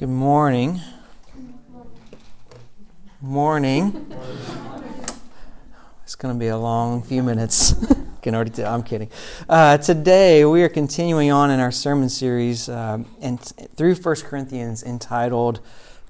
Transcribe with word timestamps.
Good 0.00 0.08
morning. 0.08 0.80
Morning. 3.20 4.10
It's 6.04 6.14
going 6.14 6.34
to 6.34 6.38
be 6.38 6.46
a 6.46 6.56
long 6.56 7.02
few 7.02 7.22
minutes. 7.22 7.74
Can 8.22 8.34
already 8.34 8.48
tell. 8.48 8.74
I'm 8.74 8.82
kidding. 8.82 9.10
Uh, 9.46 9.76
today 9.76 10.46
we 10.46 10.62
are 10.62 10.70
continuing 10.70 11.30
on 11.30 11.50
in 11.50 11.60
our 11.60 11.70
sermon 11.70 12.08
series 12.08 12.70
uh, 12.70 13.00
and 13.20 13.38
through 13.76 13.94
1 13.94 14.16
Corinthians 14.22 14.82
entitled 14.82 15.60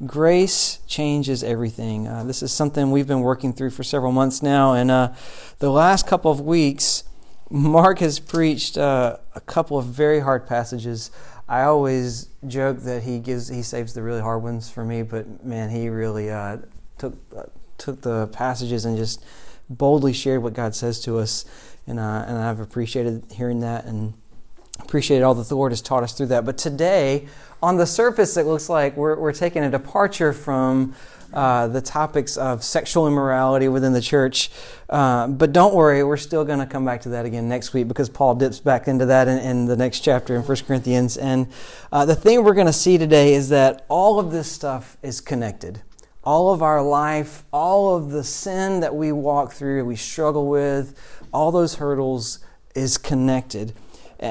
"Grace 0.07 0.79
Changes 0.86 1.43
Everything." 1.43 2.07
Uh, 2.07 2.22
this 2.22 2.45
is 2.45 2.52
something 2.52 2.93
we've 2.93 3.09
been 3.09 3.22
working 3.22 3.52
through 3.52 3.70
for 3.70 3.82
several 3.82 4.12
months 4.12 4.41
now, 4.41 4.72
and 4.72 4.93
uh, 4.93 5.12
the 5.59 5.72
last 5.72 6.07
couple 6.07 6.30
of 6.30 6.41
weeks, 6.41 7.02
Mark 7.50 7.98
has 7.98 8.20
preached 8.20 8.79
uh, 8.79 9.16
a 9.34 9.41
couple 9.41 9.77
of 9.77 9.86
very 9.86 10.20
hard 10.20 10.46
passages. 10.46 11.11
I 11.51 11.64
always 11.64 12.29
joke 12.46 12.79
that 12.83 13.03
he 13.03 13.19
gives 13.19 13.48
he 13.48 13.62
saves 13.62 13.93
the 13.93 14.03
really 14.03 14.21
hard 14.21 14.45
ones 14.45 14.71
for 14.71 14.85
me, 14.85 15.03
but 15.03 15.45
man, 15.45 15.69
he 15.69 15.88
really 15.88 16.30
uh, 16.30 16.59
took 16.97 17.15
uh, 17.37 17.43
took 17.77 18.02
the 18.02 18.29
passages 18.29 18.84
and 18.84 18.97
just 18.97 19.24
boldly 19.69 20.12
shared 20.12 20.45
what 20.45 20.55
God 20.55 20.77
says 20.77 21.01
to 21.01 21.19
us, 21.19 21.45
and 21.88 21.98
uh, 21.98 22.24
and 22.29 22.38
I've 22.38 22.60
appreciated 22.60 23.24
hearing 23.33 23.59
that 23.60 23.84
and 23.84 24.15
appreciated 24.79 25.24
all 25.24 25.34
that 25.34 25.48
the 25.48 25.57
Lord 25.57 25.73
has 25.73 25.83
taught 25.83 26.05
us 26.05 26.12
through 26.12 26.27
that. 26.27 26.45
But 26.45 26.57
today, 26.57 27.27
on 27.60 27.79
the 27.79 27.87
surface, 27.87 28.37
it 28.37 28.46
looks 28.46 28.69
like 28.69 28.96
we're 28.96 29.19
we're 29.19 29.32
taking 29.32 29.65
a 29.65 29.71
departure 29.71 30.32
from. 30.32 30.95
Uh, 31.33 31.69
the 31.69 31.80
topics 31.80 32.37
of 32.37 32.65
sexual 32.65 33.07
immorality 33.07 33.69
within 33.69 33.93
the 33.93 34.01
church. 34.01 34.51
Uh, 34.88 35.29
but 35.29 35.52
don't 35.52 35.75
worry, 35.75 36.02
we're 36.02 36.16
still 36.16 36.45
going 36.45 36.59
to 36.59 36.66
come 36.66 36.84
back 36.84 37.01
to 37.02 37.11
that 37.11 37.25
again 37.25 37.48
next 37.48 37.73
week 37.73 37.87
because 37.87 38.09
Paul 38.09 38.34
dips 38.34 38.59
back 38.59 38.88
into 38.88 39.07
that 39.07 39.29
in, 39.29 39.38
in 39.38 39.66
the 39.66 39.77
next 39.77 40.01
chapter 40.01 40.35
in 40.35 40.43
1 40.43 40.57
Corinthians. 40.66 41.16
And 41.16 41.47
uh, 41.93 42.05
the 42.05 42.16
thing 42.16 42.43
we're 42.43 42.55
going 42.55 42.66
to 42.66 42.73
see 42.73 42.98
today 42.98 43.35
is 43.35 43.48
that 43.51 43.87
all 43.88 44.19
of 44.19 44.33
this 44.33 44.51
stuff 44.51 44.97
is 45.02 45.21
connected. 45.21 45.83
All 46.24 46.52
of 46.52 46.62
our 46.62 46.83
life, 46.83 47.45
all 47.52 47.95
of 47.95 48.10
the 48.10 48.24
sin 48.24 48.80
that 48.80 48.95
we 48.95 49.13
walk 49.13 49.52
through, 49.52 49.85
we 49.85 49.97
struggle 49.97 50.49
with, 50.49 50.99
all 51.32 51.52
those 51.52 51.76
hurdles 51.76 52.41
is 52.74 52.99
connected. 52.99 53.73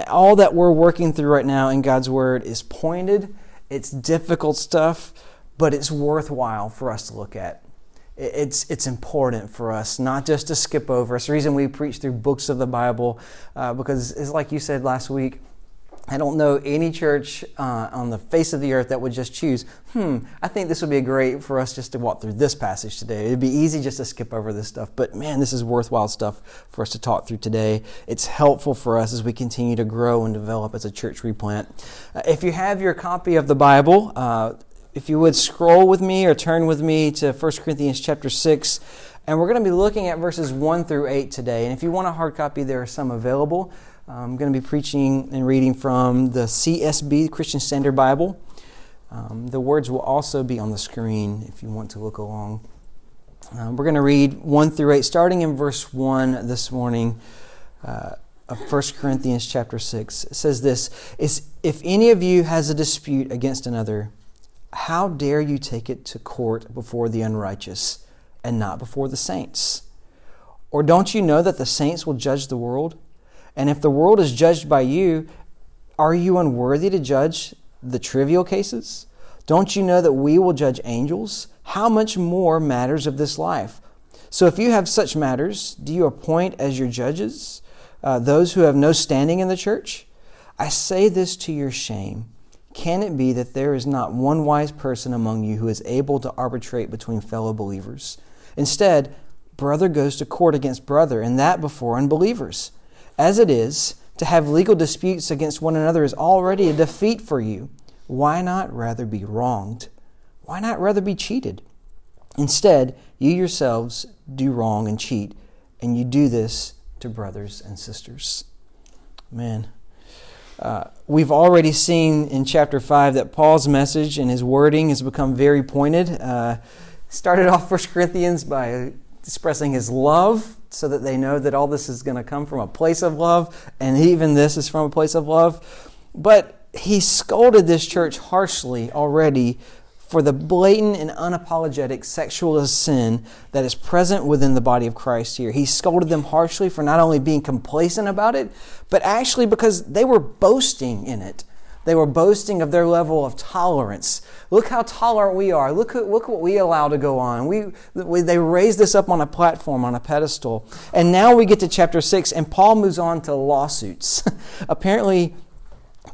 All 0.08 0.36
that 0.36 0.54
we're 0.54 0.72
working 0.72 1.14
through 1.14 1.30
right 1.30 1.46
now 1.46 1.70
in 1.70 1.82
God's 1.82 2.10
Word 2.10 2.44
is 2.44 2.62
pointed, 2.62 3.34
it's 3.70 3.90
difficult 3.90 4.58
stuff 4.58 5.14
but 5.60 5.74
it's 5.74 5.92
worthwhile 5.92 6.70
for 6.70 6.90
us 6.90 7.10
to 7.10 7.14
look 7.14 7.36
at. 7.36 7.62
It's, 8.18 8.70
it's 8.72 8.88
important 8.88 9.52
for 9.52 9.72
us 9.72 10.00
not 10.00 10.26
just 10.26 10.48
to 10.48 10.56
skip 10.56 10.90
over. 10.90 11.18
It's 11.18 11.28
the 11.28 11.34
reason 11.34 11.54
we 11.54 11.68
preach 11.68 11.98
through 11.98 12.14
books 12.14 12.50
of 12.50 12.58
the 12.58 12.68
Bible, 12.68 13.20
uh, 13.56 13.74
because 13.74 14.12
it's 14.14 14.32
like 14.32 14.52
you 14.52 14.60
said 14.60 14.84
last 14.84 15.10
week. 15.12 15.42
I 16.12 16.18
don't 16.18 16.38
know 16.38 16.60
any 16.66 16.92
church 16.92 17.46
uh, 17.58 17.90
on 17.92 18.10
the 18.10 18.18
face 18.18 18.52
of 18.54 18.62
the 18.62 18.74
earth 18.74 18.90
that 18.90 19.00
would 19.00 19.14
just 19.14 19.32
choose, 19.32 19.66
hmm, 19.94 20.20
I 20.42 20.48
think 20.48 20.68
this 20.68 20.82
would 20.82 20.90
be 20.90 21.02
great 21.02 21.44
for 21.44 21.60
us 21.60 21.76
just 21.76 21.92
to 21.92 22.00
walk 22.00 22.20
through 22.20 22.34
this 22.34 22.56
passage 22.56 22.98
today. 22.98 23.28
It'd 23.28 23.40
be 23.40 23.48
easy 23.48 23.80
just 23.80 23.98
to 23.98 24.06
skip 24.06 24.34
over 24.34 24.52
this 24.52 24.68
stuff, 24.68 24.90
but 24.96 25.14
man, 25.14 25.40
this 25.40 25.54
is 25.54 25.64
worthwhile 25.64 26.08
stuff 26.08 26.66
for 26.70 26.82
us 26.82 26.90
to 26.92 27.00
talk 27.00 27.28
through 27.28 27.38
today. 27.38 27.84
It's 28.08 28.26
helpful 28.26 28.74
for 28.74 28.98
us 28.98 29.14
as 29.14 29.22
we 29.22 29.34
continue 29.34 29.76
to 29.76 29.86
grow 29.86 30.26
and 30.26 30.34
develop 30.34 30.74
as 30.74 30.84
a 30.84 30.90
church 30.90 31.24
replant. 31.24 31.70
Uh, 32.16 32.24
if 32.28 32.44
you 32.44 32.54
have 32.54 32.82
your 32.82 32.96
copy 32.96 33.36
of 33.36 33.48
the 33.48 33.56
Bible, 33.56 34.12
uh, 34.16 34.54
if 34.94 35.10
you 35.10 35.20
would 35.20 35.36
scroll 35.36 35.88
with 35.88 36.02
me 36.02 36.26
or 36.26 36.34
turn 36.34 36.66
with 36.66 36.82
me 36.82 37.12
to 37.12 37.32
1 37.32 37.52
Corinthians 37.58 38.00
chapter 38.00 38.30
6, 38.30 38.80
and 39.28 39.40
we're 39.40 39.48
going 39.48 39.64
to 39.64 39.70
be 39.70 39.74
looking 39.74 40.08
at 40.08 40.18
verses 40.18 40.52
1 40.52 40.86
through 40.86 41.08
8 41.08 41.30
today. 41.30 41.66
And 41.66 41.74
if 41.74 41.84
you 41.84 41.92
want 41.92 42.08
a 42.08 42.12
hard 42.12 42.36
copy, 42.36 42.64
there 42.64 42.82
are 42.82 42.88
some 42.88 43.12
available. 43.12 43.72
I'm 44.08 44.38
going 44.38 44.52
to 44.52 44.60
be 44.60 44.66
preaching 44.66 45.30
and 45.32 45.46
reading 45.46 45.76
from 45.76 46.32
the 46.32 46.46
CSB, 46.46 47.30
Christian 47.30 47.60
Standard 47.60 47.92
Bible. 47.92 48.42
Um, 49.12 49.48
the 49.48 49.60
words 49.60 49.92
will 49.92 50.00
also 50.00 50.44
be 50.44 50.58
on 50.58 50.72
the 50.72 50.78
screen 50.78 51.46
if 51.48 51.62
you 51.62 51.70
want 51.70 51.92
to 51.92 52.00
look 52.00 52.18
along. 52.18 52.68
Um, 53.52 53.76
we're 53.76 53.86
going 53.86 53.96
to 53.96 54.02
read 54.02 54.34
1 54.42 54.72
through 54.72 54.94
8, 54.94 55.04
starting 55.04 55.42
in 55.42 55.56
verse 55.56 55.94
1 55.94 56.48
this 56.48 56.72
morning. 56.72 57.20
Uh, 57.84 58.16
of 58.50 58.60
1 58.72 58.82
Corinthians 59.00 59.46
chapter 59.46 59.78
6. 59.78 60.24
It 60.26 60.34
says 60.34 60.62
this 60.62 60.90
is 61.18 61.44
if 61.62 61.82
any 61.84 62.10
of 62.10 62.24
you 62.24 62.44
has 62.44 62.70
a 62.70 62.74
dispute 62.74 63.32
against 63.32 63.68
another, 63.68 64.12
how 64.74 65.10
dare 65.10 65.42
you 65.42 65.58
take 65.58 65.90
it 65.90 66.06
to 66.06 66.20
court 66.20 66.74
before 66.74 67.10
the 67.10 67.22
unrighteous 67.22 68.06
and 68.44 68.60
not 68.60 68.80
before 68.80 69.08
the 69.08 69.18
saints? 69.18 69.84
Or 70.72 70.84
don't 70.84 71.14
you 71.16 71.22
know 71.22 71.42
that 71.42 71.58
the 71.58 71.66
saints 71.66 72.06
will 72.06 72.14
judge 72.14 72.48
the 72.48 72.58
world? 72.58 72.98
And 73.56 73.70
if 73.70 73.82
the 73.82 73.90
world 73.90 74.20
is 74.20 74.34
judged 74.34 74.70
by 74.70 74.82
you, 74.82 75.28
are 75.98 76.14
you 76.14 76.38
unworthy 76.38 76.90
to 76.92 77.00
judge 77.00 77.56
the 77.82 78.00
trivial 78.00 78.44
cases? 78.44 79.08
Don't 79.46 79.76
you 79.76 79.84
know 79.84 80.02
that 80.02 80.14
we 80.14 80.38
will 80.38 80.54
judge 80.54 80.80
angels? 80.84 81.48
How 81.64 81.90
much 81.90 82.18
more 82.18 82.60
matters 82.60 83.08
of 83.08 83.18
this 83.18 83.40
life? 83.40 83.82
So 84.30 84.46
if 84.46 84.60
you 84.60 84.72
have 84.72 84.88
such 84.88 85.16
matters, 85.16 85.74
do 85.76 85.92
you 85.92 86.06
appoint 86.06 86.56
as 86.60 86.78
your 86.78 86.88
judges 86.88 87.64
uh, 88.04 88.20
those 88.20 88.54
who 88.54 88.62
have 88.62 88.76
no 88.76 88.92
standing 88.92 89.40
in 89.40 89.48
the 89.48 89.58
church? 89.58 90.06
I 90.60 90.70
say 90.70 91.10
this 91.10 91.36
to 91.38 91.52
your 91.52 91.72
shame. 91.72 92.26
Can 92.74 93.02
it 93.02 93.18
be 93.18 93.34
that 93.34 93.54
there 93.54 93.74
is 93.74 93.88
not 93.88 94.14
one 94.14 94.46
wise 94.46 94.72
person 94.72 95.14
among 95.14 95.44
you 95.44 95.58
who 95.58 95.68
is 95.68 95.82
able 95.86 96.20
to 96.20 96.34
arbitrate 96.38 96.92
between 96.92 97.22
fellow 97.22 97.54
believers? 97.54 98.18
Instead, 98.56 99.16
brother 99.58 99.90
goes 99.90 100.16
to 100.18 100.26
court 100.26 100.56
against 100.56 100.86
brother, 100.86 101.22
and 101.22 101.40
that 101.40 101.62
before 101.62 101.98
unbelievers. 101.98 102.72
As 103.18 103.40
it 103.40 103.50
is, 103.50 103.96
to 104.18 104.26
have 104.26 104.48
legal 104.48 104.76
disputes 104.76 105.32
against 105.32 105.62
one 105.62 105.76
another 105.76 106.04
is 106.04 106.14
already 106.14 106.70
a 106.70 106.74
defeat 106.74 107.22
for 107.22 107.40
you. 107.40 107.70
Why 108.08 108.42
not 108.42 108.74
rather 108.74 109.06
be 109.06 109.24
wronged? 109.24 109.88
Why 110.44 110.60
not 110.60 110.80
rather 110.80 111.02
be 111.02 111.16
cheated? 111.16 111.62
Instead, 112.38 112.98
you 113.18 113.32
yourselves 113.32 114.06
do 114.34 114.52
wrong 114.52 114.88
and 114.88 115.00
cheat, 115.00 115.34
and 115.82 115.98
you 115.98 116.04
do 116.04 116.30
this 116.30 116.74
to 117.00 117.10
brothers 117.10 117.62
and 117.62 117.80
sisters. 117.80 118.46
Man. 119.32 119.70
Uh, 120.60 120.84
we've 121.08 121.32
already 121.32 121.72
seen 121.72 122.28
in 122.28 122.44
chapter 122.44 122.82
5 122.82 123.14
that 123.14 123.32
Paul's 123.32 123.66
message 123.66 124.18
and 124.18 124.30
his 124.30 124.44
wording 124.44 124.90
has 124.90 125.02
become 125.02 125.34
very 125.34 125.64
pointed. 125.64 126.20
Uh, 126.20 126.58
started 127.08 127.48
off 127.48 127.72
1 127.72 127.80
Corinthians 127.94 128.44
by 128.44 128.92
expressing 129.24 129.72
his 129.72 129.90
love 129.90 130.58
so 130.70 130.90
that 130.90 131.00
they 131.02 131.16
know 131.16 131.40
that 131.40 131.54
all 131.54 131.68
this 131.68 131.88
is 131.88 132.04
going 132.04 132.18
to 132.18 132.24
come 132.26 132.46
from 132.46 132.60
a 132.60 132.68
place 132.68 133.02
of 133.02 133.14
love, 133.14 133.72
and 133.80 133.98
even 133.98 134.34
this 134.34 134.58
is 134.58 134.68
from 134.68 134.86
a 134.86 134.90
place 134.90 135.16
of 135.16 135.28
love. 135.28 135.96
But 136.14 136.68
he 136.74 137.00
scolded 137.00 137.66
this 137.66 137.88
church 137.88 138.18
harshly 138.18 138.92
already 138.92 139.60
for 140.10 140.24
the 140.24 140.34
blatant 140.34 140.98
and 140.98 141.12
unapologetic 141.12 142.04
sexual 142.04 142.66
sin 142.66 143.24
that 143.52 143.64
is 143.64 143.76
present 143.76 144.26
within 144.26 144.56
the 144.56 144.62
body 144.62 144.88
of 144.88 144.96
Christ 144.96 145.38
here. 145.38 145.52
He 145.52 145.68
scolded 145.68 146.10
them 146.10 146.24
harshly 146.24 146.68
for 146.68 146.82
not 146.84 147.00
only 147.00 147.20
being 147.20 147.42
complacent 147.42 148.08
about 148.08 148.34
it, 148.34 148.52
but 148.90 149.04
actually 149.04 149.46
because 149.46 149.84
they 149.86 150.04
were 150.04 150.20
boasting 150.20 151.06
in 151.06 151.22
it. 151.22 151.44
They 151.86 151.94
were 151.94 152.08
boasting 152.08 152.60
of 152.60 152.72
their 152.72 152.88
level 152.88 153.24
of 153.24 153.38
tolerance. 153.38 154.24
Look 154.50 154.70
how 154.70 154.82
tolerant 154.82 155.36
we 155.36 155.52
are. 155.52 155.72
Look, 155.72 155.94
look 155.94 156.28
what 156.28 156.42
we 156.42 156.58
allow 156.58 156.88
to 156.88 156.98
go 156.98 157.20
on. 157.20 157.46
We, 157.46 157.68
we, 157.94 158.22
they 158.22 158.40
raised 158.40 158.80
this 158.80 158.96
up 158.96 159.10
on 159.10 159.22
a 159.22 159.28
platform, 159.28 159.86
on 159.86 159.94
a 159.94 160.00
pedestal. 160.00 160.68
And 160.92 161.12
now 161.12 161.36
we 161.36 161.46
get 161.46 161.60
to 161.60 161.68
chapter 161.68 162.02
6, 162.02 162.32
and 162.32 162.50
Paul 162.50 162.76
moves 162.78 162.98
on 162.98 163.22
to 163.22 163.36
lawsuits. 163.36 164.24
Apparently, 164.70 165.36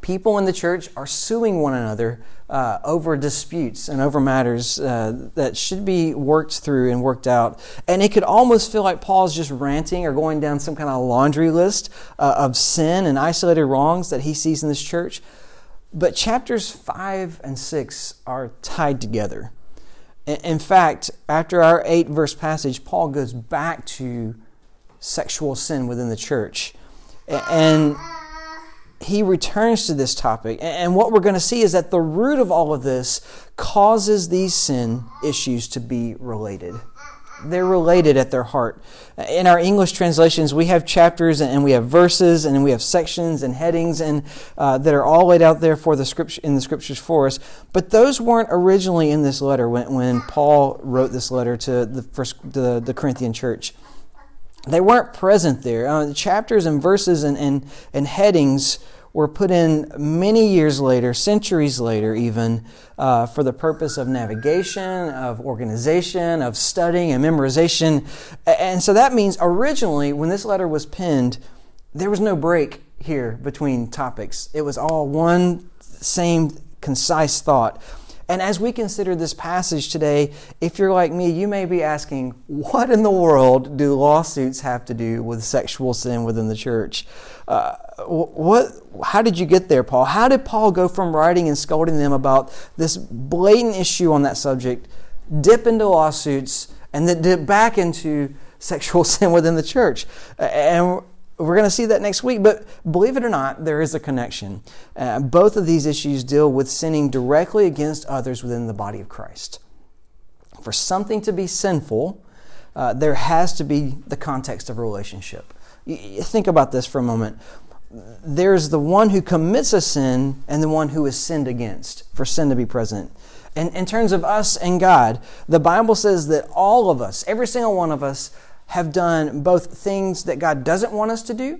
people 0.02 0.38
in 0.38 0.46
the 0.46 0.54
church 0.54 0.90
are 0.96 1.08
suing 1.08 1.62
one 1.62 1.74
another 1.74 2.22
uh, 2.50 2.80
over 2.84 3.18
disputes 3.18 3.88
and 3.90 4.02
over 4.02 4.20
matters 4.20 4.80
uh, 4.80 5.30
that 5.34 5.58
should 5.58 5.84
be 5.84 6.14
worked 6.14 6.60
through 6.60 6.92
and 6.92 7.02
worked 7.02 7.28
out. 7.28 7.60
And 7.88 8.04
it 8.04 8.12
could 8.12 8.24
almost 8.24 8.72
feel 8.72 8.84
like 8.84 9.02
Paul's 9.02 9.36
just 9.36 9.52
ranting 9.52 10.06
or 10.06 10.14
going 10.14 10.40
down 10.40 10.60
some 10.60 10.76
kind 10.76 10.90
of 10.90 11.02
laundry 11.02 11.50
list 11.50 11.90
uh, 12.20 12.36
of 12.38 12.56
sin 12.56 13.06
and 13.06 13.18
isolated 13.18 13.66
wrongs 13.66 14.10
that 14.10 14.22
he 14.22 14.34
sees 14.34 14.62
in 14.62 14.70
this 14.70 14.82
church. 14.82 15.22
But 15.94 16.16
chapters 16.16 16.72
5 16.72 17.42
and 17.44 17.58
6 17.58 18.16
are 18.28 18.52
tied 18.62 19.02
together. 19.02 19.52
In 20.28 20.60
fact, 20.60 21.12
after 21.30 21.62
our 21.62 21.84
eight 21.86 22.08
verse 22.08 22.34
passage, 22.34 22.84
Paul 22.84 23.10
goes 23.10 23.32
back 23.32 23.86
to 23.86 24.36
sexual 25.00 25.56
sin 25.56 25.88
within 25.88 26.10
the 26.10 26.16
church. 26.16 26.74
And 27.28 27.96
he 29.02 29.22
returns 29.22 29.88
to 29.88 29.94
this 29.94 30.16
topic. 30.16 30.60
And 30.62 30.96
what 30.96 31.12
we're 31.12 31.20
going 31.20 31.36
to 31.36 31.40
see 31.40 31.62
is 31.62 31.74
that 31.74 31.92
the 31.92 32.00
root 32.00 32.40
of 32.40 32.52
all 32.52 32.74
of 32.74 32.84
this 32.84 33.22
causes 33.58 34.30
these 34.30 34.54
sin 34.56 35.04
issues 35.24 35.68
to 35.70 35.80
be 35.80 36.16
related. 36.20 36.76
They're 37.44 37.66
related 37.66 38.16
at 38.16 38.32
their 38.32 38.44
heart. 38.44 38.82
In 39.30 39.46
our 39.46 39.60
English 39.60 39.92
translations, 39.92 40.54
we 40.54 40.66
have 40.66 40.86
chapters 40.86 41.42
and 41.42 41.64
we 41.64 41.72
have 41.72 41.86
verses 41.86 42.46
and 42.46 42.64
we 42.64 42.72
have 42.72 42.82
sections 42.82 43.44
and 43.44 43.54
headings 43.54 44.00
and 44.00 44.24
uh, 44.58 44.78
that 44.80 44.94
are 44.94 45.04
all 45.04 45.28
laid 45.28 45.42
out 45.42 45.60
there 45.60 45.76
for 45.76 45.96
the 45.96 46.06
scripture 46.06 46.42
in 46.44 46.56
the 46.56 46.62
scriptures 46.62 46.98
for 46.98 47.28
us. 47.28 47.40
But 47.74 47.90
those 47.90 48.22
weren't 48.22 48.50
originally 48.52 49.12
in 49.12 49.24
this 49.24 49.42
letter 49.42 49.70
when, 49.70 49.94
when 49.94 50.22
Paul 50.22 50.80
wrote 50.82 51.12
this 51.12 51.30
letter 51.30 51.58
to 51.58 51.86
the 51.86 52.02
first 52.02 52.36
the, 52.50 52.80
the 52.80 52.94
Corinthian 52.94 53.34
church 53.34 53.74
they 54.68 54.82
weren't 54.82 55.14
present 55.14 55.64
there. 55.64 55.88
Uh, 55.88 56.14
chapters 56.14 56.66
and 56.66 56.82
verses 56.82 57.24
and, 57.24 57.38
and, 57.38 57.66
and 57.94 58.08
headings 58.08 58.80
were 59.14 59.28
put 59.30 59.50
in 59.50 59.90
many 59.98 60.46
years 60.46 60.82
later, 60.82 61.14
centuries 61.14 61.80
later, 61.80 62.14
even, 62.14 62.66
uh, 62.98 63.26
for 63.26 63.44
the 63.44 63.54
purpose 63.54 63.98
of 63.98 64.10
navigation, 64.10 65.10
of 65.10 65.40
organization, 65.40 66.42
of 66.42 66.58
studying 66.58 67.14
and 67.14 67.24
memorization. 67.24 68.06
And 68.46 68.84
so 68.84 68.94
that 68.94 69.14
means 69.14 69.38
originally, 69.40 70.12
when 70.12 70.28
this 70.28 70.44
letter 70.44 70.68
was 70.68 70.86
penned, 70.86 71.38
there 71.94 72.10
was 72.10 72.20
no 72.20 72.36
break 72.36 72.82
here 73.00 73.40
between 73.42 73.90
topics. 73.90 74.50
It 74.54 74.64
was 74.64 74.78
all 74.78 75.08
one 75.08 75.70
same 75.80 76.58
concise 76.82 77.40
thought. 77.40 77.82
And 78.28 78.42
as 78.42 78.60
we 78.60 78.72
consider 78.72 79.16
this 79.16 79.34
passage 79.34 79.90
today, 79.90 80.34
if 80.60 80.80
you're 80.80 80.92
like 80.92 81.12
me, 81.12 81.30
you 81.30 81.48
may 81.48 81.66
be 81.66 81.84
asking, 81.84 82.32
what 82.48 82.90
in 82.90 83.04
the 83.04 83.12
world 83.12 83.78
do 83.78 83.94
lawsuits 83.94 84.62
have 84.62 84.84
to 84.86 84.94
do 84.96 85.22
with 85.22 85.44
sexual 85.44 85.94
sin 85.94 86.24
within 86.24 86.48
the 86.48 86.56
church? 86.56 87.06
Uh, 87.48 87.76
what, 88.08 88.72
how 89.04 89.22
did 89.22 89.38
you 89.38 89.46
get 89.46 89.70
there, 89.70 89.84
Paul? 89.84 90.06
How 90.06 90.28
did 90.28 90.44
Paul 90.44 90.72
go 90.72 90.88
from 90.88 91.16
writing 91.16 91.48
and 91.48 91.58
scolding 91.58 91.98
them 91.98 92.14
about 92.14 92.52
this 92.78 92.98
blatant 92.98 93.76
issue 93.76 94.12
on 94.12 94.24
that 94.24 94.38
subject, 94.38 94.88
dip 95.42 95.68
into 95.68 95.88
lawsuits, 95.88 96.74
and 96.94 97.08
then 97.08 97.22
dip 97.22 97.46
back 97.46 97.78
into 97.78 98.34
sexual 98.58 99.04
sin 99.04 99.32
within 99.32 99.56
the 99.56 99.64
church? 99.64 100.08
And 100.40 101.02
we're 101.38 101.56
going 101.56 101.66
to 101.66 101.72
see 101.72 101.86
that 101.88 102.02
next 102.02 102.24
week, 102.24 102.42
but 102.42 102.66
believe 102.90 103.18
it 103.18 103.24
or 103.24 103.30
not, 103.30 103.66
there 103.66 103.82
is 103.82 103.94
a 103.94 104.00
connection. 104.00 104.64
Uh, 104.96 105.20
both 105.20 105.58
of 105.58 105.66
these 105.66 105.86
issues 105.86 106.24
deal 106.24 106.52
with 106.52 106.70
sinning 106.70 107.10
directly 107.10 107.66
against 107.66 108.06
others 108.06 108.42
within 108.42 108.68
the 108.68 108.74
body 108.74 109.02
of 109.02 109.10
Christ. 109.10 109.60
For 110.62 110.72
something 110.72 111.22
to 111.22 111.34
be 111.34 111.48
sinful, 111.48 112.24
uh, 112.76 112.94
there 112.94 113.16
has 113.16 113.54
to 113.54 113.64
be 113.64 113.96
the 114.08 114.18
context 114.18 114.70
of 114.70 114.78
a 114.78 114.82
relationship. 114.82 115.54
Think 115.88 116.48
about 116.48 116.72
this 116.72 116.86
for 116.86 117.00
a 117.00 117.04
moment. 117.04 117.40
There's 117.92 118.70
the 118.70 118.80
one 118.80 119.12
who 119.12 119.22
commits 119.22 119.74
a 119.74 119.82
sin 119.82 120.44
and 120.48 120.64
the 120.64 120.70
one 120.70 120.90
who 120.90 121.06
is 121.06 121.18
sinned 121.18 121.48
against, 121.48 122.04
for 122.16 122.26
sin 122.26 122.50
to 122.50 122.56
be 122.56 122.66
present. 122.66 123.12
And 123.56 123.74
in 123.74 123.86
terms 123.86 124.12
of 124.12 124.24
us 124.24 124.58
and 124.58 124.80
God, 124.80 125.22
the 125.48 125.60
Bible 125.60 125.96
says 125.96 126.28
that 126.28 126.50
all 126.54 126.90
of 126.90 127.02
us, 127.02 127.24
every 127.28 127.48
single 127.48 127.76
one 127.76 127.92
of 127.92 128.04
us, 128.04 128.32
have 128.68 128.92
done 128.92 129.42
both 129.42 129.78
things 129.78 130.24
that 130.24 130.40
God 130.40 130.64
doesn't 130.64 130.92
want 130.92 131.12
us 131.12 131.22
to 131.24 131.34
do 131.34 131.60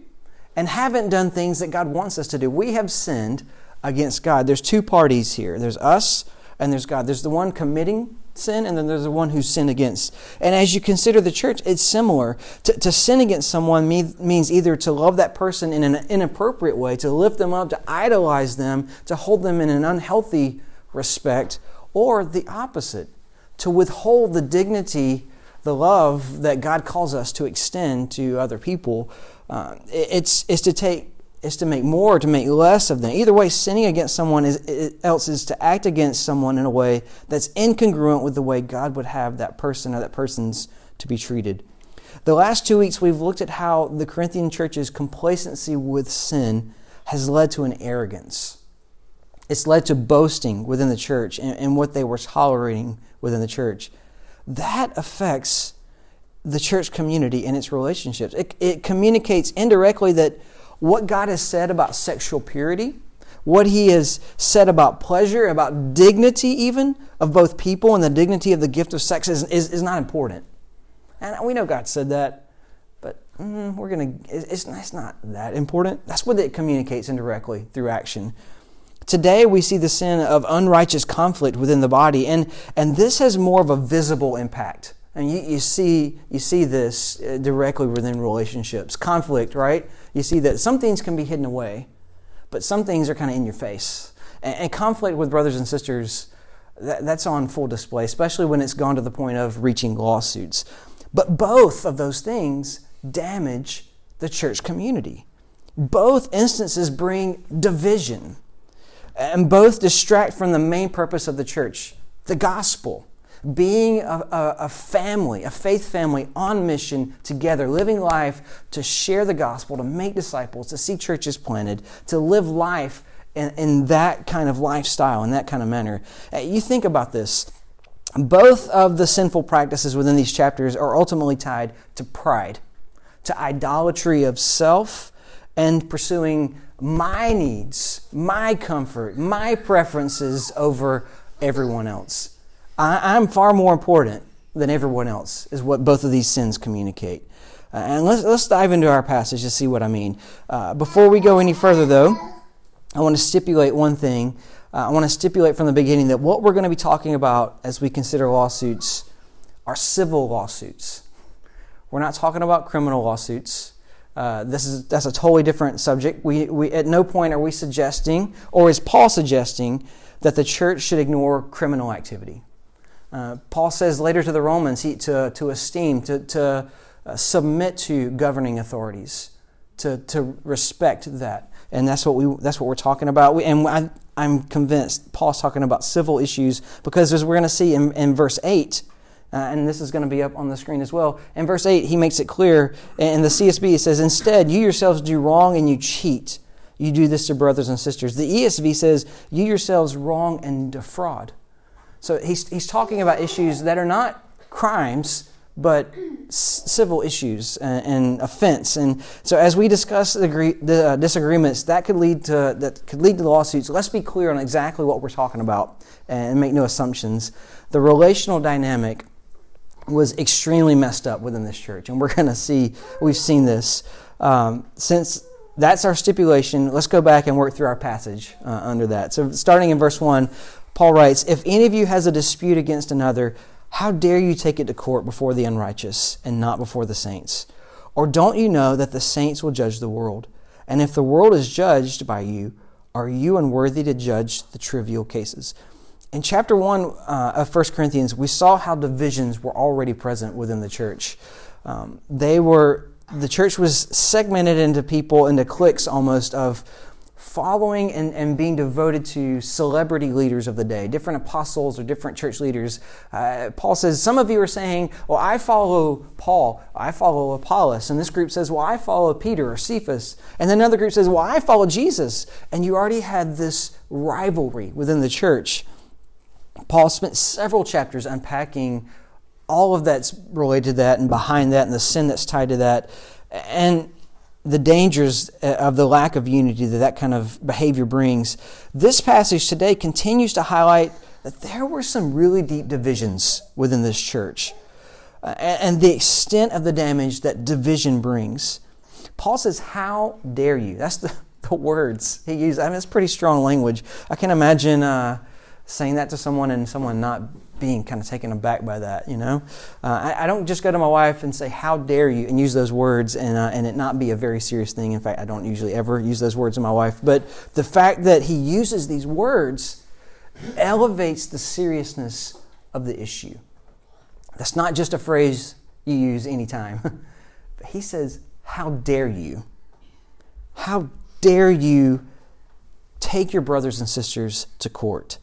and 0.56 0.68
haven't 0.68 1.10
done 1.10 1.32
things 1.32 1.60
that 1.60 1.70
God 1.70 1.88
wants 1.88 2.18
us 2.18 2.28
to 2.30 2.38
do. 2.38 2.50
We 2.50 2.74
have 2.74 2.92
sinned 2.92 3.46
against 3.84 4.24
God. 4.24 4.48
There's 4.48 4.62
two 4.62 4.82
parties 4.82 5.34
here 5.34 5.60
there's 5.60 5.78
us 5.78 6.26
and 6.60 6.72
there's 6.72 6.86
God. 6.86 7.08
There's 7.08 7.22
the 7.22 7.30
one 7.30 7.52
committing 7.52 8.16
sin, 8.34 8.66
and 8.66 8.78
then 8.78 8.88
there's 8.88 9.04
the 9.04 9.12
one 9.12 9.30
who's 9.30 9.48
sinned 9.48 9.70
against. 9.70 10.16
And 10.40 10.56
as 10.56 10.74
you 10.74 10.82
consider 10.82 11.22
the 11.22 11.32
church, 11.32 11.62
it's 11.66 11.82
similar. 11.82 12.38
To, 12.64 12.74
to 12.80 12.92
sin 12.92 13.22
against 13.22 13.50
someone 13.50 13.88
means 13.88 14.52
either 14.52 14.76
to 14.78 14.92
love 14.92 15.18
that 15.18 15.36
person 15.36 15.74
in 15.74 15.84
an 15.84 16.06
inappropriate 16.10 16.78
way, 16.78 16.96
to 16.98 17.12
lift 17.12 17.38
them 17.38 17.54
up, 17.54 17.70
to 17.70 17.82
idolize 17.90 18.58
them, 18.58 18.88
to 19.06 19.16
hold 19.16 19.44
them 19.44 19.62
in 19.62 19.70
an 19.70 19.84
unhealthy 19.84 20.62
respect, 20.94 21.60
or 21.94 22.24
the 22.24 22.48
opposite, 22.48 23.10
to 23.58 23.70
withhold 23.70 24.34
the 24.34 24.42
dignity 24.42 25.28
the 25.66 25.76
love 25.76 26.44
that 26.44 26.62
God 26.62 26.86
calls 26.86 27.16
us 27.16 27.34
to 27.34 27.46
extend 27.46 28.12
to 28.12 28.40
other 28.40 28.60
people. 28.60 29.10
Uh, 29.50 29.76
it's, 29.88 30.46
it's 30.48 30.62
to 30.62 30.72
take 30.72 31.10
is 31.42 31.58
to 31.58 31.66
make 31.66 31.84
more, 31.84 32.20
to 32.20 32.28
make 32.28 32.48
less 32.48 32.90
of 32.90 33.02
them. 33.02 33.12
Either 33.12 33.34
way, 33.34 33.50
sinning 33.50 33.86
against 33.86 34.16
someone 34.16 34.46
is, 34.46 34.96
else 35.04 35.28
is 35.28 35.44
to 35.46 35.64
act 35.64 35.86
against 35.86 36.24
someone 36.24 36.58
in 36.58 36.66
a 36.66 36.70
way 36.70 37.02
that's 37.28 37.50
incongruent 37.50 38.24
with 38.24 38.36
the 38.36 38.42
way 38.42 38.62
God 38.62 38.96
would 38.96 39.08
have 39.08 39.38
that 39.40 39.58
person 39.58 39.94
or 39.94 40.00
that 40.00 40.12
person's 40.12 40.68
to 41.00 41.08
be 41.08 41.18
treated. 41.18 41.64
The 42.26 42.36
last 42.36 42.66
two 42.66 42.78
weeks, 42.78 43.02
we've 43.02 43.20
looked 43.20 43.42
at 43.42 43.52
how 43.52 43.88
the 43.88 44.06
Corinthian 44.06 44.50
church's 44.52 44.90
complacency 44.90 45.76
with 45.76 46.10
sin 46.10 46.74
has 47.06 47.28
led 47.28 47.52
to 47.52 47.64
an 47.64 47.80
arrogance. 47.82 48.60
It's 49.50 49.68
led 49.68 49.86
to 49.88 49.96
boasting 49.96 50.66
within 50.66 50.90
the 50.90 50.96
church 50.96 51.40
and, 51.40 51.58
and 51.58 51.76
what 51.76 51.94
they 51.94 52.04
were 52.04 52.18
tolerating 52.18 53.00
within 53.20 53.42
the 53.42 53.48
church 53.48 53.92
that 54.48 54.96
affects 54.98 55.74
the 56.44 56.60
church 56.60 56.92
community 56.92 57.46
and 57.46 57.58
its 57.58 57.72
relationships. 57.72 58.34
It, 58.36 58.56
it 58.60 58.84
communicates 58.84 59.52
indirectly 59.52 60.12
that 60.14 60.38
what 60.80 61.08
God 61.08 61.30
has 61.30 61.42
said 61.42 61.72
about 61.72 61.96
sexual 61.96 62.40
purity, 62.40 62.96
what 63.44 63.66
He 63.66 63.88
has 63.88 64.20
said 64.38 64.70
about 64.70 65.00
pleasure, 65.00 65.48
about 65.48 65.94
dignity, 65.94 66.50
even 66.50 66.96
of 67.20 67.34
both 67.34 67.58
people 67.58 67.96
and 67.96 68.04
the 68.04 68.10
dignity 68.10 68.54
of 68.54 68.60
the 68.60 68.68
gift 68.68 68.94
of 68.94 69.02
sex 69.02 69.28
is, 69.28 69.44
is, 69.46 69.72
is 69.72 69.82
not 69.82 69.98
important. 69.98 70.46
And 71.20 71.36
we 71.46 71.54
know 71.54 71.66
God 71.66 71.88
said 71.88 72.10
that, 72.10 72.50
but 73.02 73.24
mm, 73.38 73.76
we're 73.76 73.90
to, 73.90 74.14
it's, 74.30 74.66
it's 74.66 74.94
not 74.94 75.16
that 75.24 75.56
important. 75.56 76.06
That's 76.06 76.26
what 76.26 76.38
it 76.40 76.54
communicates 76.54 77.10
indirectly 77.10 77.66
through 77.74 77.90
action. 77.90 78.34
Today, 79.06 79.46
we 79.46 79.62
see 79.62 79.78
the 79.78 79.90
sin 79.90 80.20
of 80.20 80.46
unrighteous 80.50 81.06
conflict 81.06 81.58
within 81.58 81.82
the 81.82 81.88
body, 81.88 82.26
and, 82.26 82.52
and 82.76 82.96
this 82.96 83.20
has 83.20 83.38
more 83.38 83.62
of 83.62 83.70
a 83.70 83.76
visible 83.76 84.36
impact. 84.36 84.96
And 85.14 85.32
you, 85.32 85.40
you, 85.42 85.60
see, 85.60 86.20
you 86.30 86.40
see 86.40 86.66
this 86.66 87.22
uh, 87.22 87.38
directly 87.38 87.88
within 87.88 88.20
relationships. 88.20 88.96
Conflict, 88.96 89.54
right? 89.54 89.90
You 90.14 90.24
see 90.24 90.40
that 90.40 90.60
some 90.60 90.80
things 90.80 91.02
can 91.02 91.16
be 91.16 91.24
hidden 91.24 91.46
away, 91.46 91.88
but 92.50 92.64
some 92.64 92.84
things 92.84 93.10
are 93.10 93.16
kind 93.16 93.30
of 93.30 93.38
in 93.38 93.46
your 93.46 93.54
face. 93.54 94.12
And, 94.42 94.56
and 94.56 94.72
conflict 94.72 95.18
with 95.18 95.30
brothers 95.30 95.56
and 95.56 95.68
sisters, 95.68 96.28
that, 96.82 97.06
that's 97.06 97.28
on 97.28 97.48
full 97.48 97.68
display, 97.68 98.06
especially 98.06 98.46
when 98.46 98.60
it's 98.60 98.74
gone 98.74 98.96
to 98.96 99.02
the 99.02 99.12
point 99.12 99.38
of 99.38 99.64
reaching 99.64 99.96
lawsuits. 99.96 100.66
But 101.14 101.38
both 101.38 101.86
of 101.86 101.98
those 101.98 102.22
things 102.22 102.82
damage 103.10 103.86
the 104.20 104.30
church 104.30 104.64
community. 104.64 105.26
Both 105.78 106.34
instances 106.34 106.90
bring 106.90 107.44
division 107.58 108.38
and 109.18 109.50
both 109.50 109.80
distract 109.80 110.34
from 110.34 110.52
the 110.52 110.60
main 110.60 110.90
purpose 110.90 111.28
of 111.28 111.38
the 111.38 111.44
church 111.44 111.96
the 112.26 112.36
gospel. 112.36 113.08
Being 113.54 114.00
a, 114.00 114.28
a, 114.32 114.56
a, 114.62 114.70
family, 114.70 115.44
a 115.44 115.52
faith 115.52 115.88
family 115.88 116.28
on 116.36 116.66
mission 116.66 117.14
together, 117.22 117.68
living 117.68 118.00
life 118.00 118.64
to 118.72 118.82
share 118.82 119.24
the 119.24 119.36
gospel, 119.36 119.78
to 119.78 119.84
make 119.84 120.16
disciples, 120.16 120.68
to 120.70 120.78
see 120.80 120.98
churches 120.98 121.38
planted, 121.38 121.84
to 122.08 122.18
live 122.18 122.48
life 122.48 123.04
in, 123.36 123.52
in 123.56 123.86
that 123.86 124.26
kind 124.26 124.50
of 124.50 124.58
lifestyle, 124.58 125.24
in 125.24 125.30
that 125.30 125.46
kind 125.46 125.62
of 125.62 125.70
manner. 125.70 126.02
Uh, 126.34 126.40
you 126.40 126.60
think 126.60 126.86
about 126.86 127.12
this. 127.12 127.52
Both 128.16 128.68
of 128.70 128.98
the 128.98 129.06
sinful 129.06 129.44
practices 129.44 129.96
within 129.96 130.16
these 130.16 130.32
chapters 130.32 130.76
are 130.76 130.96
ultimately 130.96 131.36
tied 131.36 131.74
to 131.96 132.04
pride, 132.04 132.58
to 133.26 133.40
idolatry 133.40 134.24
of 134.24 134.40
self, 134.40 135.12
and 135.56 135.88
pursuing 135.88 136.60
my 136.80 137.34
needs, 137.34 138.08
my 138.12 138.56
comfort, 138.56 139.18
my 139.18 139.56
preferences 139.56 140.52
over 140.56 141.08
everyone 141.42 141.88
else. 141.88 142.38
I, 142.78 143.16
am 143.16 143.28
far 143.28 143.54
more 143.54 143.74
important 143.74 144.24
than 144.54 144.70
everyone 144.70 145.08
else, 145.08 145.48
is 145.52 145.64
what 145.64 145.86
both 145.86 146.04
of 146.04 146.12
these 146.12 146.28
sins 146.28 146.58
communicate. 146.58 147.24
Uh, 147.74 147.78
and 147.78 148.06
let's, 148.06 148.24
let's 148.24 148.48
dive 148.48 148.72
into 148.72 148.88
our 148.88 149.04
passage 149.04 149.42
to 149.42 149.50
see 149.50 149.68
what 149.68 149.84
I 149.84 149.88
mean. 149.88 150.18
Uh, 150.50 150.74
before 150.74 151.10
we 151.10 151.20
go 151.20 151.40
any 151.40 151.54
further, 151.54 151.86
though, 151.86 152.16
I 152.94 153.00
want 153.02 153.16
to 153.16 153.22
stipulate 153.22 153.76
one 153.76 153.96
thing. 153.96 154.38
Uh, 154.74 154.88
I 154.88 154.90
want 154.90 155.04
to 155.04 155.10
stipulate 155.10 155.56
from 155.56 155.68
the 155.68 155.74
beginning 155.74 156.10
that 156.10 156.20
what 156.20 156.42
we're 156.42 156.54
going 156.54 156.64
to 156.64 156.70
be 156.70 156.76
talking 156.76 157.14
about 157.14 157.60
as 157.64 157.82
we 157.82 157.90
consider 157.90 158.30
lawsuits 158.30 159.10
are 159.66 159.76
civil 159.76 160.28
lawsuits. 160.28 161.04
We're 161.92 162.00
not 162.00 162.14
talking 162.14 162.42
about 162.42 162.66
criminal 162.66 163.04
lawsuits. 163.04 163.74
Uh, 164.16 164.44
this 164.46 164.66
is 164.66 164.88
that's 164.88 165.06
a 165.06 165.12
totally 165.12 165.44
different 165.44 165.80
subject. 165.80 166.24
We, 166.24 166.46
we 166.46 166.72
at 166.72 166.86
no 166.86 167.04
point 167.04 167.34
are 167.34 167.40
we 167.40 167.52
suggesting, 167.52 168.34
or 168.52 168.70
is 168.70 168.80
Paul 168.80 169.10
suggesting, 169.10 169.86
that 170.22 170.36
the 170.36 170.44
church 170.44 170.82
should 170.82 171.00
ignore 171.00 171.42
criminal 171.42 171.92
activity. 171.92 172.42
Uh, 173.12 173.38
Paul 173.50 173.72
says 173.72 174.00
later 174.00 174.24
to 174.24 174.32
the 174.32 174.42
Romans 174.42 174.82
he, 174.82 174.96
to, 174.98 175.32
to 175.36 175.50
esteem, 175.50 176.02
to, 176.02 176.20
to 176.20 176.70
uh, 177.06 177.16
submit 177.16 177.78
to 177.78 178.10
governing 178.12 178.60
authorities, 178.60 179.32
to, 179.78 180.00
to 180.08 180.38
respect 180.44 181.20
that. 181.20 181.52
And 181.72 181.88
that's 181.88 182.06
what, 182.06 182.16
we, 182.16 182.36
that's 182.42 182.60
what 182.60 182.68
we're 182.68 182.76
talking 182.76 183.08
about. 183.08 183.36
We, 183.36 183.44
and 183.44 183.68
I, 183.68 183.90
I'm 184.18 184.44
convinced 184.44 185.14
Paul's 185.14 185.42
talking 185.42 185.64
about 185.64 185.84
civil 185.84 186.20
issues 186.20 186.62
because 186.84 187.14
as 187.14 187.24
we're 187.24 187.36
going 187.36 187.44
to 187.44 187.50
see 187.50 187.74
in, 187.74 187.92
in 187.94 188.16
verse 188.16 188.40
8, 188.44 188.82
uh, 189.34 189.38
and 189.38 189.68
this 189.68 189.82
is 189.82 189.92
going 189.92 190.04
to 190.04 190.10
be 190.10 190.24
up 190.24 190.38
on 190.38 190.50
the 190.50 190.58
screen 190.58 190.82
as 190.82 190.94
well. 190.94 191.20
In 191.36 191.46
verse 191.46 191.66
8, 191.66 191.86
he 191.86 191.98
makes 191.98 192.20
it 192.20 192.28
clear. 192.28 192.76
In 192.98 193.22
the 193.22 193.28
CSB, 193.28 193.74
it 193.74 193.80
says, 193.80 194.00
Instead, 194.00 194.50
you 194.50 194.62
yourselves 194.62 195.02
do 195.02 195.20
wrong 195.20 195.58
and 195.58 195.70
you 195.70 195.78
cheat. 195.78 196.40
You 196.78 196.92
do 196.92 197.08
this 197.08 197.28
to 197.28 197.36
brothers 197.36 197.70
and 197.70 197.80
sisters. 197.80 198.16
The 198.16 198.30
ESV 198.30 198.76
says, 198.76 199.06
You 199.30 199.44
yourselves 199.44 199.96
wrong 199.96 200.44
and 200.44 200.72
defraud. 200.72 201.34
So 202.00 202.20
he's, 202.20 202.48
he's 202.48 202.68
talking 202.68 203.02
about 203.02 203.20
issues 203.20 203.64
that 203.64 203.78
are 203.78 203.86
not 203.86 204.24
crimes, 204.50 205.30
but 205.58 205.94
civil 206.30 207.02
issues 207.02 207.58
and, 207.58 207.86
and, 207.86 208.22
offense. 208.22 208.76
And 208.78 209.02
so, 209.24 209.38
as 209.38 209.56
we 209.56 209.68
discuss 209.68 210.14
the, 210.14 210.28
the 210.62 210.90
uh, 210.90 210.96
disagreements, 210.98 211.64
that 211.64 211.86
could 211.86 211.96
lead 211.96 212.26
to 212.26 212.56
that 212.60 212.86
could 212.86 213.02
lead 213.02 213.18
to 213.20 213.24
lawsuits. 213.24 213.70
Let's 213.70 213.90
be 213.90 214.02
clear 214.02 214.32
on 214.32 214.38
exactly 214.38 214.86
what 214.86 215.02
we're 215.02 215.10
talking 215.10 215.42
about 215.42 215.84
and 216.08 216.40
make 216.40 216.54
no 216.54 216.66
assumptions. 216.66 217.32
The 217.72 217.80
relational 217.80 218.40
dynamic 218.40 219.06
was 219.88 220.18
extremely 220.18 220.76
messed 220.76 221.06
up 221.08 221.22
within 221.22 221.44
this 221.44 221.58
church. 221.58 221.90
And 221.90 222.00
we're 222.00 222.14
going 222.14 222.28
to 222.28 222.36
see, 222.36 222.74
we've 223.02 223.18
seen 223.18 223.46
this 223.46 223.84
um, 224.20 224.66
since 224.76 225.24
that's 225.58 225.86
our 225.86 225.96
stipulation. 225.96 226.72
Let's 226.72 226.88
go 226.88 227.02
back 227.02 227.28
and 227.28 227.38
work 227.38 227.54
through 227.54 227.68
our 227.68 227.76
passage 227.76 228.34
uh, 228.44 228.62
under 228.64 228.88
that. 228.88 229.14
So, 229.14 229.32
starting 229.32 229.70
in 229.70 229.80
verse 229.80 230.02
1, 230.02 230.30
Paul 230.74 230.94
writes 230.94 231.24
If 231.24 231.42
any 231.46 231.66
of 231.66 231.74
you 231.74 231.86
has 231.86 232.08
a 232.08 232.12
dispute 232.12 232.58
against 232.58 232.92
another, 232.92 233.36
how 233.72 233.92
dare 233.92 234.20
you 234.20 234.36
take 234.36 234.60
it 234.60 234.68
to 234.68 234.74
court 234.74 235.06
before 235.06 235.34
the 235.34 235.46
unrighteous 235.46 236.18
and 236.26 236.40
not 236.40 236.60
before 236.60 236.86
the 236.86 236.96
saints? 236.96 237.48
Or 237.94 238.06
don't 238.06 238.38
you 238.38 238.50
know 238.50 238.76
that 238.76 238.92
the 238.92 239.00
saints 239.00 239.42
will 239.42 239.52
judge 239.52 239.80
the 239.80 239.90
world? 239.90 240.28
And 240.68 240.82
if 240.82 240.94
the 240.94 241.04
world 241.04 241.34
is 241.34 241.54
judged 241.54 242.06
by 242.06 242.22
you, 242.22 242.54
are 242.94 243.10
you 243.10 243.38
unworthy 243.38 243.84
to 243.84 243.94
judge 243.94 244.44
the 244.52 244.58
trivial 244.58 245.06
cases? 245.06 245.54
In 246.12 246.22
chapter 246.22 246.56
1 246.56 246.82
uh, 246.82 247.34
of 247.36 247.54
1 247.54 247.66
Corinthians, 247.74 248.16
we 248.16 248.28
saw 248.28 248.58
how 248.58 248.76
divisions 248.76 249.44
were 249.44 249.56
already 249.56 249.94
present 249.94 250.36
within 250.36 250.62
the 250.62 250.70
church. 250.70 251.18
Um, 251.66 252.00
they 252.10 252.40
were 252.40 252.90
the 253.14 253.28
church 253.28 253.60
was 253.60 253.82
segmented 253.96 254.58
into 254.58 254.82
people, 254.82 255.28
into 255.28 255.46
cliques 255.46 255.88
almost 255.88 256.34
of 256.34 256.64
following 257.16 257.92
and, 257.92 258.14
and 258.14 258.38
being 258.38 258.56
devoted 258.56 259.06
to 259.06 259.42
celebrity 259.42 260.12
leaders 260.12 260.48
of 260.48 260.56
the 260.56 260.64
day, 260.64 260.88
different 260.88 261.22
apostles 261.22 261.80
or 261.80 261.84
different 261.84 262.18
church 262.18 262.40
leaders. 262.40 262.80
Uh, 263.12 263.52
Paul 263.56 263.76
says, 263.76 264.02
Some 264.02 264.18
of 264.18 264.30
you 264.30 264.40
are 264.40 264.48
saying, 264.48 264.92
Well, 265.08 265.20
I 265.20 265.38
follow 265.38 265.98
Paul, 266.18 266.64
I 266.76 266.92
follow 266.92 267.34
Apollos. 267.34 267.90
And 267.90 268.00
this 268.00 268.10
group 268.10 268.32
says, 268.32 268.52
Well, 268.52 268.66
I 268.66 268.78
follow 268.78 269.14
Peter 269.14 269.52
or 269.52 269.58
Cephas. 269.58 270.18
And 270.40 270.50
then 270.50 270.60
another 270.60 270.78
group 270.78 270.92
says, 270.92 271.08
Well, 271.08 271.18
I 271.18 271.40
follow 271.40 271.66
Jesus. 271.66 272.26
And 272.52 272.66
you 272.66 272.76
already 272.76 273.02
had 273.02 273.38
this 273.38 273.78
rivalry 273.90 274.72
within 274.74 275.02
the 275.02 275.10
church. 275.10 275.66
Paul 276.68 276.90
spent 276.90 277.18
several 277.18 277.64
chapters 277.64 278.06
unpacking 278.06 278.90
all 279.48 279.76
of 279.76 279.86
that's 279.86 280.16
related 280.32 280.72
to 280.72 280.74
that 280.74 281.00
and 281.00 281.10
behind 281.10 281.54
that 281.54 281.66
and 281.66 281.74
the 281.74 281.80
sin 281.80 282.08
that's 282.08 282.26
tied 282.26 282.50
to 282.50 282.58
that. 282.58 282.90
And 283.32 283.92
the 284.44 284.60
dangers 284.60 285.30
uh, 285.42 285.56
of 285.60 285.76
the 285.76 285.88
lack 285.88 286.16
of 286.16 286.28
unity 286.28 286.66
that 286.66 286.78
that 286.78 286.96
kind 286.96 287.14
of 287.14 287.46
behavior 287.46 287.86
brings. 287.86 288.38
This 288.74 289.02
passage 289.02 289.50
today 289.50 289.74
continues 289.74 290.34
to 290.34 290.44
highlight 290.44 290.92
that 291.24 291.42
there 291.42 291.66
were 291.66 291.82
some 291.82 292.14
really 292.14 292.44
deep 292.44 292.68
divisions 292.68 293.42
within 293.56 293.82
this 293.82 294.00
church 294.00 294.54
uh, 295.24 295.34
and 295.40 295.82
the 295.82 295.94
extent 295.94 296.52
of 296.52 296.64
the 296.64 296.72
damage 296.72 297.22
that 297.22 297.44
division 297.44 298.00
brings. 298.00 298.60
Paul 299.18 299.40
says, 299.40 299.60
How 299.60 300.20
dare 300.34 300.58
you? 300.58 300.76
That's 300.78 300.98
the, 300.98 301.12
the 301.42 301.56
words 301.56 302.22
he 302.28 302.36
used. 302.36 302.60
I 302.60 302.68
mean, 302.68 302.76
it's 302.76 302.86
pretty 302.86 303.08
strong 303.08 303.44
language. 303.44 303.84
I 304.10 304.16
can 304.16 304.30
imagine 304.30 304.84
uh, 304.84 305.18
saying 305.66 305.96
that 305.96 306.10
to 306.12 306.18
someone 306.18 306.52
and 306.52 306.68
someone 306.68 307.02
not 307.02 307.24
being 307.60 307.84
kind 307.84 308.02
of 308.02 308.08
taken 308.08 308.32
aback 308.32 308.66
by 308.66 308.80
that, 308.80 309.08
you 309.08 309.18
know? 309.18 309.42
Uh, 309.84 310.14
I, 310.16 310.24
I, 310.24 310.28
don't 310.28 310.46
just 310.46 310.62
go 310.62 310.72
to 310.72 310.78
my 310.78 310.88
wife 310.88 311.24
and 311.24 311.34
say, 311.34 311.48
How 311.48 311.78
dare 311.78 312.10
you, 312.10 312.28
and 312.28 312.40
use 312.40 312.54
those 312.54 312.72
words 312.72 313.16
and, 313.16 313.38
uh, 313.38 313.50
and 313.54 313.66
it 313.66 313.76
not 313.76 313.98
be 313.98 314.12
a 314.12 314.16
very 314.16 314.40
serious 314.40 314.74
thing. 314.74 314.92
In 314.92 315.00
fact, 315.00 315.20
I 315.20 315.26
don't 315.26 315.46
usually 315.46 315.74
ever 315.74 316.00
use 316.00 316.20
those 316.20 316.36
words 316.36 316.56
to 316.56 316.62
my 316.62 316.72
wife. 316.72 317.00
But 317.02 317.28
the 317.54 317.64
fact 317.64 318.04
that 318.04 318.24
he 318.24 318.36
uses 318.36 318.88
these 318.88 319.08
words 319.08 319.84
elevates 320.58 321.28
the 321.28 321.38
seriousness 321.38 322.38
of 322.74 322.86
the 322.86 323.02
issue. 323.02 323.38
That's 324.38 324.56
not 324.56 324.76
just 324.76 324.94
a 324.94 325.00
phrase 325.00 325.56
you 325.86 325.96
use 325.96 326.28
anytime. 326.28 326.80
but 327.58 327.66
he 327.68 327.82
says, 327.82 328.20
How 328.44 328.72
dare 328.72 329.08
you? 329.08 329.46
How 330.56 330.90
dare 331.22 331.52
you 331.52 332.06
take 333.00 333.34
your 333.34 333.42
brothers 333.42 333.80
and 333.80 333.88
sisters 333.88 334.48
to 334.60 334.70
court? 334.70 335.20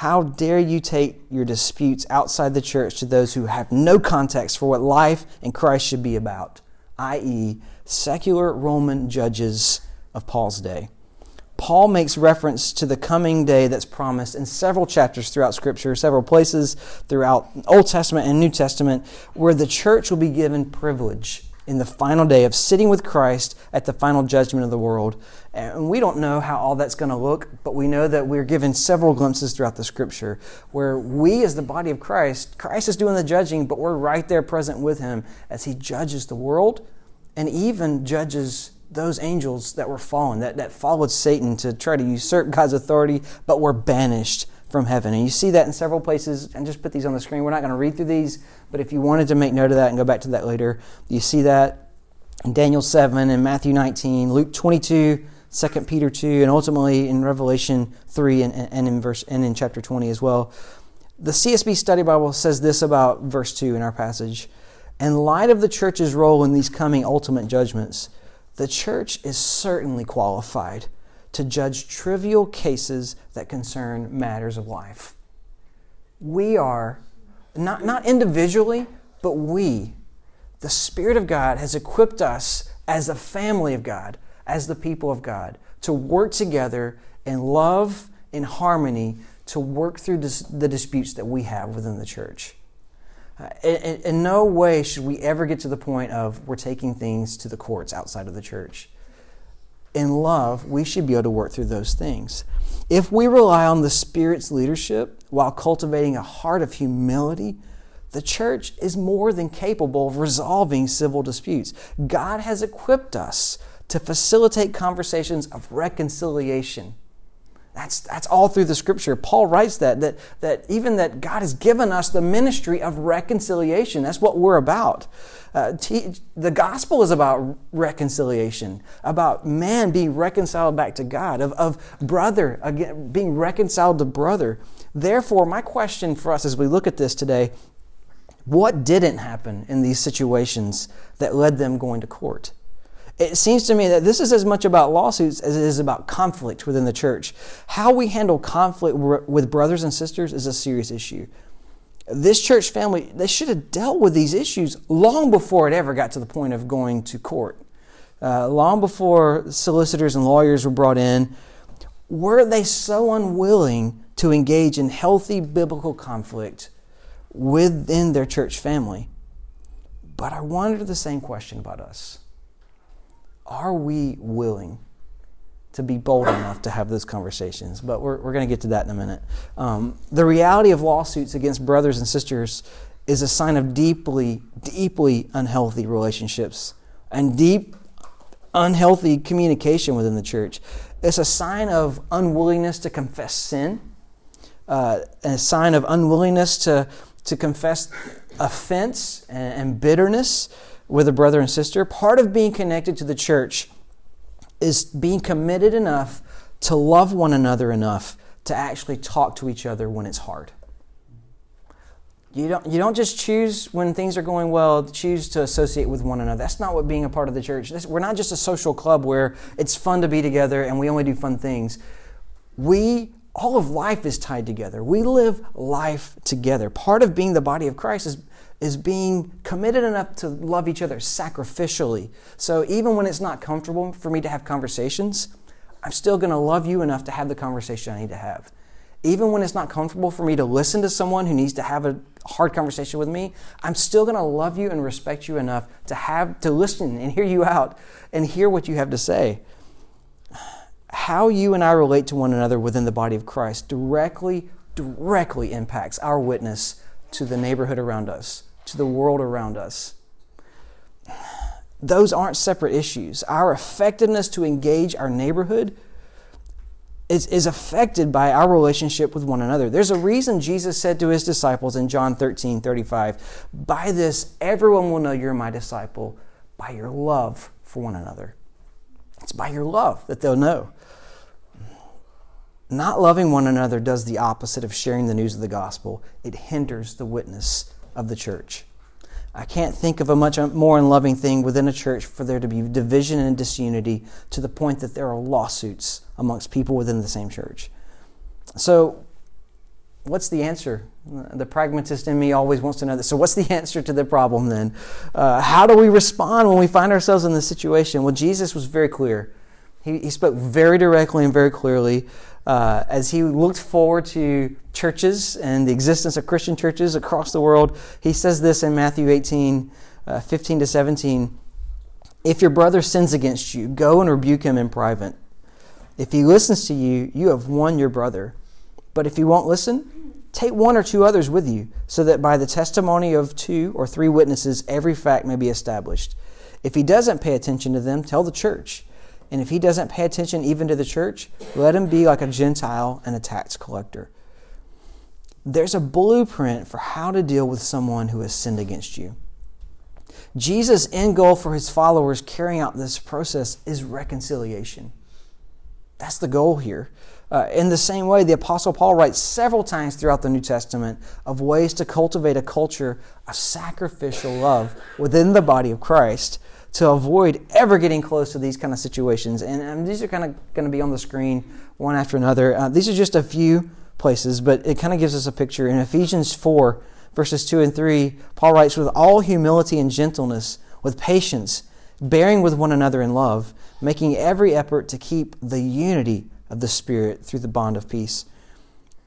How 0.00 0.22
dare 0.22 0.58
you 0.58 0.80
take 0.80 1.20
your 1.30 1.44
disputes 1.44 2.06
outside 2.08 2.54
the 2.54 2.62
church 2.62 2.98
to 3.00 3.04
those 3.04 3.34
who 3.34 3.44
have 3.44 3.70
no 3.70 3.98
context 3.98 4.56
for 4.56 4.66
what 4.66 4.80
life 4.80 5.26
in 5.42 5.52
Christ 5.52 5.86
should 5.86 6.02
be 6.02 6.16
about, 6.16 6.62
i.e., 6.98 7.60
secular 7.84 8.50
Roman 8.50 9.10
judges 9.10 9.82
of 10.14 10.26
Paul's 10.26 10.62
day? 10.62 10.88
Paul 11.58 11.88
makes 11.88 12.16
reference 12.16 12.72
to 12.72 12.86
the 12.86 12.96
coming 12.96 13.44
day 13.44 13.68
that's 13.68 13.84
promised 13.84 14.34
in 14.34 14.46
several 14.46 14.86
chapters 14.86 15.28
throughout 15.28 15.52
Scripture, 15.52 15.94
several 15.94 16.22
places 16.22 16.76
throughout 17.06 17.50
Old 17.66 17.86
Testament 17.86 18.26
and 18.26 18.40
New 18.40 18.48
Testament, 18.48 19.06
where 19.34 19.52
the 19.52 19.66
church 19.66 20.10
will 20.10 20.16
be 20.16 20.30
given 20.30 20.70
privilege 20.70 21.42
in 21.66 21.76
the 21.76 21.84
final 21.84 22.24
day 22.24 22.44
of 22.44 22.54
sitting 22.54 22.88
with 22.88 23.04
Christ 23.04 23.54
at 23.70 23.84
the 23.84 23.92
final 23.92 24.22
judgment 24.22 24.64
of 24.64 24.70
the 24.70 24.78
world. 24.78 25.22
And 25.52 25.90
we 25.90 25.98
don't 25.98 26.18
know 26.18 26.38
how 26.38 26.58
all 26.58 26.76
that's 26.76 26.94
going 26.94 27.08
to 27.08 27.16
look, 27.16 27.48
but 27.64 27.74
we 27.74 27.88
know 27.88 28.06
that 28.06 28.28
we're 28.28 28.44
given 28.44 28.72
several 28.72 29.14
glimpses 29.14 29.52
throughout 29.52 29.74
the 29.74 29.82
scripture 29.82 30.38
where 30.70 30.96
we, 30.96 31.42
as 31.42 31.56
the 31.56 31.62
body 31.62 31.90
of 31.90 31.98
Christ, 31.98 32.56
Christ 32.56 32.88
is 32.88 32.96
doing 32.96 33.16
the 33.16 33.24
judging, 33.24 33.66
but 33.66 33.78
we're 33.78 33.96
right 33.96 34.28
there 34.28 34.42
present 34.42 34.78
with 34.78 35.00
him 35.00 35.24
as 35.48 35.64
he 35.64 35.74
judges 35.74 36.26
the 36.26 36.36
world 36.36 36.86
and 37.36 37.48
even 37.48 38.06
judges 38.06 38.72
those 38.90 39.20
angels 39.20 39.74
that 39.74 39.88
were 39.88 39.98
fallen, 39.98 40.40
that, 40.40 40.56
that 40.56 40.72
followed 40.72 41.10
Satan 41.10 41.56
to 41.58 41.72
try 41.72 41.96
to 41.96 42.02
usurp 42.02 42.50
God's 42.50 42.72
authority, 42.72 43.22
but 43.46 43.60
were 43.60 43.72
banished 43.72 44.46
from 44.68 44.86
heaven. 44.86 45.14
And 45.14 45.22
you 45.22 45.30
see 45.30 45.50
that 45.50 45.66
in 45.66 45.72
several 45.72 46.00
places, 46.00 46.54
and 46.54 46.64
just 46.64 46.82
put 46.82 46.92
these 46.92 47.06
on 47.06 47.12
the 47.12 47.20
screen. 47.20 47.42
We're 47.42 47.50
not 47.50 47.60
going 47.60 47.70
to 47.70 47.76
read 47.76 47.96
through 47.96 48.06
these, 48.06 48.38
but 48.70 48.80
if 48.80 48.92
you 48.92 49.00
wanted 49.00 49.28
to 49.28 49.34
make 49.34 49.52
note 49.52 49.70
of 49.70 49.76
that 49.76 49.88
and 49.88 49.96
go 49.96 50.04
back 50.04 50.20
to 50.22 50.28
that 50.28 50.46
later, 50.46 50.80
you 51.08 51.20
see 51.20 51.42
that 51.42 51.90
in 52.44 52.52
Daniel 52.52 52.82
7 52.82 53.30
and 53.30 53.44
Matthew 53.44 53.72
19, 53.72 54.32
Luke 54.32 54.52
22, 54.52 55.24
2 55.52 55.68
Peter 55.82 56.10
2, 56.10 56.42
and 56.42 56.50
ultimately 56.50 57.08
in 57.08 57.24
Revelation 57.24 57.92
3 58.08 58.42
and, 58.42 58.54
and, 58.54 58.86
in 58.86 59.00
verse 59.00 59.24
and 59.24 59.44
in 59.44 59.54
chapter 59.54 59.80
20 59.80 60.08
as 60.08 60.22
well. 60.22 60.52
The 61.18 61.32
CSB 61.32 61.76
Study 61.76 62.02
Bible 62.02 62.32
says 62.32 62.60
this 62.60 62.82
about 62.82 63.22
verse 63.22 63.52
2 63.54 63.74
in 63.74 63.82
our 63.82 63.92
passage. 63.92 64.48
In 65.00 65.16
light 65.16 65.50
of 65.50 65.60
the 65.60 65.68
church's 65.68 66.14
role 66.14 66.44
in 66.44 66.52
these 66.52 66.68
coming 66.68 67.04
ultimate 67.04 67.48
judgments, 67.48 68.10
the 68.56 68.68
church 68.68 69.24
is 69.24 69.36
certainly 69.36 70.04
qualified 70.04 70.86
to 71.32 71.44
judge 71.44 71.88
trivial 71.88 72.46
cases 72.46 73.16
that 73.34 73.48
concern 73.48 74.08
matters 74.16 74.56
of 74.56 74.66
life. 74.66 75.14
We 76.20 76.56
are, 76.56 77.00
not, 77.56 77.84
not 77.84 78.04
individually, 78.04 78.86
but 79.22 79.32
we, 79.32 79.94
the 80.60 80.68
Spirit 80.68 81.16
of 81.16 81.26
God 81.26 81.58
has 81.58 81.74
equipped 81.74 82.20
us 82.20 82.70
as 82.86 83.08
a 83.08 83.14
family 83.14 83.74
of 83.74 83.82
God, 83.82 84.18
as 84.46 84.66
the 84.66 84.74
people 84.74 85.10
of 85.10 85.22
God, 85.22 85.58
to 85.82 85.92
work 85.92 86.32
together 86.32 86.98
in 87.24 87.40
love, 87.40 88.08
in 88.32 88.44
harmony, 88.44 89.18
to 89.46 89.60
work 89.60 89.98
through 89.98 90.18
dis- 90.18 90.40
the 90.40 90.68
disputes 90.68 91.14
that 91.14 91.26
we 91.26 91.42
have 91.42 91.70
within 91.70 91.98
the 91.98 92.06
church. 92.06 92.54
Uh, 93.38 93.48
in, 93.62 94.02
in 94.02 94.22
no 94.22 94.44
way 94.44 94.82
should 94.82 95.04
we 95.04 95.18
ever 95.18 95.46
get 95.46 95.60
to 95.60 95.68
the 95.68 95.76
point 95.76 96.12
of 96.12 96.46
we're 96.46 96.56
taking 96.56 96.94
things 96.94 97.36
to 97.38 97.48
the 97.48 97.56
courts 97.56 97.92
outside 97.92 98.28
of 98.28 98.34
the 98.34 98.42
church 98.42 98.90
in 99.94 100.10
love, 100.10 100.66
we 100.66 100.84
should 100.84 101.06
be 101.06 101.14
able 101.14 101.24
to 101.24 101.30
work 101.30 101.52
through 101.52 101.64
those 101.64 101.94
things. 101.94 102.44
If 102.88 103.10
we 103.10 103.26
rely 103.26 103.66
on 103.66 103.82
the 103.82 103.90
Spirit's 103.90 104.50
leadership 104.50 105.20
while 105.30 105.50
cultivating 105.50 106.16
a 106.16 106.22
heart 106.22 106.62
of 106.62 106.74
humility, 106.74 107.56
the 108.12 108.22
church 108.22 108.72
is 108.80 108.96
more 108.96 109.32
than 109.32 109.48
capable 109.48 110.08
of 110.08 110.16
resolving 110.16 110.88
civil 110.88 111.22
disputes. 111.22 111.72
God 112.06 112.40
has 112.40 112.62
equipped 112.62 113.14
us 113.14 113.58
to 113.90 114.00
facilitate 114.00 114.72
conversations 114.72 115.46
of 115.48 115.70
reconciliation 115.70 116.94
that's, 117.74 118.00
that's 118.00 118.26
all 118.26 118.48
through 118.48 118.64
the 118.64 118.74
scripture. 118.74 119.14
Paul 119.14 119.46
writes 119.46 119.76
that, 119.78 120.00
that, 120.00 120.18
that 120.40 120.64
even 120.68 120.96
that 120.96 121.20
God 121.20 121.40
has 121.40 121.54
given 121.54 121.92
us 121.92 122.08
the 122.08 122.20
ministry 122.20 122.82
of 122.82 122.98
reconciliation. 122.98 124.02
That's 124.02 124.20
what 124.20 124.38
we're 124.38 124.56
about. 124.56 125.06
Uh, 125.54 125.72
the 126.36 126.50
gospel 126.52 127.02
is 127.02 127.10
about 127.10 127.58
reconciliation, 127.72 128.82
about 129.04 129.46
man 129.46 129.92
being 129.92 130.14
reconciled 130.14 130.76
back 130.76 130.94
to 130.96 131.04
God, 131.04 131.40
of, 131.40 131.52
of 131.52 131.96
brother 132.00 132.60
again, 132.62 133.12
being 133.12 133.34
reconciled 133.34 133.98
to 133.98 134.04
brother. 134.04 134.60
Therefore, 134.94 135.46
my 135.46 135.62
question 135.62 136.14
for 136.16 136.32
us 136.32 136.44
as 136.44 136.56
we 136.56 136.66
look 136.66 136.86
at 136.86 136.96
this 136.96 137.14
today 137.14 137.50
what 138.46 138.84
didn't 138.84 139.18
happen 139.18 139.66
in 139.68 139.82
these 139.82 140.00
situations 140.00 140.88
that 141.18 141.34
led 141.34 141.58
them 141.58 141.78
going 141.78 142.00
to 142.00 142.06
court? 142.06 142.52
It 143.20 143.36
seems 143.36 143.64
to 143.64 143.74
me 143.74 143.86
that 143.88 144.02
this 144.02 144.18
is 144.18 144.32
as 144.32 144.46
much 144.46 144.64
about 144.64 144.94
lawsuits 144.94 145.40
as 145.40 145.54
it 145.54 145.62
is 145.62 145.78
about 145.78 146.08
conflict 146.08 146.66
within 146.66 146.86
the 146.86 146.92
church. 146.92 147.34
How 147.66 147.92
we 147.92 148.08
handle 148.08 148.38
conflict 148.38 148.96
with 148.96 149.50
brothers 149.50 149.82
and 149.82 149.92
sisters 149.92 150.32
is 150.32 150.46
a 150.46 150.54
serious 150.54 150.90
issue. 150.90 151.26
This 152.06 152.40
church 152.40 152.70
family, 152.70 153.12
they 153.14 153.26
should 153.26 153.48
have 153.48 153.70
dealt 153.70 154.00
with 154.00 154.14
these 154.14 154.32
issues 154.32 154.78
long 154.88 155.30
before 155.30 155.68
it 155.68 155.74
ever 155.74 155.92
got 155.92 156.12
to 156.12 156.18
the 156.18 156.24
point 156.24 156.54
of 156.54 156.66
going 156.66 157.02
to 157.04 157.18
court. 157.18 157.60
Uh, 158.22 158.48
long 158.48 158.80
before 158.80 159.44
solicitors 159.50 160.16
and 160.16 160.24
lawyers 160.24 160.64
were 160.64 160.70
brought 160.70 160.96
in, 160.96 161.36
were 162.08 162.42
they 162.46 162.64
so 162.64 163.12
unwilling 163.12 164.02
to 164.16 164.32
engage 164.32 164.78
in 164.78 164.88
healthy 164.88 165.40
biblical 165.40 165.92
conflict 165.92 166.70
within 167.34 168.14
their 168.14 168.26
church 168.26 168.58
family? 168.58 169.10
But 170.16 170.32
I 170.32 170.40
wonder 170.40 170.82
the 170.84 170.94
same 170.94 171.20
question 171.20 171.58
about 171.58 171.80
us 171.80 172.20
are 173.50 173.74
we 173.74 174.16
willing 174.20 174.78
to 175.72 175.82
be 175.82 175.98
bold 175.98 176.28
enough 176.28 176.62
to 176.62 176.70
have 176.70 176.88
those 176.88 177.04
conversations? 177.04 177.80
But 177.80 178.00
we're, 178.00 178.16
we're 178.18 178.32
going 178.32 178.48
to 178.48 178.52
get 178.52 178.60
to 178.62 178.68
that 178.68 178.86
in 178.86 178.90
a 178.90 178.94
minute. 178.94 179.22
Um, 179.58 179.98
the 180.10 180.24
reality 180.24 180.70
of 180.70 180.80
lawsuits 180.80 181.34
against 181.34 181.66
brothers 181.66 181.98
and 181.98 182.06
sisters 182.06 182.62
is 183.06 183.22
a 183.22 183.28
sign 183.28 183.56
of 183.56 183.74
deeply, 183.74 184.40
deeply 184.62 185.28
unhealthy 185.34 185.84
relationships 185.84 186.74
and 187.10 187.36
deep 187.36 187.74
unhealthy 188.54 189.18
communication 189.18 189.96
within 189.96 190.14
the 190.14 190.22
church. 190.22 190.60
It's 191.02 191.18
a 191.18 191.24
sign 191.24 191.68
of 191.68 192.00
unwillingness 192.12 192.78
to 192.80 192.90
confess 192.90 193.32
sin, 193.32 193.80
uh, 194.68 195.00
a 195.24 195.38
sign 195.38 195.74
of 195.74 195.84
unwillingness 195.88 196.58
to, 196.58 196.88
to 197.24 197.36
confess 197.36 197.90
offense 198.38 199.26
and, 199.28 199.54
and 199.54 199.80
bitterness 199.80 200.48
with 200.90 201.06
a 201.08 201.12
brother 201.12 201.40
and 201.40 201.48
sister. 201.48 201.84
Part 201.84 202.18
of 202.18 202.32
being 202.32 202.52
connected 202.52 202.96
to 202.98 203.04
the 203.04 203.14
church 203.14 203.68
is 204.60 204.84
being 204.84 205.20
committed 205.20 205.72
enough 205.72 206.20
to 206.60 206.74
love 206.74 207.12
one 207.12 207.32
another 207.32 207.72
enough 207.72 208.16
to 208.44 208.54
actually 208.54 208.96
talk 208.96 209.36
to 209.36 209.48
each 209.48 209.64
other 209.64 209.88
when 209.88 210.04
it's 210.04 210.18
hard. 210.18 210.52
You 212.32 212.48
don't, 212.48 212.66
you 212.66 212.78
don't 212.78 212.94
just 212.94 213.18
choose 213.18 213.72
when 213.72 213.92
things 213.92 214.16
are 214.16 214.22
going 214.22 214.50
well, 214.50 214.84
choose 214.84 215.28
to 215.30 215.42
associate 215.42 215.88
with 215.88 216.02
one 216.02 216.20
another. 216.20 216.38
That's 216.38 216.60
not 216.60 216.74
what 216.74 216.86
being 216.86 217.04
a 217.04 217.08
part 217.08 217.28
of 217.28 217.34
the 217.34 217.42
church. 217.42 217.72
We're 217.86 217.98
not 217.98 218.16
just 218.16 218.30
a 218.30 218.36
social 218.36 218.72
club 218.72 219.04
where 219.04 219.34
it's 219.58 219.74
fun 219.74 220.00
to 220.02 220.08
be 220.08 220.22
together 220.22 220.62
and 220.62 220.78
we 220.78 220.88
only 220.88 221.02
do 221.02 221.14
fun 221.14 221.38
things. 221.38 221.78
We, 222.56 223.14
all 223.34 223.56
of 223.56 223.70
life 223.70 224.06
is 224.06 224.16
tied 224.16 224.46
together. 224.46 224.84
We 224.84 225.02
live 225.02 225.44
life 225.54 226.16
together. 226.24 226.70
Part 226.70 227.02
of 227.02 227.16
being 227.16 227.32
the 227.32 227.40
body 227.40 227.66
of 227.66 227.76
Christ 227.76 228.06
is, 228.06 228.18
is 228.60 228.76
being 228.76 229.32
committed 229.42 229.84
enough 229.84 230.14
to 230.16 230.28
love 230.28 230.68
each 230.68 230.82
other 230.82 230.96
sacrificially. 230.96 232.10
So 232.36 232.64
even 232.68 232.96
when 232.96 233.06
it's 233.06 233.20
not 233.20 233.40
comfortable 233.40 233.92
for 233.92 234.10
me 234.10 234.20
to 234.20 234.28
have 234.28 234.44
conversations, 234.44 235.28
I'm 235.82 235.92
still 235.92 236.18
going 236.18 236.30
to 236.30 236.36
love 236.36 236.66
you 236.66 236.82
enough 236.82 237.04
to 237.04 237.10
have 237.10 237.28
the 237.28 237.34
conversation 237.34 237.94
I 237.94 238.00
need 238.00 238.10
to 238.10 238.16
have. 238.16 238.52
Even 239.02 239.32
when 239.32 239.42
it's 239.42 239.54
not 239.54 239.70
comfortable 239.70 240.10
for 240.10 240.24
me 240.26 240.36
to 240.36 240.44
listen 240.44 240.82
to 240.82 240.90
someone 240.90 241.26
who 241.26 241.32
needs 241.32 241.54
to 241.54 241.62
have 241.62 241.86
a 241.86 241.98
hard 242.26 242.52
conversation 242.52 242.98
with 242.98 243.08
me, 243.08 243.32
I'm 243.62 243.74
still 243.74 244.04
going 244.04 244.16
to 244.16 244.22
love 244.22 244.58
you 244.58 244.70
and 244.70 244.84
respect 244.84 245.26
you 245.26 245.38
enough 245.38 245.66
to 245.86 245.94
have 245.94 246.38
to 246.40 246.50
listen 246.50 246.98
and 246.98 247.12
hear 247.12 247.24
you 247.24 247.42
out 247.42 247.78
and 248.12 248.26
hear 248.26 248.50
what 248.50 248.68
you 248.68 248.74
have 248.74 248.90
to 248.90 248.98
say. 248.98 249.40
How 250.90 251.28
you 251.28 251.54
and 251.54 251.64
I 251.64 251.72
relate 251.72 252.06
to 252.08 252.14
one 252.16 252.34
another 252.34 252.58
within 252.58 252.84
the 252.84 252.92
body 252.92 253.16
of 253.16 253.24
Christ 253.24 253.68
directly 253.68 254.50
directly 254.74 255.52
impacts 255.52 255.98
our 255.98 256.18
witness 256.18 256.82
to 257.12 257.24
the 257.24 257.36
neighborhood 257.36 257.78
around 257.78 258.08
us, 258.08 258.44
to 258.70 258.76
the 258.76 258.86
world 258.86 259.20
around 259.20 259.56
us 259.56 259.94
those 261.82 262.12
aren't 262.12 262.36
separate 262.36 262.74
issues. 262.74 263.22
Our 263.24 263.52
effectiveness 263.52 264.28
to 264.30 264.44
engage 264.44 264.94
our 264.94 265.08
neighborhood 265.08 265.76
is, 267.08 267.26
is 267.26 267.46
affected 267.46 268.12
by 268.12 268.32
our 268.32 268.48
relationship 268.48 269.14
with 269.14 269.24
one 269.24 269.42
another. 269.42 269.70
There's 269.70 269.90
a 269.90 269.98
reason 269.98 270.40
Jesus 270.40 270.80
said 270.80 271.00
to 271.00 271.08
his 271.08 271.24
disciples 271.24 271.76
in 271.76 271.88
John 271.88 272.14
13 272.14 272.60
35, 272.60 273.46
By 273.52 273.92
this 273.92 274.34
everyone 274.40 274.90
will 274.90 275.00
know 275.00 275.12
you're 275.12 275.34
my 275.34 275.50
disciple, 275.50 276.18
by 276.56 276.70
your 276.70 276.90
love 276.90 277.50
for 277.62 277.82
one 277.82 277.96
another. 277.96 278.36
It's 279.22 279.32
by 279.32 279.48
your 279.48 279.64
love 279.64 280.06
that 280.06 280.20
they'll 280.20 280.36
know. 280.36 280.72
Not 282.68 283.00
loving 283.00 283.32
one 283.32 283.48
another 283.48 283.80
does 283.80 284.04
the 284.04 284.18
opposite 284.18 284.62
of 284.62 284.72
sharing 284.72 285.08
the 285.08 285.14
news 285.14 285.34
of 285.34 285.40
the 285.40 285.48
gospel, 285.48 286.04
it 286.22 286.34
hinders 286.36 286.94
the 286.94 287.04
witness 287.04 287.74
of 287.94 288.08
the 288.08 288.16
church. 288.16 288.64
I 289.34 289.44
can't 289.44 289.74
think 289.74 290.00
of 290.00 290.08
a 290.08 290.16
much 290.16 290.38
more 290.38 290.78
unloving 290.78 291.14
thing 291.14 291.42
within 291.42 291.68
a 291.68 291.72
church 291.72 292.04
for 292.04 292.24
there 292.24 292.40
to 292.40 292.48
be 292.48 292.62
division 292.62 293.20
and 293.20 293.36
disunity 293.36 294.04
to 294.30 294.40
the 294.40 294.48
point 294.48 294.80
that 294.80 294.94
there 294.94 295.08
are 295.08 295.16
lawsuits 295.16 296.00
amongst 296.18 296.50
people 296.50 296.74
within 296.74 297.00
the 297.00 297.08
same 297.08 297.28
church. 297.28 297.70
So, 298.56 299.04
what's 300.04 300.28
the 300.28 300.42
answer? 300.42 300.86
The 301.06 301.46
pragmatist 301.46 302.08
in 302.08 302.18
me 302.18 302.32
always 302.32 302.60
wants 302.60 302.80
to 302.80 302.86
know 302.86 302.96
this. 302.96 303.08
So, 303.08 303.16
what's 303.16 303.36
the 303.36 303.50
answer 303.54 303.80
to 303.82 303.92
the 303.92 304.04
problem 304.04 304.48
then? 304.48 304.74
Uh, 305.14 305.40
how 305.40 305.66
do 305.66 305.76
we 305.76 305.88
respond 305.88 306.48
when 306.48 306.58
we 306.58 306.66
find 306.66 306.90
ourselves 306.90 307.24
in 307.24 307.32
this 307.32 307.46
situation? 307.46 308.02
Well, 308.02 308.14
Jesus 308.14 308.52
was 308.52 308.66
very 308.66 308.88
clear. 308.88 309.32
He, 309.82 309.98
he 309.98 310.10
spoke 310.10 310.34
very 310.34 310.76
directly 310.76 311.24
and 311.24 311.32
very 311.32 311.50
clearly 311.50 312.06
uh, 312.46 312.84
as 312.88 313.10
he 313.10 313.22
looked 313.22 313.60
forward 313.60 314.06
to 314.06 314.56
churches 314.72 315.36
and 315.36 315.68
the 315.68 315.72
existence 315.72 316.16
of 316.16 316.26
Christian 316.26 316.56
churches 316.56 316.94
across 316.94 317.32
the 317.32 317.40
world, 317.40 317.76
he 318.00 318.12
says 318.12 318.40
this 318.40 318.62
in 318.62 318.74
Matthew 318.74 319.08
18 319.08 319.70
uh, 320.06 320.20
15 320.20 320.60
to 320.60 320.66
17. 320.66 321.38
If 322.24 322.42
your 322.42 322.50
brother 322.50 322.82
sins 322.82 323.12
against 323.12 323.54
you, 323.54 323.68
go 323.68 324.00
and 324.00 324.10
rebuke 324.10 324.42
him 324.42 324.58
in 324.58 324.68
private. 324.68 325.14
If 325.96 326.12
he 326.12 326.24
listens 326.24 326.66
to 326.66 326.74
you, 326.74 327.10
you 327.14 327.28
have 327.28 327.48
won 327.48 327.78
your 327.78 327.88
brother. 327.88 328.34
But 328.92 329.06
if 329.06 329.16
he 329.16 329.24
won't 329.24 329.46
listen, 329.46 330.14
take 330.32 330.52
one 330.52 330.76
or 330.76 330.82
two 330.82 331.04
others 331.04 331.30
with 331.30 331.48
you, 331.48 331.68
so 331.86 332.04
that 332.04 332.20
by 332.20 332.36
the 332.36 332.46
testimony 332.46 333.14
of 333.14 333.36
two 333.36 333.72
or 333.74 333.86
three 333.86 334.08
witnesses, 334.08 334.64
every 334.66 334.94
fact 334.94 335.24
may 335.24 335.36
be 335.36 335.48
established. 335.48 336.14
If 336.62 336.74
he 336.74 336.82
doesn't 336.82 337.22
pay 337.22 337.34
attention 337.34 337.72
to 337.74 337.80
them, 337.80 338.02
tell 338.02 338.22
the 338.22 338.32
church. 338.32 338.84
And 339.30 339.40
if 339.40 339.50
he 339.50 339.58
doesn't 339.58 339.90
pay 339.90 340.04
attention 340.04 340.44
even 340.44 340.68
to 340.68 340.76
the 340.76 340.84
church, 340.84 341.28
let 341.54 341.74
him 341.74 341.86
be 341.86 342.06
like 342.06 342.22
a 342.22 342.26
Gentile 342.26 343.02
and 343.06 343.14
a 343.14 343.20
tax 343.20 343.56
collector. 343.56 344.10
There's 345.46 345.74
a 345.74 345.80
blueprint 345.80 346.68
for 346.68 346.78
how 346.78 347.12
to 347.12 347.22
deal 347.22 347.48
with 347.48 347.62
someone 347.62 348.08
who 348.08 348.20
has 348.20 348.34
sinned 348.34 348.58
against 348.58 348.98
you. 348.98 349.16
Jesus' 350.36 350.88
end 350.92 351.16
goal 351.16 351.36
for 351.36 351.54
his 351.54 351.70
followers 351.70 352.22
carrying 352.22 352.60
out 352.60 352.76
this 352.76 352.98
process 352.98 353.58
is 353.66 353.84
reconciliation. 353.84 354.92
That's 355.98 356.18
the 356.18 356.28
goal 356.28 356.56
here. 356.56 356.90
Uh, 357.30 357.48
in 357.52 357.68
the 357.68 357.76
same 357.76 358.08
way, 358.08 358.24
the 358.24 358.32
Apostle 358.32 358.72
Paul 358.72 358.96
writes 358.96 359.18
several 359.18 359.62
times 359.62 359.94
throughout 359.94 360.22
the 360.22 360.28
New 360.28 360.40
Testament 360.40 360.98
of 361.24 361.40
ways 361.40 361.72
to 361.74 361.84
cultivate 361.84 362.36
a 362.36 362.42
culture 362.42 363.00
of 363.28 363.36
sacrificial 363.36 364.32
love 364.32 364.74
within 364.98 365.32
the 365.32 365.42
body 365.42 365.70
of 365.70 365.78
Christ 365.78 366.40
to 366.72 366.88
avoid 366.88 367.44
ever 367.50 367.78
getting 367.78 368.00
close 368.00 368.32
to 368.32 368.38
these 368.38 368.56
kind 368.56 368.72
of 368.72 368.78
situations. 368.78 369.42
And, 369.42 369.60
and 369.62 369.86
these 369.86 370.02
are 370.02 370.08
kind 370.08 370.24
of 370.24 370.54
going 370.54 370.64
to 370.64 370.70
be 370.70 370.80
on 370.80 370.90
the 370.90 370.98
screen 370.98 371.44
one 371.76 371.96
after 371.96 372.16
another. 372.16 372.56
Uh, 372.56 372.68
these 372.68 372.88
are 372.88 372.94
just 372.94 373.14
a 373.14 373.22
few 373.22 373.70
places, 373.98 374.40
but 374.40 374.66
it 374.66 374.78
kind 374.78 374.92
of 374.92 375.00
gives 375.00 375.14
us 375.14 375.26
a 375.26 375.32
picture. 375.32 375.68
In 375.68 375.78
Ephesians 375.78 376.34
4, 376.34 376.80
verses 377.14 377.44
2 377.46 377.60
and 377.60 377.74
3, 377.74 378.16
Paul 378.34 378.54
writes, 378.54 378.76
With 378.76 378.88
all 378.94 379.20
humility 379.20 379.78
and 379.78 379.90
gentleness, 379.90 380.58
with 380.82 380.98
patience, 380.98 381.64
bearing 382.00 382.40
with 382.40 382.54
one 382.54 382.72
another 382.72 383.02
in 383.02 383.14
love, 383.14 383.52
making 383.80 384.16
every 384.16 384.54
effort 384.54 384.88
to 384.88 384.98
keep 384.98 385.36
the 385.40 385.60
unity 385.60 386.26
of 386.48 386.60
the 386.60 386.68
Spirit 386.68 387.24
through 387.24 387.40
the 387.40 387.48
bond 387.48 387.76
of 387.76 387.88
peace. 387.88 388.24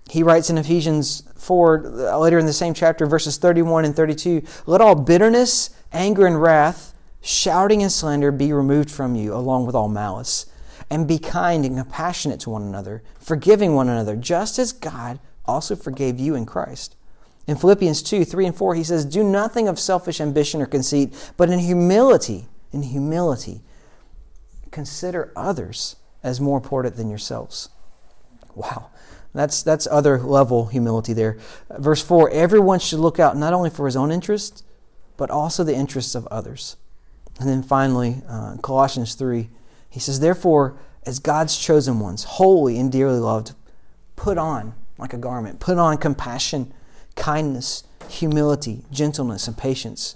He 0.09 0.21
writes 0.21 0.49
in 0.49 0.57
Ephesians 0.57 1.23
4, 1.37 2.09
uh, 2.09 2.17
later 2.17 2.37
in 2.37 2.45
the 2.45 2.53
same 2.53 2.73
chapter, 2.73 3.05
verses 3.05 3.37
31 3.37 3.85
and 3.85 3.95
32, 3.95 4.43
Let 4.65 4.81
all 4.81 4.95
bitterness, 4.95 5.69
anger, 5.91 6.27
and 6.27 6.41
wrath, 6.41 6.92
shouting 7.23 7.81
and 7.81 7.91
slander 7.91 8.31
be 8.31 8.53
removed 8.53 8.91
from 8.91 9.15
you, 9.15 9.33
along 9.33 9.65
with 9.65 9.73
all 9.73 9.87
malice. 9.87 10.45
And 10.89 11.07
be 11.07 11.17
kind 11.17 11.65
and 11.65 11.77
compassionate 11.77 12.41
to 12.41 12.51
one 12.51 12.61
another, 12.61 13.01
forgiving 13.19 13.73
one 13.73 13.89
another, 13.89 14.15
just 14.15 14.59
as 14.59 14.73
God 14.73 15.19
also 15.45 15.75
forgave 15.75 16.19
you 16.19 16.35
in 16.35 16.45
Christ. 16.45 16.95
In 17.47 17.55
Philippians 17.57 18.03
2 18.03 18.25
3 18.25 18.47
and 18.47 18.55
4, 18.55 18.75
he 18.75 18.83
says, 18.83 19.05
Do 19.05 19.23
nothing 19.23 19.67
of 19.67 19.79
selfish 19.79 20.21
ambition 20.21 20.61
or 20.61 20.65
conceit, 20.65 21.13
but 21.35 21.49
in 21.49 21.59
humility, 21.59 22.45
in 22.71 22.83
humility, 22.83 23.61
consider 24.71 25.31
others 25.35 25.95
as 26.21 26.39
more 26.39 26.57
important 26.57 26.95
than 26.95 27.09
yourselves. 27.09 27.69
Wow. 28.53 28.89
That's, 29.33 29.63
that's 29.63 29.87
other 29.89 30.19
level 30.19 30.67
humility 30.67 31.13
there. 31.13 31.37
Verse 31.71 32.03
4 32.03 32.29
Everyone 32.29 32.79
should 32.79 32.99
look 32.99 33.19
out 33.19 33.35
not 33.35 33.53
only 33.53 33.69
for 33.69 33.85
his 33.85 33.95
own 33.95 34.11
interests, 34.11 34.63
but 35.17 35.31
also 35.31 35.63
the 35.63 35.75
interests 35.75 36.13
of 36.13 36.27
others. 36.27 36.75
And 37.39 37.49
then 37.49 37.63
finally, 37.63 38.21
uh, 38.27 38.57
Colossians 38.57 39.15
3, 39.15 39.49
he 39.89 39.99
says, 39.99 40.19
Therefore, 40.19 40.77
as 41.05 41.19
God's 41.19 41.57
chosen 41.57 41.99
ones, 41.99 42.23
holy 42.23 42.79
and 42.79 42.91
dearly 42.91 43.19
loved, 43.19 43.53
put 44.15 44.37
on, 44.37 44.73
like 44.97 45.13
a 45.13 45.17
garment, 45.17 45.59
put 45.59 45.77
on 45.77 45.97
compassion, 45.97 46.73
kindness, 47.15 47.83
humility, 48.09 48.83
gentleness, 48.91 49.47
and 49.47 49.57
patience, 49.57 50.15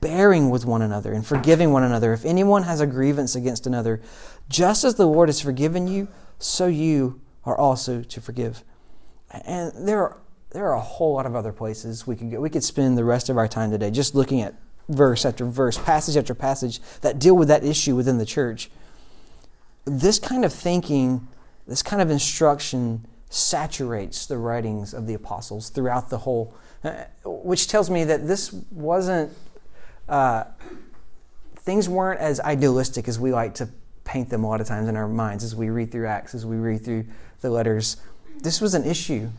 bearing 0.00 0.50
with 0.50 0.64
one 0.64 0.82
another 0.82 1.12
and 1.12 1.26
forgiving 1.26 1.72
one 1.72 1.82
another. 1.82 2.12
If 2.12 2.24
anyone 2.24 2.62
has 2.64 2.80
a 2.80 2.86
grievance 2.86 3.34
against 3.34 3.66
another, 3.66 4.00
just 4.48 4.84
as 4.84 4.94
the 4.94 5.06
Lord 5.06 5.28
has 5.28 5.40
forgiven 5.40 5.86
you, 5.86 6.08
so 6.38 6.66
you 6.66 7.20
are 7.44 7.56
also 7.56 8.02
to 8.02 8.20
forgive. 8.20 8.64
And 9.30 9.72
there 9.88 10.02
are, 10.02 10.18
there 10.50 10.66
are 10.66 10.74
a 10.74 10.80
whole 10.80 11.14
lot 11.14 11.26
of 11.26 11.34
other 11.34 11.52
places 11.52 12.06
we 12.06 12.16
could 12.16 12.30
go. 12.30 12.40
We 12.40 12.50
could 12.50 12.64
spend 12.64 12.98
the 12.98 13.04
rest 13.04 13.28
of 13.28 13.38
our 13.38 13.48
time 13.48 13.70
today 13.70 13.90
just 13.90 14.14
looking 14.14 14.42
at 14.42 14.54
verse 14.92 15.24
after 15.24 15.44
verse, 15.44 15.78
passage 15.78 16.16
after 16.16 16.34
passage 16.34 16.80
that 17.00 17.18
deal 17.18 17.36
with 17.36 17.48
that 17.48 17.64
issue 17.64 17.96
within 17.96 18.18
the 18.18 18.26
church. 18.26 18.70
This 19.84 20.18
kind 20.18 20.44
of 20.44 20.52
thinking, 20.52 21.26
this 21.66 21.82
kind 21.82 22.00
of 22.02 22.10
instruction 22.10 23.06
saturates 23.30 24.26
the 24.26 24.36
writings 24.36 24.92
of 24.92 25.06
the 25.06 25.14
apostles 25.14 25.70
throughout 25.70 26.10
the 26.10 26.18
whole, 26.18 26.54
uh, 26.84 27.04
which 27.24 27.66
tells 27.66 27.88
me 27.88 28.04
that 28.04 28.26
this 28.26 28.52
wasn't, 28.70 29.32
uh, 30.08 30.44
things 31.56 31.88
weren't 31.88 32.20
as 32.20 32.40
idealistic 32.40 33.08
as 33.08 33.18
we 33.18 33.32
like 33.32 33.54
to 33.54 33.68
paint 34.04 34.28
them 34.28 34.44
a 34.44 34.48
lot 34.48 34.60
of 34.60 34.66
times 34.66 34.88
in 34.88 34.96
our 34.96 35.08
minds 35.08 35.44
as 35.44 35.56
we 35.56 35.70
read 35.70 35.90
through 35.90 36.06
Acts, 36.06 36.34
as 36.34 36.44
we 36.44 36.56
read 36.56 36.84
through 36.84 37.06
the 37.40 37.50
letters. 37.50 37.96
This 38.40 38.60
was 38.60 38.74
an 38.74 38.84
issue 38.84 39.30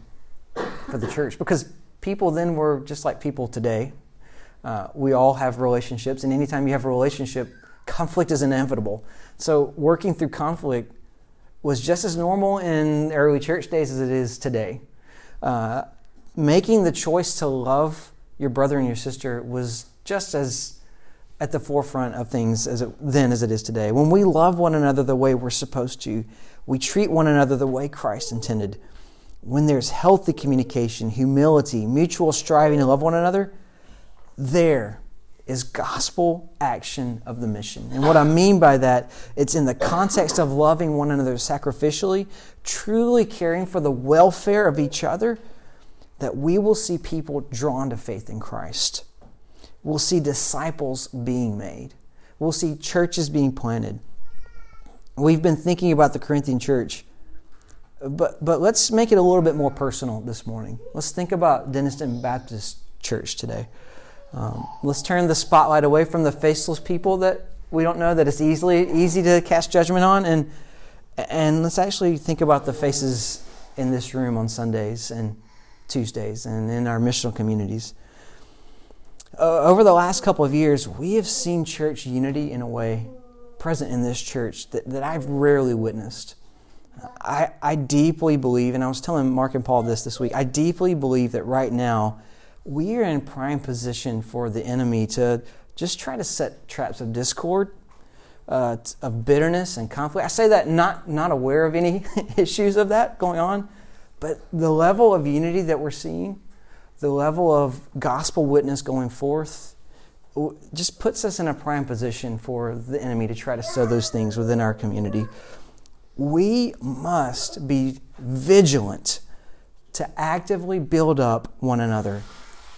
for 0.89 0.97
the 0.97 1.07
church 1.07 1.37
because 1.37 1.71
people 2.01 2.31
then 2.31 2.55
were 2.55 2.81
just 2.85 3.05
like 3.05 3.21
people 3.21 3.47
today. 3.47 3.93
Uh, 4.63 4.87
we 4.93 5.11
all 5.13 5.35
have 5.35 5.59
relationships, 5.59 6.23
and 6.23 6.31
anytime 6.31 6.67
you 6.67 6.73
have 6.73 6.85
a 6.85 6.89
relationship 6.89 7.53
conflict 7.85 8.31
is 8.31 8.41
inevitable. 8.41 9.03
So, 9.37 9.73
working 9.75 10.13
through 10.13 10.29
conflict 10.29 10.93
was 11.61 11.81
just 11.81 12.03
as 12.05 12.15
normal 12.15 12.59
in 12.59 13.11
early 13.11 13.39
church 13.39 13.69
days 13.69 13.91
as 13.91 13.99
it 13.99 14.09
is 14.09 14.37
today. 14.37 14.81
Uh, 15.41 15.83
making 16.35 16.83
the 16.83 16.91
choice 16.91 17.35
to 17.39 17.47
love 17.47 18.11
your 18.37 18.49
brother 18.49 18.77
and 18.77 18.87
your 18.87 18.95
sister 18.95 19.41
was 19.41 19.87
just 20.03 20.33
as 20.33 20.79
at 21.39 21.51
the 21.51 21.59
forefront 21.59 22.15
of 22.15 22.29
things 22.29 22.67
as 22.67 22.81
it, 22.81 22.89
then 23.01 23.31
as 23.31 23.43
it 23.43 23.51
is 23.51 23.63
today. 23.63 23.91
When 23.91 24.09
we 24.09 24.23
love 24.23 24.57
one 24.57 24.75
another 24.75 25.03
the 25.03 25.15
way 25.15 25.35
we're 25.35 25.49
supposed 25.49 26.01
to, 26.03 26.23
we 26.65 26.79
treat 26.79 27.11
one 27.11 27.27
another 27.27 27.57
the 27.57 27.67
way 27.67 27.89
Christ 27.89 28.31
intended. 28.31 28.79
When 29.41 29.65
there's 29.65 29.89
healthy 29.89 30.31
communication, 30.31 31.09
humility, 31.09 31.85
mutual 31.85 32.31
striving 32.31 32.79
to 32.79 32.85
love 32.85 33.01
one 33.01 33.13
another, 33.13 33.53
there 34.37 34.99
is 35.45 35.63
gospel 35.63 36.53
action 36.61 37.21
of 37.25 37.41
the 37.41 37.47
mission. 37.47 37.89
And 37.91 38.03
what 38.03 38.15
I 38.15 38.23
mean 38.23 38.59
by 38.59 38.77
that, 38.77 39.11
it's 39.35 39.55
in 39.55 39.65
the 39.65 39.75
context 39.75 40.39
of 40.39 40.51
loving 40.51 40.95
one 40.95 41.11
another 41.11 41.35
sacrificially, 41.35 42.27
truly 42.63 43.25
caring 43.25 43.65
for 43.65 43.81
the 43.81 43.91
welfare 43.91 44.67
of 44.67 44.79
each 44.79 45.03
other, 45.03 45.37
that 46.19 46.37
we 46.37 46.57
will 46.57 46.75
see 46.75 46.97
people 46.97 47.41
drawn 47.41 47.89
to 47.89 47.97
faith 47.97 48.29
in 48.29 48.39
Christ. 48.39 49.03
We'll 49.83 49.99
see 49.99 50.21
disciples 50.21 51.07
being 51.07 51.57
made. 51.57 51.93
We'll 52.39 52.53
see 52.53 52.77
churches 52.77 53.29
being 53.29 53.51
planted. 53.51 53.99
We've 55.17 55.41
been 55.41 55.57
thinking 55.57 55.91
about 55.91 56.13
the 56.13 56.19
Corinthian 56.19 56.59
church, 56.59 57.05
but, 58.01 58.43
but 58.43 58.61
let's 58.61 58.91
make 58.91 59.11
it 59.11 59.17
a 59.17 59.21
little 59.21 59.41
bit 59.41 59.55
more 59.55 59.71
personal 59.71 60.21
this 60.21 60.47
morning. 60.47 60.79
Let's 60.93 61.11
think 61.11 61.33
about 61.33 61.73
Denniston 61.73 62.21
Baptist 62.21 62.79
Church 63.01 63.35
today. 63.35 63.67
Um, 64.33 64.67
let's 64.81 65.01
turn 65.01 65.27
the 65.27 65.35
spotlight 65.35 65.83
away 65.83 66.05
from 66.05 66.23
the 66.23 66.31
faceless 66.31 66.79
people 66.79 67.17
that 67.17 67.45
we 67.69 67.83
don't 67.83 67.99
know 67.99 68.15
that 68.15 68.27
it's 68.27 68.41
easily 68.41 68.91
easy 68.91 69.21
to 69.23 69.41
cast 69.41 69.71
judgment 69.71 70.03
on, 70.03 70.25
and 70.25 70.51
and 71.17 71.61
let's 71.61 71.77
actually 71.77 72.17
think 72.17 72.41
about 72.41 72.65
the 72.65 72.73
faces 72.73 73.47
in 73.77 73.91
this 73.91 74.13
room 74.13 74.37
on 74.37 74.49
Sundays 74.49 75.11
and 75.11 75.39
Tuesdays 75.87 76.45
and 76.45 76.69
in 76.71 76.87
our 76.87 76.99
missional 76.99 77.35
communities. 77.35 77.93
Uh, 79.39 79.61
over 79.61 79.83
the 79.83 79.93
last 79.93 80.23
couple 80.23 80.45
of 80.45 80.53
years, 80.53 80.87
we 80.87 81.13
have 81.13 81.27
seen 81.27 81.65
church 81.65 82.05
unity 82.05 82.51
in 82.51 82.61
a 82.61 82.67
way 82.67 83.07
present 83.59 83.91
in 83.91 84.03
this 84.03 84.21
church 84.21 84.69
that, 84.71 84.87
that 84.87 85.03
I've 85.03 85.25
rarely 85.25 85.73
witnessed. 85.73 86.35
I, 87.21 87.49
I 87.61 87.75
deeply 87.75 88.37
believe, 88.37 88.75
and 88.75 88.83
I 88.83 88.87
was 88.87 89.01
telling 89.01 89.31
Mark 89.31 89.55
and 89.55 89.65
Paul 89.65 89.83
this 89.83 90.03
this 90.03 90.19
week, 90.19 90.35
I 90.35 90.43
deeply 90.43 90.93
believe 90.93 91.31
that 91.31 91.43
right 91.43 91.71
now 91.71 92.21
we 92.65 92.95
are 92.95 93.03
in 93.03 93.21
prime 93.21 93.59
position 93.59 94.21
for 94.21 94.49
the 94.49 94.65
enemy 94.65 95.05
to 95.07 95.41
just 95.75 95.99
try 95.99 96.15
to 96.15 96.23
set 96.23 96.67
traps 96.67 97.01
of 97.01 97.11
discord, 97.11 97.73
uh, 98.47 98.77
of 99.01 99.25
bitterness 99.25 99.77
and 99.77 99.89
conflict. 99.89 100.23
I 100.23 100.29
say 100.29 100.47
that 100.47 100.67
not, 100.67 101.09
not 101.09 101.31
aware 101.31 101.65
of 101.65 101.75
any 101.75 102.05
issues 102.37 102.77
of 102.77 102.89
that 102.89 103.17
going 103.17 103.39
on, 103.39 103.67
but 104.19 104.39
the 104.53 104.69
level 104.69 105.13
of 105.13 105.27
unity 105.27 105.61
that 105.63 105.79
we're 105.79 105.91
seeing, 105.91 106.41
the 106.99 107.09
level 107.09 107.51
of 107.51 107.81
gospel 107.99 108.45
witness 108.45 108.81
going 108.81 109.09
forth, 109.09 109.75
just 110.73 110.99
puts 110.99 111.23
us 111.25 111.39
in 111.39 111.47
a 111.47 111.53
prime 111.53 111.85
position 111.85 112.37
for 112.37 112.75
the 112.75 113.01
enemy 113.01 113.27
to 113.27 113.35
try 113.35 113.55
to 113.55 113.61
sow 113.61 113.85
those 113.85 114.09
things 114.09 114.37
within 114.37 114.59
our 114.59 114.73
community. 114.73 115.27
We 116.15 116.73
must 116.81 117.67
be 117.67 117.99
vigilant 118.17 119.19
to 119.93 120.09
actively 120.19 120.79
build 120.79 121.19
up 121.19 121.53
one 121.59 121.79
another 121.79 122.23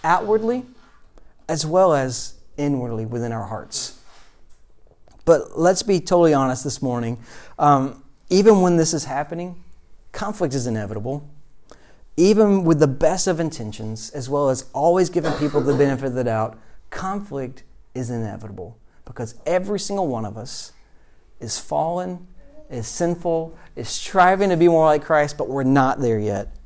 outwardly 0.06 0.64
as 1.48 1.66
well 1.66 1.92
as 1.92 2.34
inwardly 2.56 3.04
within 3.04 3.32
our 3.32 3.46
hearts. 3.46 4.00
But 5.24 5.58
let's 5.58 5.82
be 5.82 5.98
totally 5.98 6.32
honest 6.32 6.62
this 6.62 6.80
morning. 6.80 7.18
Um, 7.58 8.04
even 8.30 8.60
when 8.60 8.76
this 8.76 8.94
is 8.94 9.04
happening, 9.04 9.62
conflict 10.12 10.54
is 10.54 10.66
inevitable. 10.66 11.28
Even 12.16 12.64
with 12.64 12.78
the 12.78 12.86
best 12.86 13.26
of 13.26 13.40
intentions, 13.40 14.10
as 14.10 14.30
well 14.30 14.48
as 14.48 14.70
always 14.72 15.10
giving 15.10 15.32
people 15.34 15.60
the 15.60 15.74
benefit 15.74 16.06
of 16.06 16.14
the 16.14 16.24
doubt, 16.24 16.58
conflict 16.90 17.64
is 17.94 18.08
inevitable 18.08 18.78
because 19.04 19.34
every 19.44 19.80
single 19.80 20.06
one 20.06 20.24
of 20.24 20.36
us 20.36 20.72
is 21.40 21.58
fallen, 21.58 22.26
is 22.70 22.86
sinful, 22.86 23.56
is 23.74 23.88
striving 23.88 24.50
to 24.50 24.56
be 24.56 24.68
more 24.68 24.86
like 24.86 25.04
Christ, 25.04 25.36
but 25.36 25.48
we're 25.48 25.64
not 25.64 26.00
there 26.00 26.18
yet. 26.18 26.56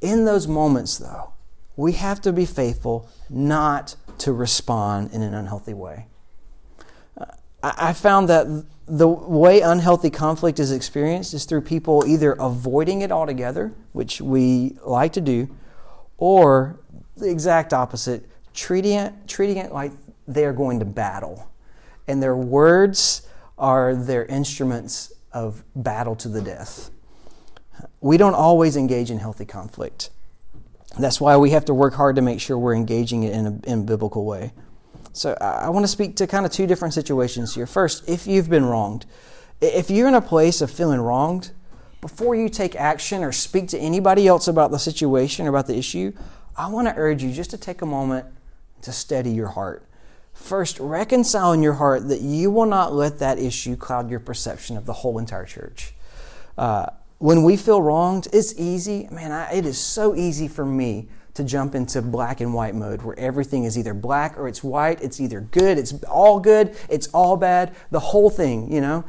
In 0.00 0.24
those 0.24 0.48
moments, 0.48 0.98
though, 0.98 1.31
we 1.76 1.92
have 1.92 2.20
to 2.22 2.32
be 2.32 2.44
faithful 2.44 3.08
not 3.30 3.96
to 4.18 4.32
respond 4.32 5.12
in 5.12 5.22
an 5.22 5.34
unhealthy 5.34 5.74
way. 5.74 6.06
Uh, 7.18 7.26
I 7.62 7.92
found 7.92 8.28
that 8.28 8.66
the 8.86 9.08
way 9.08 9.60
unhealthy 9.60 10.10
conflict 10.10 10.58
is 10.58 10.72
experienced 10.72 11.34
is 11.34 11.44
through 11.44 11.62
people 11.62 12.04
either 12.06 12.32
avoiding 12.32 13.00
it 13.00 13.12
altogether, 13.12 13.72
which 13.92 14.20
we 14.20 14.76
like 14.84 15.12
to 15.14 15.20
do, 15.20 15.48
or 16.18 16.80
the 17.16 17.30
exact 17.30 17.72
opposite, 17.72 18.28
treating 18.52 18.98
it, 18.98 19.12
treating 19.26 19.56
it 19.56 19.72
like 19.72 19.92
they 20.26 20.44
are 20.44 20.52
going 20.52 20.78
to 20.80 20.84
battle. 20.84 21.50
And 22.06 22.22
their 22.22 22.36
words 22.36 23.26
are 23.56 23.94
their 23.94 24.24
instruments 24.26 25.12
of 25.32 25.64
battle 25.74 26.16
to 26.16 26.28
the 26.28 26.42
death. 26.42 26.90
We 28.00 28.16
don't 28.16 28.34
always 28.34 28.76
engage 28.76 29.10
in 29.10 29.18
healthy 29.18 29.44
conflict. 29.44 30.10
That's 30.98 31.20
why 31.20 31.36
we 31.36 31.50
have 31.50 31.64
to 31.66 31.74
work 31.74 31.94
hard 31.94 32.16
to 32.16 32.22
make 32.22 32.40
sure 32.40 32.58
we're 32.58 32.74
engaging 32.74 33.22
it 33.22 33.32
in 33.32 33.46
a, 33.46 33.70
in 33.70 33.78
a 33.80 33.82
biblical 33.82 34.24
way. 34.24 34.52
So 35.12 35.36
I 35.40 35.68
want 35.68 35.84
to 35.84 35.88
speak 35.88 36.16
to 36.16 36.26
kind 36.26 36.46
of 36.46 36.52
two 36.52 36.66
different 36.66 36.94
situations 36.94 37.54
here. 37.54 37.66
First, 37.66 38.08
if 38.08 38.26
you've 38.26 38.48
been 38.48 38.64
wronged, 38.64 39.06
if 39.60 39.90
you're 39.90 40.08
in 40.08 40.14
a 40.14 40.22
place 40.22 40.60
of 40.60 40.70
feeling 40.70 41.00
wronged, 41.00 41.52
before 42.00 42.34
you 42.34 42.48
take 42.48 42.74
action 42.74 43.22
or 43.22 43.30
speak 43.30 43.68
to 43.68 43.78
anybody 43.78 44.26
else 44.26 44.48
about 44.48 44.70
the 44.70 44.78
situation 44.78 45.46
or 45.46 45.50
about 45.50 45.66
the 45.66 45.76
issue, 45.76 46.12
I 46.56 46.68
want 46.68 46.88
to 46.88 46.94
urge 46.96 47.22
you 47.22 47.32
just 47.32 47.50
to 47.50 47.58
take 47.58 47.80
a 47.80 47.86
moment 47.86 48.26
to 48.82 48.92
steady 48.92 49.30
your 49.30 49.48
heart. 49.48 49.86
First, 50.32 50.80
reconcile 50.80 51.52
in 51.52 51.62
your 51.62 51.74
heart 51.74 52.08
that 52.08 52.22
you 52.22 52.50
will 52.50 52.66
not 52.66 52.92
let 52.92 53.18
that 53.18 53.38
issue 53.38 53.76
cloud 53.76 54.10
your 54.10 54.20
perception 54.20 54.76
of 54.76 54.86
the 54.86 54.92
whole 54.94 55.18
entire 55.18 55.44
church. 55.44 55.92
Uh, 56.58 56.86
when 57.22 57.44
we 57.44 57.56
feel 57.56 57.80
wronged, 57.80 58.26
it's 58.32 58.52
easy. 58.58 59.06
Man, 59.12 59.30
I, 59.30 59.52
it 59.52 59.64
is 59.64 59.78
so 59.78 60.16
easy 60.16 60.48
for 60.48 60.66
me 60.66 61.06
to 61.34 61.44
jump 61.44 61.76
into 61.76 62.02
black 62.02 62.40
and 62.40 62.52
white 62.52 62.74
mode 62.74 63.02
where 63.02 63.16
everything 63.16 63.62
is 63.62 63.78
either 63.78 63.94
black 63.94 64.36
or 64.36 64.48
it's 64.48 64.64
white. 64.64 65.00
It's 65.00 65.20
either 65.20 65.40
good, 65.40 65.78
it's 65.78 65.94
all 66.10 66.40
good, 66.40 66.76
it's 66.88 67.06
all 67.14 67.36
bad, 67.36 67.76
the 67.92 68.00
whole 68.00 68.28
thing, 68.28 68.72
you 68.72 68.80
know. 68.80 69.04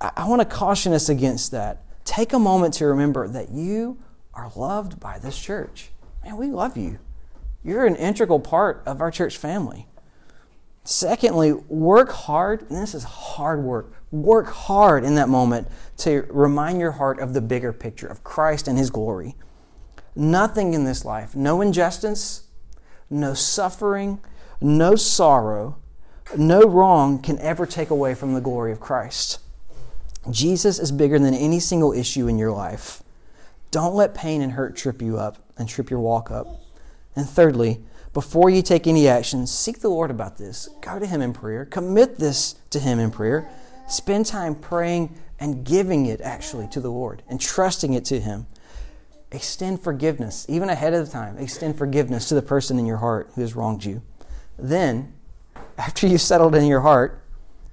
I, 0.00 0.10
I 0.16 0.28
want 0.28 0.40
to 0.40 0.44
caution 0.44 0.92
us 0.92 1.08
against 1.08 1.52
that. 1.52 1.84
Take 2.04 2.32
a 2.32 2.38
moment 2.40 2.74
to 2.74 2.86
remember 2.86 3.28
that 3.28 3.50
you 3.52 3.96
are 4.34 4.50
loved 4.56 4.98
by 4.98 5.20
this 5.20 5.38
church. 5.38 5.90
Man, 6.24 6.36
we 6.38 6.48
love 6.48 6.76
you. 6.76 6.98
You're 7.62 7.86
an 7.86 7.94
integral 7.94 8.40
part 8.40 8.82
of 8.86 9.00
our 9.00 9.12
church 9.12 9.36
family. 9.36 9.86
Secondly, 10.82 11.52
work 11.52 12.10
hard, 12.10 12.62
and 12.62 12.70
this 12.82 12.92
is 12.92 13.04
hard 13.04 13.62
work. 13.62 14.01
Work 14.12 14.48
hard 14.48 15.02
in 15.02 15.16
that 15.16 15.28
moment 15.28 15.66
to 15.98 16.26
remind 16.30 16.78
your 16.78 16.92
heart 16.92 17.18
of 17.18 17.34
the 17.34 17.40
bigger 17.40 17.72
picture 17.72 18.06
of 18.06 18.22
Christ 18.22 18.68
and 18.68 18.78
His 18.78 18.90
glory. 18.90 19.34
Nothing 20.14 20.74
in 20.74 20.84
this 20.84 21.04
life, 21.04 21.34
no 21.34 21.60
injustice, 21.60 22.42
no 23.08 23.34
suffering, 23.34 24.20
no 24.60 24.94
sorrow, 24.94 25.78
no 26.36 26.60
wrong 26.62 27.20
can 27.20 27.38
ever 27.38 27.66
take 27.66 27.90
away 27.90 28.14
from 28.14 28.34
the 28.34 28.40
glory 28.40 28.70
of 28.70 28.80
Christ. 28.80 29.40
Jesus 30.30 30.78
is 30.78 30.92
bigger 30.92 31.18
than 31.18 31.34
any 31.34 31.58
single 31.58 31.92
issue 31.92 32.28
in 32.28 32.38
your 32.38 32.52
life. 32.52 33.02
Don't 33.70 33.94
let 33.94 34.14
pain 34.14 34.42
and 34.42 34.52
hurt 34.52 34.76
trip 34.76 35.02
you 35.02 35.18
up 35.18 35.38
and 35.56 35.68
trip 35.68 35.90
your 35.90 36.00
walk 36.00 36.30
up. 36.30 36.46
And 37.16 37.28
thirdly, 37.28 37.80
before 38.12 38.50
you 38.50 38.60
take 38.62 38.86
any 38.86 39.08
action, 39.08 39.46
seek 39.46 39.80
the 39.80 39.88
Lord 39.88 40.10
about 40.10 40.36
this. 40.36 40.68
Go 40.82 40.98
to 40.98 41.06
Him 41.06 41.22
in 41.22 41.32
prayer. 41.32 41.64
Commit 41.64 42.18
this 42.18 42.56
to 42.70 42.78
Him 42.78 42.98
in 42.98 43.10
prayer. 43.10 43.48
Spend 43.88 44.26
time 44.26 44.54
praying 44.54 45.18
and 45.38 45.64
giving 45.64 46.06
it 46.06 46.20
actually 46.20 46.68
to 46.68 46.80
the 46.80 46.90
Lord 46.90 47.22
and 47.28 47.40
trusting 47.40 47.92
it 47.92 48.04
to 48.06 48.20
Him. 48.20 48.46
Extend 49.30 49.82
forgiveness, 49.82 50.46
even 50.48 50.68
ahead 50.68 50.94
of 50.94 51.10
time. 51.10 51.38
Extend 51.38 51.78
forgiveness 51.78 52.28
to 52.28 52.34
the 52.34 52.42
person 52.42 52.78
in 52.78 52.86
your 52.86 52.98
heart 52.98 53.30
who 53.34 53.40
has 53.40 53.56
wronged 53.56 53.84
you. 53.84 54.02
Then, 54.58 55.12
after 55.78 56.06
you've 56.06 56.20
settled 56.20 56.54
in 56.54 56.66
your 56.66 56.80
heart, 56.80 57.22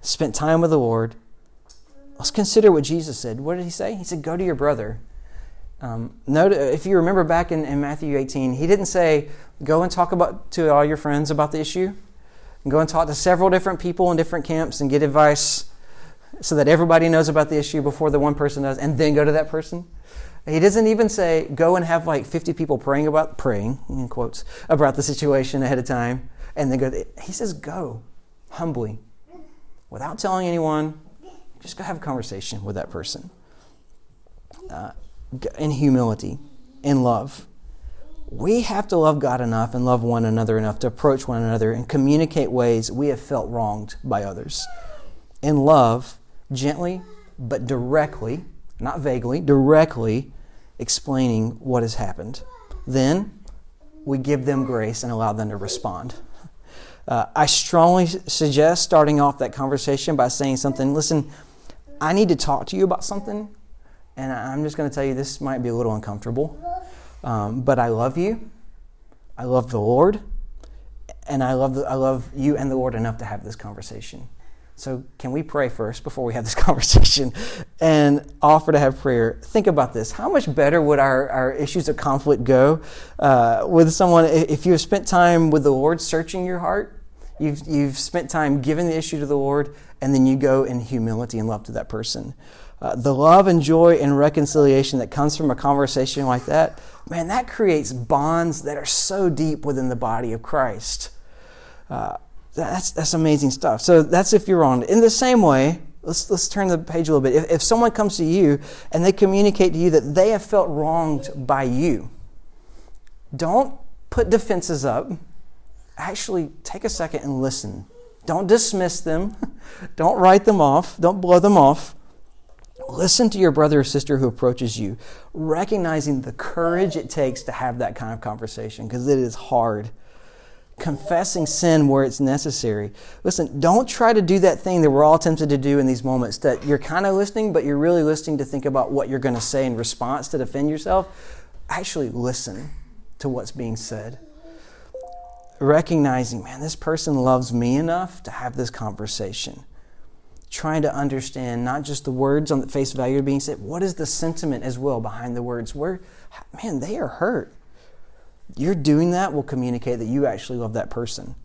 spent 0.02 0.34
time 0.34 0.62
with 0.62 0.72
the 0.72 0.80
Lord, 0.80 1.16
let's 2.18 2.32
consider 2.32 2.72
what 2.72 2.86
Jesus 2.86 3.20
said. 3.20 3.42
What 3.42 3.56
did 3.56 3.66
He 3.66 3.70
say? 3.70 3.96
He 3.96 4.04
said, 4.04 4.22
Go 4.22 4.38
to 4.38 4.44
your 4.44 4.56
brother 4.56 5.00
um, 5.82 6.14
note, 6.28 6.52
if 6.52 6.86
you 6.86 6.98
remember 6.98 7.24
back 7.24 7.52
in, 7.52 7.64
in, 7.64 7.80
Matthew 7.80 8.18
18, 8.18 8.54
he 8.54 8.68
didn't 8.68 8.88
say, 8.88 9.30
go 9.64 9.82
and 9.82 9.92
talk 9.92 10.12
about, 10.12 10.52
to 10.52 10.74
all 10.74 10.84
your 10.84 10.98
friends 10.98 11.32
about 11.32 11.54
the 11.54 11.60
issue. 11.60 11.94
And 12.64 12.72
go 12.72 12.80
and 12.80 12.90
talk 12.90 13.08
to 13.08 13.16
several 13.16 13.50
different 13.50 13.80
people 13.80 14.12
in 14.12 14.18
different 14.18 14.44
camps 14.44 14.82
and 14.82 14.90
get 14.90 15.02
advice 15.02 15.66
so 16.42 16.56
that 16.56 16.68
everybody 16.68 17.10
knows 17.10 17.28
about 17.28 17.50
the 17.50 17.58
issue 17.58 17.82
before 17.82 18.10
the 18.10 18.20
one 18.20 18.36
person 18.36 18.64
does, 18.64 18.78
and 18.78 18.98
then 18.98 19.14
go 19.14 19.26
to 19.26 19.32
that 19.32 19.50
person. 19.50 19.86
He 20.48 20.60
doesn't 20.60 20.88
even 20.88 21.10
say, 21.10 21.48
go 21.54 21.76
and 21.76 21.86
have 21.86 22.08
like 22.08 22.26
50 22.26 22.54
people 22.54 22.78
praying 22.78 23.08
about, 23.08 23.38
praying, 23.38 23.80
in 23.90 24.08
quotes, 24.08 24.46
about 24.70 24.96
the 24.96 25.04
situation 25.04 25.62
ahead 25.64 25.78
of 25.78 25.86
time, 25.86 26.30
and 26.56 26.72
then 26.72 26.80
go. 26.80 26.92
He 27.22 27.32
says, 27.32 27.54
go 27.54 28.04
humbly 28.52 29.00
without 29.90 30.20
telling 30.20 30.48
anyone, 30.48 31.00
just 31.60 31.78
go 31.78 31.84
have 31.84 31.98
a 31.98 32.00
conversation 32.00 32.64
with 32.64 32.76
that 32.76 32.90
person. 32.90 33.30
Uh, 34.70 34.92
in 35.58 35.72
humility, 35.72 36.40
in 36.84 37.04
love. 37.04 37.46
We 38.32 38.62
have 38.62 38.88
to 38.90 38.98
love 38.98 39.20
God 39.20 39.42
enough 39.42 39.74
and 39.74 39.86
love 39.86 40.04
one 40.04 40.26
another 40.26 40.58
enough 40.58 40.80
to 40.80 40.88
approach 40.88 41.28
one 41.28 41.42
another 41.42 41.72
and 41.72 41.88
communicate 41.88 42.52
ways 42.52 42.92
we 42.92 43.08
have 43.08 43.20
felt 43.20 43.50
wronged 43.50 43.96
by 44.04 44.24
others. 44.24 44.68
In 45.42 45.58
love, 45.58 46.19
gently 46.52 47.02
but 47.38 47.66
directly, 47.66 48.44
not 48.80 49.00
vaguely, 49.00 49.40
directly 49.40 50.32
explaining 50.78 51.52
what 51.60 51.84
has 51.84 51.96
happened. 51.96 52.44
Then 52.86 53.40
we 54.06 54.18
give 54.18 54.46
them 54.46 54.66
grace 54.66 55.04
and 55.04 55.12
allow 55.12 55.34
them 55.34 55.50
to 55.50 55.58
respond. 55.58 56.16
Uh, 57.08 57.26
I 57.36 57.48
strongly 57.48 58.06
suggest 58.06 58.84
starting 58.84 59.20
off 59.20 59.40
that 59.40 59.52
conversation 59.52 60.16
by 60.16 60.28
saying 60.28 60.58
something 60.58 60.94
listen, 60.94 61.32
I 62.00 62.14
need 62.14 62.30
to 62.30 62.36
talk 62.36 62.68
to 62.68 62.78
you 62.78 62.84
about 62.84 63.04
something, 63.04 63.50
and 64.16 64.32
I'm 64.32 64.64
just 64.64 64.78
going 64.78 64.90
to 64.90 64.94
tell 64.94 65.04
you 65.04 65.14
this 65.16 65.42
might 65.42 65.64
be 65.64 65.70
a 65.70 65.74
little 65.74 65.96
uncomfortable, 65.96 66.58
um, 67.24 67.62
but 67.62 67.80
I 67.80 67.88
love 67.88 68.18
you. 68.18 68.50
I 69.38 69.46
love 69.46 69.72
the 69.72 69.80
Lord, 69.80 70.20
and 71.28 71.44
I 71.44 71.54
love, 71.54 71.76
the, 71.76 71.82
I 71.84 71.96
love 71.96 72.30
you 72.36 72.56
and 72.58 72.70
the 72.70 72.76
Lord 72.76 72.94
enough 72.94 73.18
to 73.20 73.26
have 73.26 73.44
this 73.44 73.56
conversation. 73.56 74.30
So, 74.80 75.04
can 75.18 75.34
we 75.34 75.44
pray 75.44 75.68
first 75.68 76.06
before 76.06 76.24
we 76.24 76.34
have 76.36 76.46
this 76.46 76.56
conversation 76.68 77.34
and 77.82 78.26
offer 78.42 78.72
to 78.72 78.80
have 78.80 78.98
prayer? 78.98 79.38
Think 79.44 79.68
about 79.68 79.94
this. 79.94 80.14
How 80.14 80.30
much 80.30 80.54
better 80.56 80.82
would 80.82 81.00
our, 81.00 81.28
our 81.28 81.52
issues 81.52 81.90
of 81.90 81.98
conflict 81.98 82.46
go 82.46 82.82
uh, 83.20 83.66
with 83.68 83.92
someone 83.92 84.24
if 84.24 84.66
you 84.66 84.72
have 84.72 84.80
spent 84.80 85.06
time 85.06 85.50
with 85.50 85.64
the 85.64 85.72
Lord 85.72 86.00
searching 86.00 86.46
your 86.46 86.60
heart? 86.60 87.04
You've, 87.42 87.68
you've 87.68 87.98
spent 87.98 88.30
time 88.30 88.62
giving 88.62 88.88
the 88.88 88.96
issue 88.96 89.20
to 89.20 89.26
the 89.26 89.38
Lord, 89.38 89.76
and 90.00 90.16
then 90.16 90.26
you 90.26 90.38
go 90.38 90.64
in 90.64 90.80
humility 90.80 91.40
and 91.40 91.50
love 91.50 91.64
to 91.64 91.74
that 91.74 91.90
person. 91.90 92.34
Uh, 92.82 92.96
the 92.96 93.14
love 93.14 93.48
and 93.48 93.62
joy 93.62 93.96
and 93.96 94.18
reconciliation 94.18 95.00
that 95.00 95.12
comes 95.12 95.36
from 95.36 95.52
a 95.52 95.56
conversation 95.56 96.26
like 96.26 96.46
that, 96.46 96.80
man, 97.10 97.28
that 97.28 97.50
creates 97.50 97.92
bonds 97.92 98.62
that 98.62 98.78
are 98.78 98.86
so 98.86 99.30
deep 99.30 99.66
within 99.66 99.90
the 99.90 99.98
body 99.98 100.32
of 100.32 100.42
Christ. 100.42 101.10
Uh, 101.90 102.16
that's, 102.60 102.92
that's 102.92 103.14
amazing 103.14 103.52
stuff. 103.52 103.82
So 103.82 104.04
that's 104.04 104.34
if 104.34 104.48
you're 104.48 104.60
wrong. 104.60 104.84
In 104.84 105.02
the 105.02 105.10
same 105.10 105.42
way, 105.42 105.80
let's, 106.02 106.30
let's 106.30 106.48
turn 106.48 106.68
the 106.68 106.78
page 106.78 107.10
a 107.10 107.14
little 107.14 107.22
bit. 107.22 107.36
If, 107.36 107.52
if 107.52 107.64
someone 107.64 107.92
comes 107.92 108.18
to 108.18 108.24
you 108.24 108.60
and 108.92 109.04
they 109.04 109.12
communicate 109.12 109.74
to 109.74 109.80
you 109.80 109.90
that 109.92 110.16
they 110.16 110.30
have 110.30 110.44
felt 110.44 110.70
wronged 110.70 111.30
by 111.36 111.64
you, 111.64 112.10
don't 113.36 113.76
put 114.10 114.30
defenses 114.30 114.86
up. 114.86 115.12
Actually, 115.98 116.52
take 116.64 116.84
a 116.84 116.90
second 116.90 117.24
and 117.24 117.42
listen. 117.42 117.86
Don't 118.26 118.48
dismiss 118.48 119.02
them. 119.02 119.36
Don't 119.96 120.18
write 120.18 120.46
them 120.46 120.62
off. 120.62 120.98
Don't 120.98 121.20
blow 121.22 121.40
them 121.40 121.58
off. 121.58 121.96
Listen 122.88 123.30
to 123.32 123.38
your 123.38 123.52
brother 123.52 123.82
or 123.82 123.84
sister 123.84 124.18
who 124.18 124.28
approaches 124.28 124.80
you, 124.80 124.98
recognizing 125.34 126.22
the 126.22 126.32
courage 126.32 126.96
it 126.96 127.10
takes 127.10 127.44
to 127.44 127.52
have 127.52 127.78
that 127.80 127.96
kind 127.96 128.14
of 128.14 128.22
conversation 128.22 128.88
because 128.88 129.08
it 129.08 129.20
is 129.20 129.36
hard 129.36 129.90
confessing 130.80 131.46
sin 131.46 131.88
where 131.88 132.04
it's 132.04 132.20
necessary. 132.20 132.92
Listen, 133.24 133.60
don't 133.60 133.88
try 133.88 134.14
to 134.14 134.22
do 134.22 134.40
that 134.40 134.60
thing 134.60 134.82
that 134.82 134.90
we're 134.90 135.04
all 135.04 135.20
tempted 135.20 135.50
to 135.50 135.58
do 135.58 135.80
in 135.80 135.86
these 135.86 136.04
moments 136.04 136.38
that 136.40 136.66
you're 136.66 136.80
kind 136.80 137.06
of 137.06 137.16
listening, 137.16 137.54
but 137.54 137.64
you're 137.64 137.78
really 137.78 138.04
listening 138.04 138.38
to 138.40 138.46
think 138.46 138.66
about 138.66 138.92
what 138.92 139.10
you're 139.10 139.20
going 139.20 139.36
to 139.36 139.42
say 139.42 139.66
in 139.66 139.76
response 139.76 140.28
to 140.30 140.38
defend 140.38 140.70
yourself. 140.70 141.46
Actually, 141.70 142.10
listen 142.10 142.70
to 143.20 143.30
what's 143.30 143.52
being 143.52 143.76
said. 143.76 144.20
Recognizing, 145.60 146.44
man, 146.44 146.62
this 146.62 146.76
person 146.76 147.16
loves 147.16 147.54
me 147.54 147.76
enough 147.76 148.24
to 148.24 148.32
have 148.32 148.56
this 148.56 148.70
conversation. 148.70 149.66
Trying 150.50 150.82
to 150.82 150.96
understand 150.96 151.64
not 151.64 151.84
just 151.84 152.06
the 152.06 152.12
words 152.12 152.50
on 152.50 152.62
the 152.62 152.68
face 152.68 152.94
value 152.94 153.22
being 153.22 153.40
said, 153.40 153.60
what 153.60 153.84
is 153.84 153.96
the 153.96 154.06
sentiment 154.06 154.64
as 154.64 154.80
well 154.80 155.00
behind 155.00 155.36
the 155.36 155.44
words? 155.44 155.76
Where, 155.76 156.02
man, 156.64 156.80
they 156.80 156.98
are 156.98 157.08
hurt 157.08 157.54
you're 158.58 158.76
doing 158.76 159.12
that 159.12 159.34
will 159.34 159.44
communicate 159.44 160.00
that 160.00 160.06
you 160.06 160.26
actually 160.26 160.58
love 160.58 160.74
that 160.74 160.90
person. 160.90 161.36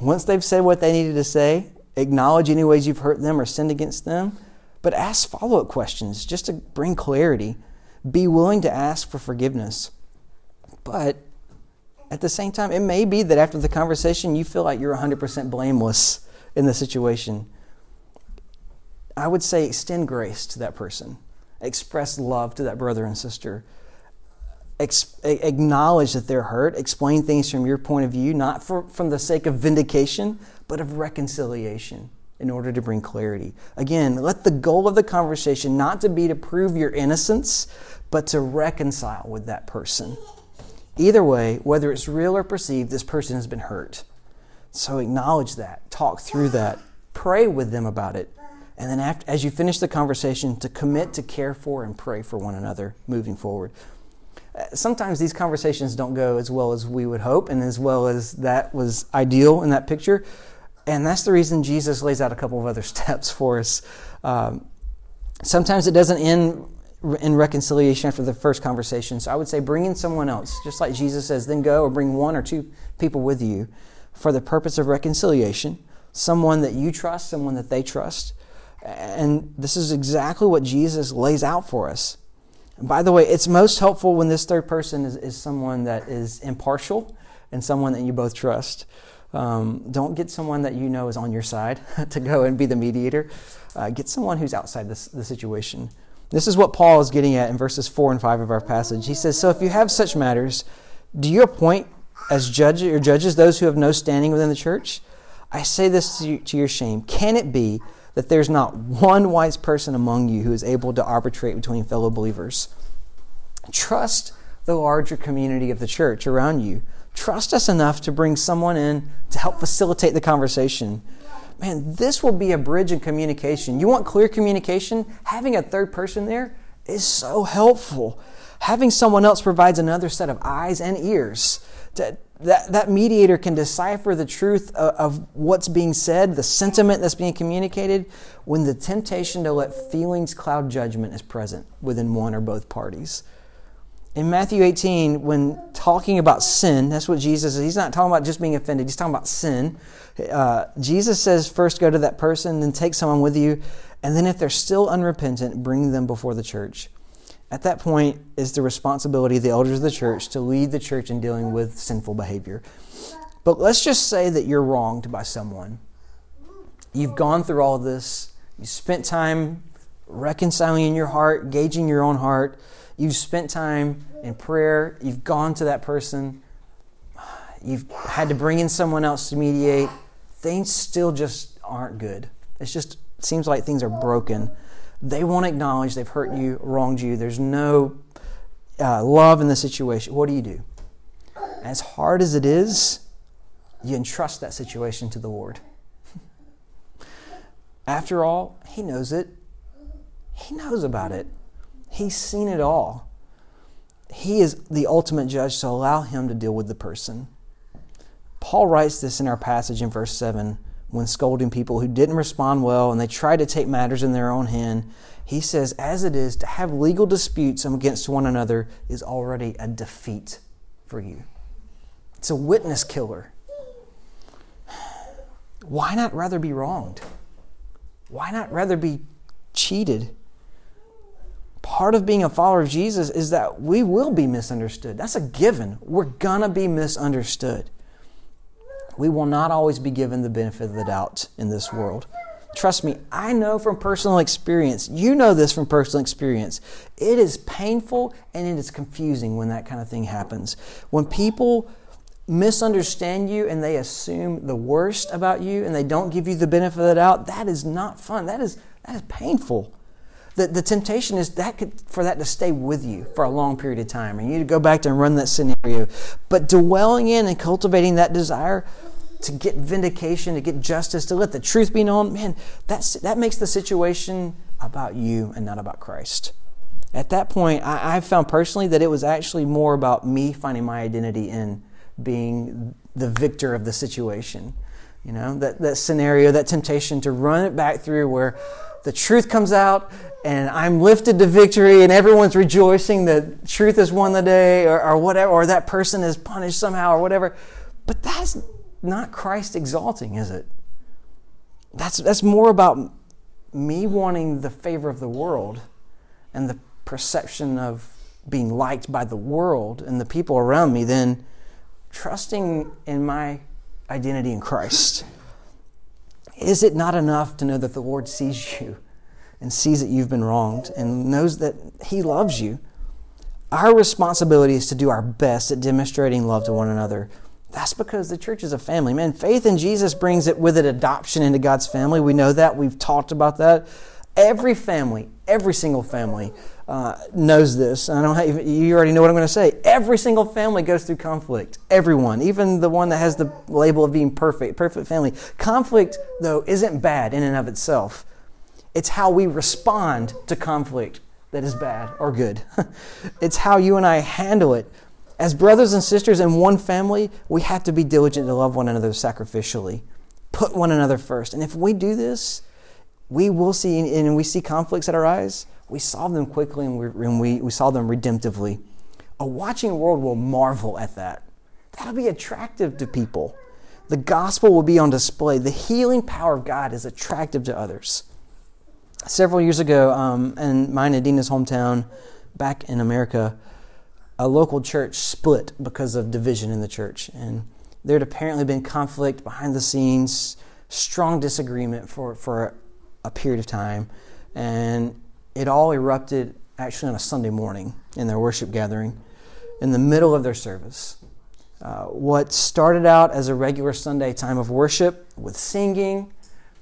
Once 0.00 0.24
they've 0.24 0.44
said 0.44 0.60
what 0.60 0.80
they 0.80 0.92
needed 0.92 1.14
to 1.14 1.24
say, 1.24 1.66
acknowledge 1.96 2.50
any 2.50 2.64
ways 2.64 2.86
you've 2.86 2.98
hurt 2.98 3.20
them 3.20 3.40
or 3.40 3.46
sinned 3.46 3.70
against 3.70 4.04
them, 4.04 4.36
but 4.82 4.94
ask 4.94 5.28
follow 5.28 5.60
up 5.60 5.68
questions 5.68 6.26
just 6.26 6.46
to 6.46 6.52
bring 6.52 6.94
clarity. 6.94 7.56
Be 8.08 8.28
willing 8.28 8.60
to 8.60 8.70
ask 8.70 9.10
for 9.10 9.18
forgiveness. 9.18 9.90
But 10.84 11.16
at 12.10 12.20
the 12.20 12.28
same 12.28 12.52
time, 12.52 12.70
it 12.70 12.80
may 12.80 13.04
be 13.04 13.22
that 13.22 13.38
after 13.38 13.58
the 13.58 13.68
conversation, 13.68 14.36
you 14.36 14.44
feel 14.44 14.62
like 14.62 14.78
you're 14.78 14.96
100% 14.96 15.50
blameless 15.50 16.26
in 16.54 16.66
the 16.66 16.74
situation. 16.74 17.48
I 19.16 19.28
would 19.28 19.42
say 19.42 19.66
extend 19.66 20.08
grace 20.08 20.46
to 20.48 20.58
that 20.60 20.76
person, 20.76 21.18
express 21.60 22.18
love 22.18 22.54
to 22.56 22.62
that 22.64 22.78
brother 22.78 23.04
and 23.04 23.16
sister 23.16 23.64
ex- 24.78 25.18
acknowledge 25.24 26.12
that 26.12 26.26
they're 26.26 26.42
hurt, 26.42 26.76
explain 26.76 27.22
things 27.22 27.50
from 27.50 27.66
your 27.66 27.78
point 27.78 28.04
of 28.04 28.12
view, 28.12 28.34
not 28.34 28.62
for, 28.62 28.82
from 28.88 29.10
the 29.10 29.18
sake 29.18 29.46
of 29.46 29.54
vindication, 29.54 30.38
but 30.68 30.80
of 30.80 30.98
reconciliation 30.98 32.10
in 32.38 32.50
order 32.50 32.70
to 32.70 32.82
bring 32.82 33.00
clarity. 33.00 33.54
Again, 33.76 34.16
let 34.16 34.44
the 34.44 34.50
goal 34.50 34.86
of 34.86 34.94
the 34.94 35.02
conversation 35.02 35.76
not 35.76 36.00
to 36.02 36.08
be 36.08 36.28
to 36.28 36.34
prove 36.34 36.76
your 36.76 36.90
innocence, 36.90 37.66
but 38.10 38.26
to 38.28 38.40
reconcile 38.40 39.24
with 39.26 39.46
that 39.46 39.66
person. 39.66 40.16
Either 40.98 41.24
way, 41.24 41.56
whether 41.62 41.90
it's 41.92 42.08
real 42.08 42.36
or 42.36 42.44
perceived, 42.44 42.90
this 42.90 43.02
person 43.02 43.36
has 43.36 43.46
been 43.46 43.58
hurt. 43.58 44.04
So 44.70 44.98
acknowledge 44.98 45.56
that, 45.56 45.90
talk 45.90 46.20
through 46.20 46.50
that, 46.50 46.78
pray 47.14 47.46
with 47.46 47.70
them 47.70 47.86
about 47.86 48.16
it. 48.16 48.30
And 48.78 48.90
then, 48.90 49.00
after, 49.00 49.30
as 49.30 49.42
you 49.42 49.50
finish 49.50 49.78
the 49.78 49.88
conversation, 49.88 50.56
to 50.60 50.68
commit 50.68 51.14
to 51.14 51.22
care 51.22 51.54
for 51.54 51.82
and 51.82 51.96
pray 51.96 52.20
for 52.20 52.38
one 52.38 52.54
another 52.54 52.94
moving 53.06 53.34
forward 53.34 53.72
sometimes 54.72 55.18
these 55.18 55.32
conversations 55.32 55.94
don't 55.96 56.14
go 56.14 56.38
as 56.38 56.50
well 56.50 56.72
as 56.72 56.86
we 56.86 57.06
would 57.06 57.20
hope 57.20 57.48
and 57.48 57.62
as 57.62 57.78
well 57.78 58.06
as 58.06 58.32
that 58.32 58.74
was 58.74 59.06
ideal 59.14 59.62
in 59.62 59.70
that 59.70 59.86
picture. 59.86 60.24
And 60.86 61.06
that's 61.06 61.24
the 61.24 61.32
reason 61.32 61.62
Jesus 61.62 62.02
lays 62.02 62.20
out 62.20 62.32
a 62.32 62.36
couple 62.36 62.60
of 62.60 62.66
other 62.66 62.82
steps 62.94 63.30
for 63.30 63.58
us. 63.58 63.82
Um, 64.24 64.66
sometimes 65.42 65.86
it 65.86 65.92
doesn't 65.92 66.18
end 66.18 66.66
in 67.20 67.34
reconciliation 67.34 68.08
after 68.08 68.22
the 68.22 68.34
first 68.34 68.62
conversation. 68.62 69.20
So 69.20 69.30
I 69.30 69.36
would 69.36 69.48
say 69.48 69.60
bring 69.60 69.84
in 69.84 69.94
someone 69.94 70.28
else, 70.28 70.58
just 70.64 70.80
like 70.80 70.94
Jesus 70.94 71.26
says, 71.26 71.46
then 71.46 71.62
go 71.62 71.82
or 71.82 71.90
bring 71.90 72.14
one 72.14 72.34
or 72.34 72.42
two 72.42 72.70
people 72.98 73.20
with 73.20 73.42
you 73.42 73.68
for 74.12 74.32
the 74.32 74.40
purpose 74.40 74.78
of 74.78 74.86
reconciliation, 74.86 75.78
someone 76.12 76.62
that 76.62 76.72
you 76.72 76.90
trust, 76.90 77.28
someone 77.28 77.54
that 77.54 77.68
they 77.68 77.82
trust. 77.82 78.32
And 78.82 79.54
this 79.58 79.76
is 79.76 79.92
exactly 79.92 80.46
what 80.46 80.62
Jesus 80.62 81.12
lays 81.12 81.44
out 81.44 81.68
for 81.68 81.90
us. 81.90 82.16
By 82.80 83.02
the 83.02 83.12
way, 83.12 83.26
it's 83.26 83.48
most 83.48 83.78
helpful 83.78 84.14
when 84.14 84.28
this 84.28 84.44
third 84.44 84.68
person 84.68 85.04
is, 85.04 85.16
is 85.16 85.36
someone 85.36 85.84
that 85.84 86.08
is 86.08 86.40
impartial 86.40 87.16
and 87.50 87.64
someone 87.64 87.92
that 87.94 88.02
you 88.02 88.12
both 88.12 88.34
trust. 88.34 88.86
Um, 89.32 89.84
don't 89.90 90.14
get 90.14 90.30
someone 90.30 90.62
that 90.62 90.74
you 90.74 90.88
know 90.88 91.08
is 91.08 91.16
on 91.16 91.32
your 91.32 91.42
side 91.42 91.80
to 92.10 92.20
go 92.20 92.44
and 92.44 92.56
be 92.56 92.66
the 92.66 92.76
mediator. 92.76 93.30
Uh, 93.74 93.90
get 93.90 94.08
someone 94.08 94.38
who's 94.38 94.54
outside 94.54 94.88
this, 94.88 95.08
the 95.08 95.24
situation. 95.24 95.90
This 96.30 96.46
is 96.46 96.56
what 96.56 96.72
Paul 96.72 97.00
is 97.00 97.10
getting 97.10 97.36
at 97.36 97.50
in 97.50 97.56
verses 97.56 97.86
4 97.88 98.12
and 98.12 98.20
5 98.20 98.40
of 98.40 98.50
our 98.50 98.60
passage. 98.60 99.06
He 99.06 99.14
says, 99.14 99.38
So 99.38 99.48
if 99.50 99.62
you 99.62 99.68
have 99.68 99.90
such 99.90 100.16
matters, 100.16 100.64
do 101.18 101.30
you 101.30 101.42
appoint 101.42 101.86
as 102.30 102.50
judges 102.50 102.92
or 102.92 102.98
judges 102.98 103.36
those 103.36 103.60
who 103.60 103.66
have 103.66 103.76
no 103.76 103.92
standing 103.92 104.32
within 104.32 104.48
the 104.48 104.56
church? 104.56 105.00
I 105.52 105.62
say 105.62 105.88
this 105.88 106.18
to, 106.18 106.28
you, 106.28 106.38
to 106.38 106.56
your 106.56 106.68
shame. 106.68 107.02
Can 107.02 107.36
it 107.36 107.52
be 107.52 107.80
that 108.16 108.30
there's 108.30 108.48
not 108.48 108.74
one 108.74 109.30
wise 109.30 109.58
person 109.58 109.94
among 109.94 110.30
you 110.30 110.42
who 110.42 110.52
is 110.52 110.64
able 110.64 110.92
to 110.94 111.04
arbitrate 111.04 111.54
between 111.54 111.84
fellow 111.84 112.08
believers. 112.08 112.68
Trust 113.70 114.32
the 114.64 114.74
larger 114.74 115.18
community 115.18 115.70
of 115.70 115.80
the 115.80 115.86
church 115.86 116.26
around 116.26 116.62
you. 116.62 116.82
Trust 117.14 117.52
us 117.52 117.68
enough 117.68 118.00
to 118.00 118.10
bring 118.10 118.34
someone 118.34 118.78
in 118.78 119.10
to 119.30 119.38
help 119.38 119.60
facilitate 119.60 120.14
the 120.14 120.20
conversation. 120.22 121.02
Man, 121.60 121.94
this 121.94 122.22
will 122.22 122.32
be 122.32 122.52
a 122.52 122.58
bridge 122.58 122.90
in 122.90 123.00
communication. 123.00 123.80
You 123.80 123.88
want 123.88 124.06
clear 124.06 124.28
communication? 124.28 125.04
Having 125.24 125.56
a 125.56 125.62
third 125.62 125.92
person 125.92 126.24
there 126.24 126.56
is 126.86 127.04
so 127.04 127.44
helpful. 127.44 128.18
Having 128.60 128.92
someone 128.92 129.26
else 129.26 129.42
provides 129.42 129.78
another 129.78 130.08
set 130.08 130.30
of 130.30 130.38
eyes 130.40 130.80
and 130.80 130.96
ears 130.96 131.60
to, 131.96 132.16
that, 132.40 132.72
that 132.72 132.90
mediator 132.90 133.38
can 133.38 133.54
decipher 133.54 134.14
the 134.14 134.26
truth 134.26 134.74
of, 134.74 134.94
of, 134.96 135.34
what's 135.34 135.68
being 135.68 135.94
said, 135.94 136.36
the 136.36 136.42
sentiment 136.42 137.00
that's 137.00 137.14
being 137.14 137.32
communicated, 137.32 138.06
when 138.44 138.64
the 138.64 138.74
temptation 138.74 139.44
to 139.44 139.52
let 139.52 139.90
feelings 139.90 140.34
cloud 140.34 140.70
judgment 140.70 141.14
is 141.14 141.22
present 141.22 141.66
within 141.80 142.14
one 142.14 142.34
or 142.34 142.40
both 142.40 142.68
parties. 142.68 143.22
In 144.14 144.30
Matthew 144.30 144.62
18, 144.62 145.22
when 145.22 145.60
talking 145.72 146.18
about 146.18 146.42
sin, 146.42 146.88
that's 146.88 147.08
what 147.08 147.18
Jesus 147.18 147.56
is. 147.56 147.62
He's 147.62 147.76
not 147.76 147.92
talking 147.92 148.10
about 148.10 148.24
just 148.24 148.40
being 148.40 148.54
offended, 148.54 148.86
he's 148.86 148.96
talking 148.96 149.14
about 149.14 149.28
sin. 149.28 149.78
Uh, 150.30 150.66
Jesus 150.80 151.20
says, 151.20 151.48
first 151.48 151.80
go 151.80 151.90
to 151.90 151.98
that 151.98 152.18
person, 152.18 152.60
then 152.60 152.72
take 152.72 152.94
someone 152.94 153.20
with 153.20 153.36
you, 153.36 153.60
and 154.02 154.16
then 154.16 154.26
if 154.26 154.38
they're 154.38 154.50
still 154.50 154.88
unrepentant, 154.88 155.62
bring 155.62 155.92
them 155.92 156.06
before 156.06 156.34
the 156.34 156.42
church. 156.42 156.88
At 157.50 157.62
that 157.62 157.78
point 157.78 158.20
is 158.36 158.52
the 158.52 158.62
responsibility 158.62 159.36
of 159.36 159.42
the 159.42 159.50
elders 159.50 159.76
of 159.76 159.82
the 159.82 159.90
church 159.90 160.28
to 160.30 160.40
lead 160.40 160.72
the 160.72 160.78
church 160.78 161.10
in 161.10 161.20
dealing 161.20 161.52
with 161.52 161.78
sinful 161.78 162.14
behavior. 162.14 162.62
But 163.44 163.60
let's 163.60 163.84
just 163.84 164.08
say 164.08 164.28
that 164.30 164.46
you're 164.46 164.62
wronged 164.62 165.12
by 165.12 165.22
someone. 165.22 165.78
You've 166.92 167.14
gone 167.14 167.44
through 167.44 167.62
all 167.62 167.78
this. 167.78 168.32
You 168.58 168.66
spent 168.66 169.04
time 169.04 169.62
reconciling 170.08 170.86
in 170.86 170.94
your 170.94 171.06
heart, 171.06 171.50
gauging 171.50 171.88
your 171.88 172.02
own 172.02 172.16
heart. 172.16 172.58
You've 172.96 173.14
spent 173.14 173.50
time 173.50 174.04
in 174.22 174.34
prayer. 174.34 174.98
You've 175.00 175.22
gone 175.22 175.54
to 175.54 175.64
that 175.66 175.82
person. 175.82 176.42
You've 177.62 177.88
had 177.90 178.28
to 178.30 178.34
bring 178.34 178.58
in 178.58 178.68
someone 178.68 179.04
else 179.04 179.28
to 179.30 179.36
mediate. 179.36 179.90
Things 180.32 180.72
still 180.72 181.12
just 181.12 181.58
aren't 181.62 181.98
good. 181.98 182.28
It's 182.58 182.72
just 182.72 182.98
it 183.18 183.24
seems 183.24 183.46
like 183.46 183.64
things 183.64 183.82
are 183.82 183.88
broken. 183.88 184.50
They 185.02 185.24
won't 185.24 185.46
acknowledge 185.46 185.94
they've 185.94 186.08
hurt 186.08 186.32
you, 186.32 186.58
wronged 186.62 187.00
you. 187.00 187.16
There's 187.16 187.38
no 187.38 187.98
uh, 188.78 189.04
love 189.04 189.40
in 189.40 189.48
the 189.48 189.56
situation. 189.56 190.14
What 190.14 190.28
do 190.28 190.34
you 190.34 190.42
do? 190.42 190.62
As 191.62 191.80
hard 191.80 192.22
as 192.22 192.34
it 192.34 192.46
is, 192.46 193.00
you 193.84 193.96
entrust 193.96 194.40
that 194.40 194.54
situation 194.54 195.10
to 195.10 195.18
the 195.18 195.28
Lord. 195.28 195.60
After 197.86 198.24
all, 198.24 198.58
He 198.68 198.82
knows 198.82 199.12
it. 199.12 199.28
He 200.34 200.54
knows 200.54 200.82
about 200.82 201.12
it. 201.12 201.26
He's 201.90 202.16
seen 202.16 202.48
it 202.48 202.60
all. 202.60 203.08
He 204.12 204.40
is 204.40 204.54
the 204.70 204.86
ultimate 204.86 205.26
judge, 205.26 205.54
so 205.56 205.70
allow 205.70 206.02
Him 206.02 206.28
to 206.28 206.34
deal 206.34 206.54
with 206.54 206.68
the 206.68 206.74
person. 206.74 207.28
Paul 208.40 208.66
writes 208.66 209.00
this 209.00 209.18
in 209.18 209.26
our 209.26 209.36
passage 209.36 209.82
in 209.82 209.90
verse 209.90 210.12
7 210.12 210.58
when 210.96 211.06
scolding 211.06 211.50
people 211.50 211.80
who 211.80 211.86
didn't 211.86 212.16
respond 212.16 212.62
well 212.64 212.90
and 212.90 213.00
they 213.00 213.06
tried 213.06 213.38
to 213.38 213.46
take 213.46 213.68
matters 213.68 214.02
in 214.02 214.12
their 214.12 214.30
own 214.30 214.46
hand. 214.46 214.90
He 215.24 215.40
says, 215.40 215.72
As 215.72 216.02
it 216.04 216.16
is, 216.16 216.36
to 216.36 216.46
have 216.46 216.72
legal 216.72 217.06
disputes 217.06 217.64
against 217.64 218.08
one 218.08 218.26
another 218.26 218.68
is 218.88 219.02
already 219.02 219.54
a 219.58 219.68
defeat 219.68 220.40
for 220.86 221.00
you. 221.00 221.24
It's 222.16 222.30
a 222.30 222.36
witness 222.36 222.82
killer. 222.82 223.32
Why 225.64 225.94
not 225.94 226.14
rather 226.14 226.38
be 226.38 226.52
wronged? 226.52 227.00
Why 228.08 228.30
not 228.30 228.52
rather 228.52 228.76
be 228.76 229.00
cheated? 229.52 230.14
Part 231.60 231.96
of 231.96 232.06
being 232.06 232.22
a 232.22 232.28
follower 232.28 232.62
of 232.62 232.68
Jesus 232.68 233.10
is 233.10 233.30
that 233.30 233.60
we 233.60 233.82
will 233.82 234.12
be 234.12 234.28
misunderstood. 234.28 234.96
That's 234.96 235.16
a 235.16 235.20
given. 235.20 235.78
We're 235.80 236.04
going 236.04 236.42
to 236.42 236.48
be 236.48 236.68
misunderstood. 236.68 237.70
We 238.98 239.08
will 239.08 239.26
not 239.26 239.50
always 239.50 239.78
be 239.78 239.90
given 239.90 240.22
the 240.22 240.30
benefit 240.30 240.64
of 240.64 240.72
the 240.72 240.84
doubt 240.84 241.28
in 241.38 241.50
this 241.50 241.72
world. 241.72 242.06
Trust 242.56 242.84
me, 242.84 242.96
I 243.12 243.34
know 243.34 243.58
from 243.58 243.76
personal 243.76 244.18
experience. 244.18 244.88
You 244.88 245.14
know 245.14 245.34
this 245.34 245.52
from 245.52 245.66
personal 245.66 246.00
experience. 246.00 246.62
It 246.96 247.18
is 247.18 247.36
painful 247.38 248.14
and 248.32 248.46
it 248.46 248.58
is 248.58 248.70
confusing 248.70 249.36
when 249.36 249.50
that 249.50 249.66
kind 249.66 249.80
of 249.80 249.90
thing 249.90 250.04
happens. 250.04 250.56
When 250.88 251.04
people 251.04 251.70
misunderstand 252.26 253.30
you 253.30 253.46
and 253.46 253.62
they 253.62 253.76
assume 253.76 254.46
the 254.46 254.56
worst 254.56 255.12
about 255.12 255.42
you 255.42 255.64
and 255.64 255.74
they 255.74 255.84
don't 255.84 256.10
give 256.10 256.26
you 256.26 256.34
the 256.34 256.46
benefit 256.46 256.80
of 256.80 256.86
the 256.86 256.94
doubt, 256.94 257.26
that 257.26 257.46
is 257.46 257.64
not 257.64 258.00
fun. 258.00 258.24
That 258.24 258.40
is, 258.40 258.56
that 258.86 258.96
is 258.96 259.02
painful. 259.02 259.72
The, 260.36 260.46
the 260.46 260.62
temptation 260.62 261.18
is 261.18 261.34
that 261.34 261.56
could, 261.58 261.80
for 261.86 262.04
that 262.04 262.18
to 262.18 262.24
stay 262.24 262.52
with 262.52 262.84
you 262.84 263.06
for 263.14 263.24
a 263.24 263.30
long 263.30 263.56
period 263.56 263.78
of 263.78 263.86
time 263.86 264.18
and 264.18 264.30
you 264.30 264.38
to 264.38 264.44
go 264.44 264.60
back 264.60 264.84
and 264.84 264.98
run 264.98 265.14
that 265.16 265.28
scenario. 265.28 265.88
But 266.28 266.48
dwelling 266.48 267.08
in 267.08 267.26
and 267.26 267.38
cultivating 267.38 267.94
that 267.94 268.12
desire 268.12 268.64
to 269.22 269.32
get 269.32 269.54
vindication, 269.54 270.34
to 270.34 270.40
get 270.40 270.60
justice, 270.60 271.04
to 271.06 271.14
let 271.14 271.32
the 271.32 271.40
truth 271.40 271.72
be 271.72 271.84
known, 271.84 272.12
man, 272.12 272.36
that's, 272.66 272.94
that 272.94 273.18
makes 273.18 273.36
the 273.36 273.46
situation 273.46 274.34
about 274.60 274.94
you 274.94 275.32
and 275.36 275.44
not 275.44 275.58
about 275.58 275.80
Christ. 275.80 276.32
At 276.94 277.10
that 277.10 277.28
point, 277.28 277.62
I, 277.62 277.96
I 277.96 278.00
found 278.00 278.28
personally 278.28 278.68
that 278.68 278.82
it 278.82 278.86
was 278.88 279.04
actually 279.04 279.44
more 279.44 279.74
about 279.74 280.06
me 280.06 280.32
finding 280.32 280.64
my 280.64 280.80
identity 280.80 281.28
in 281.28 281.62
being 282.02 282.74
the 282.94 283.10
victor 283.10 283.54
of 283.54 283.64
the 283.64 283.72
situation. 283.72 284.54
You 285.04 285.12
know, 285.12 285.38
that, 285.38 285.60
that 285.60 285.76
scenario, 285.76 286.32
that 286.32 286.46
temptation 286.46 287.00
to 287.02 287.12
run 287.12 287.44
it 287.44 287.54
back 287.54 287.80
through 287.80 288.08
where 288.08 288.36
the 288.84 288.92
truth 288.92 289.28
comes 289.28 289.52
out 289.52 289.92
and 290.24 290.48
I'm 290.48 290.80
lifted 290.80 291.18
to 291.18 291.26
victory 291.26 291.82
and 291.82 291.92
everyone's 291.92 292.34
rejoicing 292.34 293.04
that 293.04 293.46
truth 293.46 293.76
has 293.76 293.92
won 293.92 294.12
the 294.12 294.22
day 294.22 294.66
or, 294.66 294.82
or 294.82 294.96
whatever, 294.98 295.30
or 295.30 295.46
that 295.46 295.66
person 295.66 296.02
is 296.02 296.16
punished 296.16 296.58
somehow 296.58 296.94
or 296.94 297.00
whatever. 297.00 297.36
But 297.86 298.02
that's 298.02 298.36
not 298.86 299.12
Christ 299.12 299.56
exalting, 299.56 300.14
is 300.14 300.30
it? 300.30 300.46
That's, 301.74 301.98
that's 301.98 302.22
more 302.22 302.48
about 302.48 302.92
me 303.52 303.86
wanting 303.86 304.40
the 304.40 304.50
favor 304.50 304.88
of 304.88 305.00
the 305.00 305.08
world 305.08 305.60
and 306.32 306.48
the 306.48 306.58
perception 306.84 307.58
of 307.58 307.92
being 308.28 308.50
liked 308.50 308.90
by 308.90 309.04
the 309.04 309.16
world 309.16 309.82
and 309.82 310.00
the 310.00 310.06
people 310.06 310.36
around 310.38 310.72
me 310.72 310.84
than 310.84 311.24
trusting 311.90 312.70
in 312.86 313.04
my 313.04 313.40
identity 313.88 314.32
in 314.32 314.40
Christ. 314.40 315.04
Is 316.36 316.62
it 316.62 316.74
not 316.74 316.94
enough 316.94 317.36
to 317.38 317.44
know 317.44 317.56
that 317.58 317.72
the 317.72 317.80
Lord 317.80 318.08
sees 318.08 318.60
you 318.60 318.76
and 319.40 319.52
sees 319.52 319.80
that 319.80 319.88
you've 319.88 320.10
been 320.10 320.24
wronged 320.24 320.70
and 320.76 321.10
knows 321.10 321.38
that 321.38 321.54
He 321.86 322.02
loves 322.02 322.40
you? 322.40 322.58
Our 323.52 323.74
responsibility 323.74 324.54
is 324.54 324.66
to 324.68 324.74
do 324.74 324.88
our 324.88 325.02
best 325.02 325.50
at 325.50 325.60
demonstrating 325.60 326.26
love 326.26 326.44
to 326.44 326.52
one 326.52 326.68
another. 326.68 327.08
That's 327.50 327.74
because 327.74 328.08
the 328.08 328.18
church 328.18 328.42
is 328.42 328.52
a 328.52 328.58
family. 328.58 328.92
Man, 328.92 329.12
faith 329.12 329.46
in 329.46 329.56
Jesus 329.56 329.94
brings 329.94 330.26
it 330.26 330.38
with 330.38 330.58
it 330.58 330.64
adoption 330.64 331.22
into 331.22 331.38
God's 331.38 331.66
family. 331.66 332.00
We 332.00 332.12
know 332.12 332.32
that. 332.32 332.56
We've 332.56 332.78
talked 332.78 333.12
about 333.12 333.38
that. 333.38 333.66
Every 334.16 334.54
family, 334.54 335.08
every 335.28 335.54
single 335.54 335.82
family 335.82 336.32
uh, 336.68 336.96
knows 337.14 337.56
this. 337.56 337.88
I 337.88 338.02
don't 338.02 338.16
have, 338.16 338.46
you 338.46 338.74
already 338.74 338.92
know 338.92 339.00
what 339.00 339.10
I'm 339.10 339.16
going 339.16 339.26
to 339.26 339.32
say. 339.32 339.52
Every 339.62 339.98
single 339.98 340.24
family 340.24 340.62
goes 340.62 340.84
through 340.84 340.96
conflict. 340.96 341.58
Everyone, 341.70 342.22
even 342.22 342.60
the 342.60 342.70
one 342.70 342.88
that 342.88 342.98
has 342.98 343.16
the 343.16 343.32
label 343.46 343.84
of 343.84 343.92
being 343.92 344.14
perfect, 344.14 344.56
perfect 344.56 344.88
family. 344.88 345.12
Conflict, 345.38 345.98
though, 346.20 346.42
isn't 346.46 346.80
bad 346.80 347.14
in 347.14 347.22
and 347.22 347.36
of 347.36 347.46
itself. 347.46 348.04
It's 348.74 348.90
how 348.90 349.10
we 349.10 349.26
respond 349.26 350.14
to 350.26 350.36
conflict 350.36 351.00
that 351.30 351.44
is 351.44 351.54
bad 351.54 351.90
or 351.98 352.12
good. 352.12 352.42
it's 353.20 353.36
how 353.38 353.58
you 353.58 353.76
and 353.76 353.86
I 353.86 353.98
handle 353.98 354.54
it. 354.54 354.70
As 355.18 355.34
brothers 355.34 355.72
and 355.72 355.82
sisters 355.82 356.20
in 356.20 356.34
one 356.34 356.58
family, 356.58 357.10
we 357.28 357.40
have 357.42 357.64
to 357.64 357.72
be 357.72 357.84
diligent 357.84 358.26
to 358.26 358.34
love 358.34 358.54
one 358.54 358.68
another 358.68 358.90
sacrificially, 358.90 359.82
put 360.32 360.54
one 360.54 360.70
another 360.70 360.98
first. 360.98 361.32
And 361.32 361.42
if 361.42 361.54
we 361.54 361.72
do 361.72 361.96
this, 361.96 362.42
we 363.08 363.30
will 363.30 363.52
see, 363.52 363.78
and 363.78 364.16
we 364.16 364.22
see 364.22 364.40
conflicts 364.42 364.88
arise 364.88 365.46
we 365.68 365.78
solve 365.78 366.12
them 366.12 366.26
quickly 366.26 366.64
and 366.66 366.78
we, 366.78 366.86
and 366.86 367.20
we, 367.20 367.40
we 367.40 367.50
solve 367.50 367.74
them 367.74 367.88
redemptively. 367.88 368.60
A 369.18 369.26
watching 369.26 369.78
world 369.78 370.02
will 370.02 370.14
marvel 370.14 370.78
at 370.78 370.94
that. 370.96 371.22
That'll 371.72 371.94
be 371.94 372.08
attractive 372.08 372.76
to 372.78 372.86
people. 372.86 373.36
The 373.88 373.96
gospel 373.96 374.52
will 374.52 374.62
be 374.62 374.78
on 374.78 374.90
display. 374.90 375.38
The 375.38 375.50
healing 375.50 376.02
power 376.02 376.34
of 376.34 376.44
God 376.44 376.72
is 376.72 376.84
attractive 376.84 377.44
to 377.44 377.56
others. 377.56 378.04
Several 379.06 379.40
years 379.40 379.58
ago, 379.58 379.92
um, 379.92 380.36
in 380.38 380.72
mine 380.72 380.94
and 380.94 381.06
Adina's 381.06 381.30
hometown, 381.30 381.86
back 382.36 382.64
in 382.64 382.80
America, 382.80 383.38
a 384.18 384.28
local 384.28 384.60
church 384.60 384.94
split 384.94 385.52
because 385.62 385.94
of 385.94 386.10
division 386.10 386.50
in 386.50 386.60
the 386.60 386.68
church. 386.68 387.10
And 387.14 387.46
there 387.84 387.94
had 387.94 388.02
apparently 388.02 388.44
been 388.44 388.62
conflict 388.62 389.22
behind 389.22 389.54
the 389.54 389.60
scenes, 389.60 390.36
strong 390.68 391.20
disagreement 391.20 391.88
for, 391.88 392.14
for 392.14 392.54
a 393.04 393.10
period 393.10 393.38
of 393.38 393.46
time. 393.46 393.88
And 394.34 395.00
it 395.34 395.48
all 395.48 395.72
erupted 395.72 396.34
actually 396.58 396.90
on 396.90 396.94
a 396.94 397.00
Sunday 397.00 397.30
morning 397.30 397.74
in 397.96 398.06
their 398.06 398.18
worship 398.18 398.50
gathering 398.50 398.98
in 399.60 399.72
the 399.72 399.78
middle 399.78 400.14
of 400.14 400.22
their 400.22 400.34
service. 400.34 400.96
Uh, 401.60 401.84
what 401.84 402.32
started 402.32 402.84
out 402.84 403.12
as 403.12 403.28
a 403.28 403.34
regular 403.34 403.72
Sunday 403.72 404.12
time 404.12 404.36
of 404.36 404.50
worship 404.50 405.06
with 405.16 405.36
singing, 405.36 406.12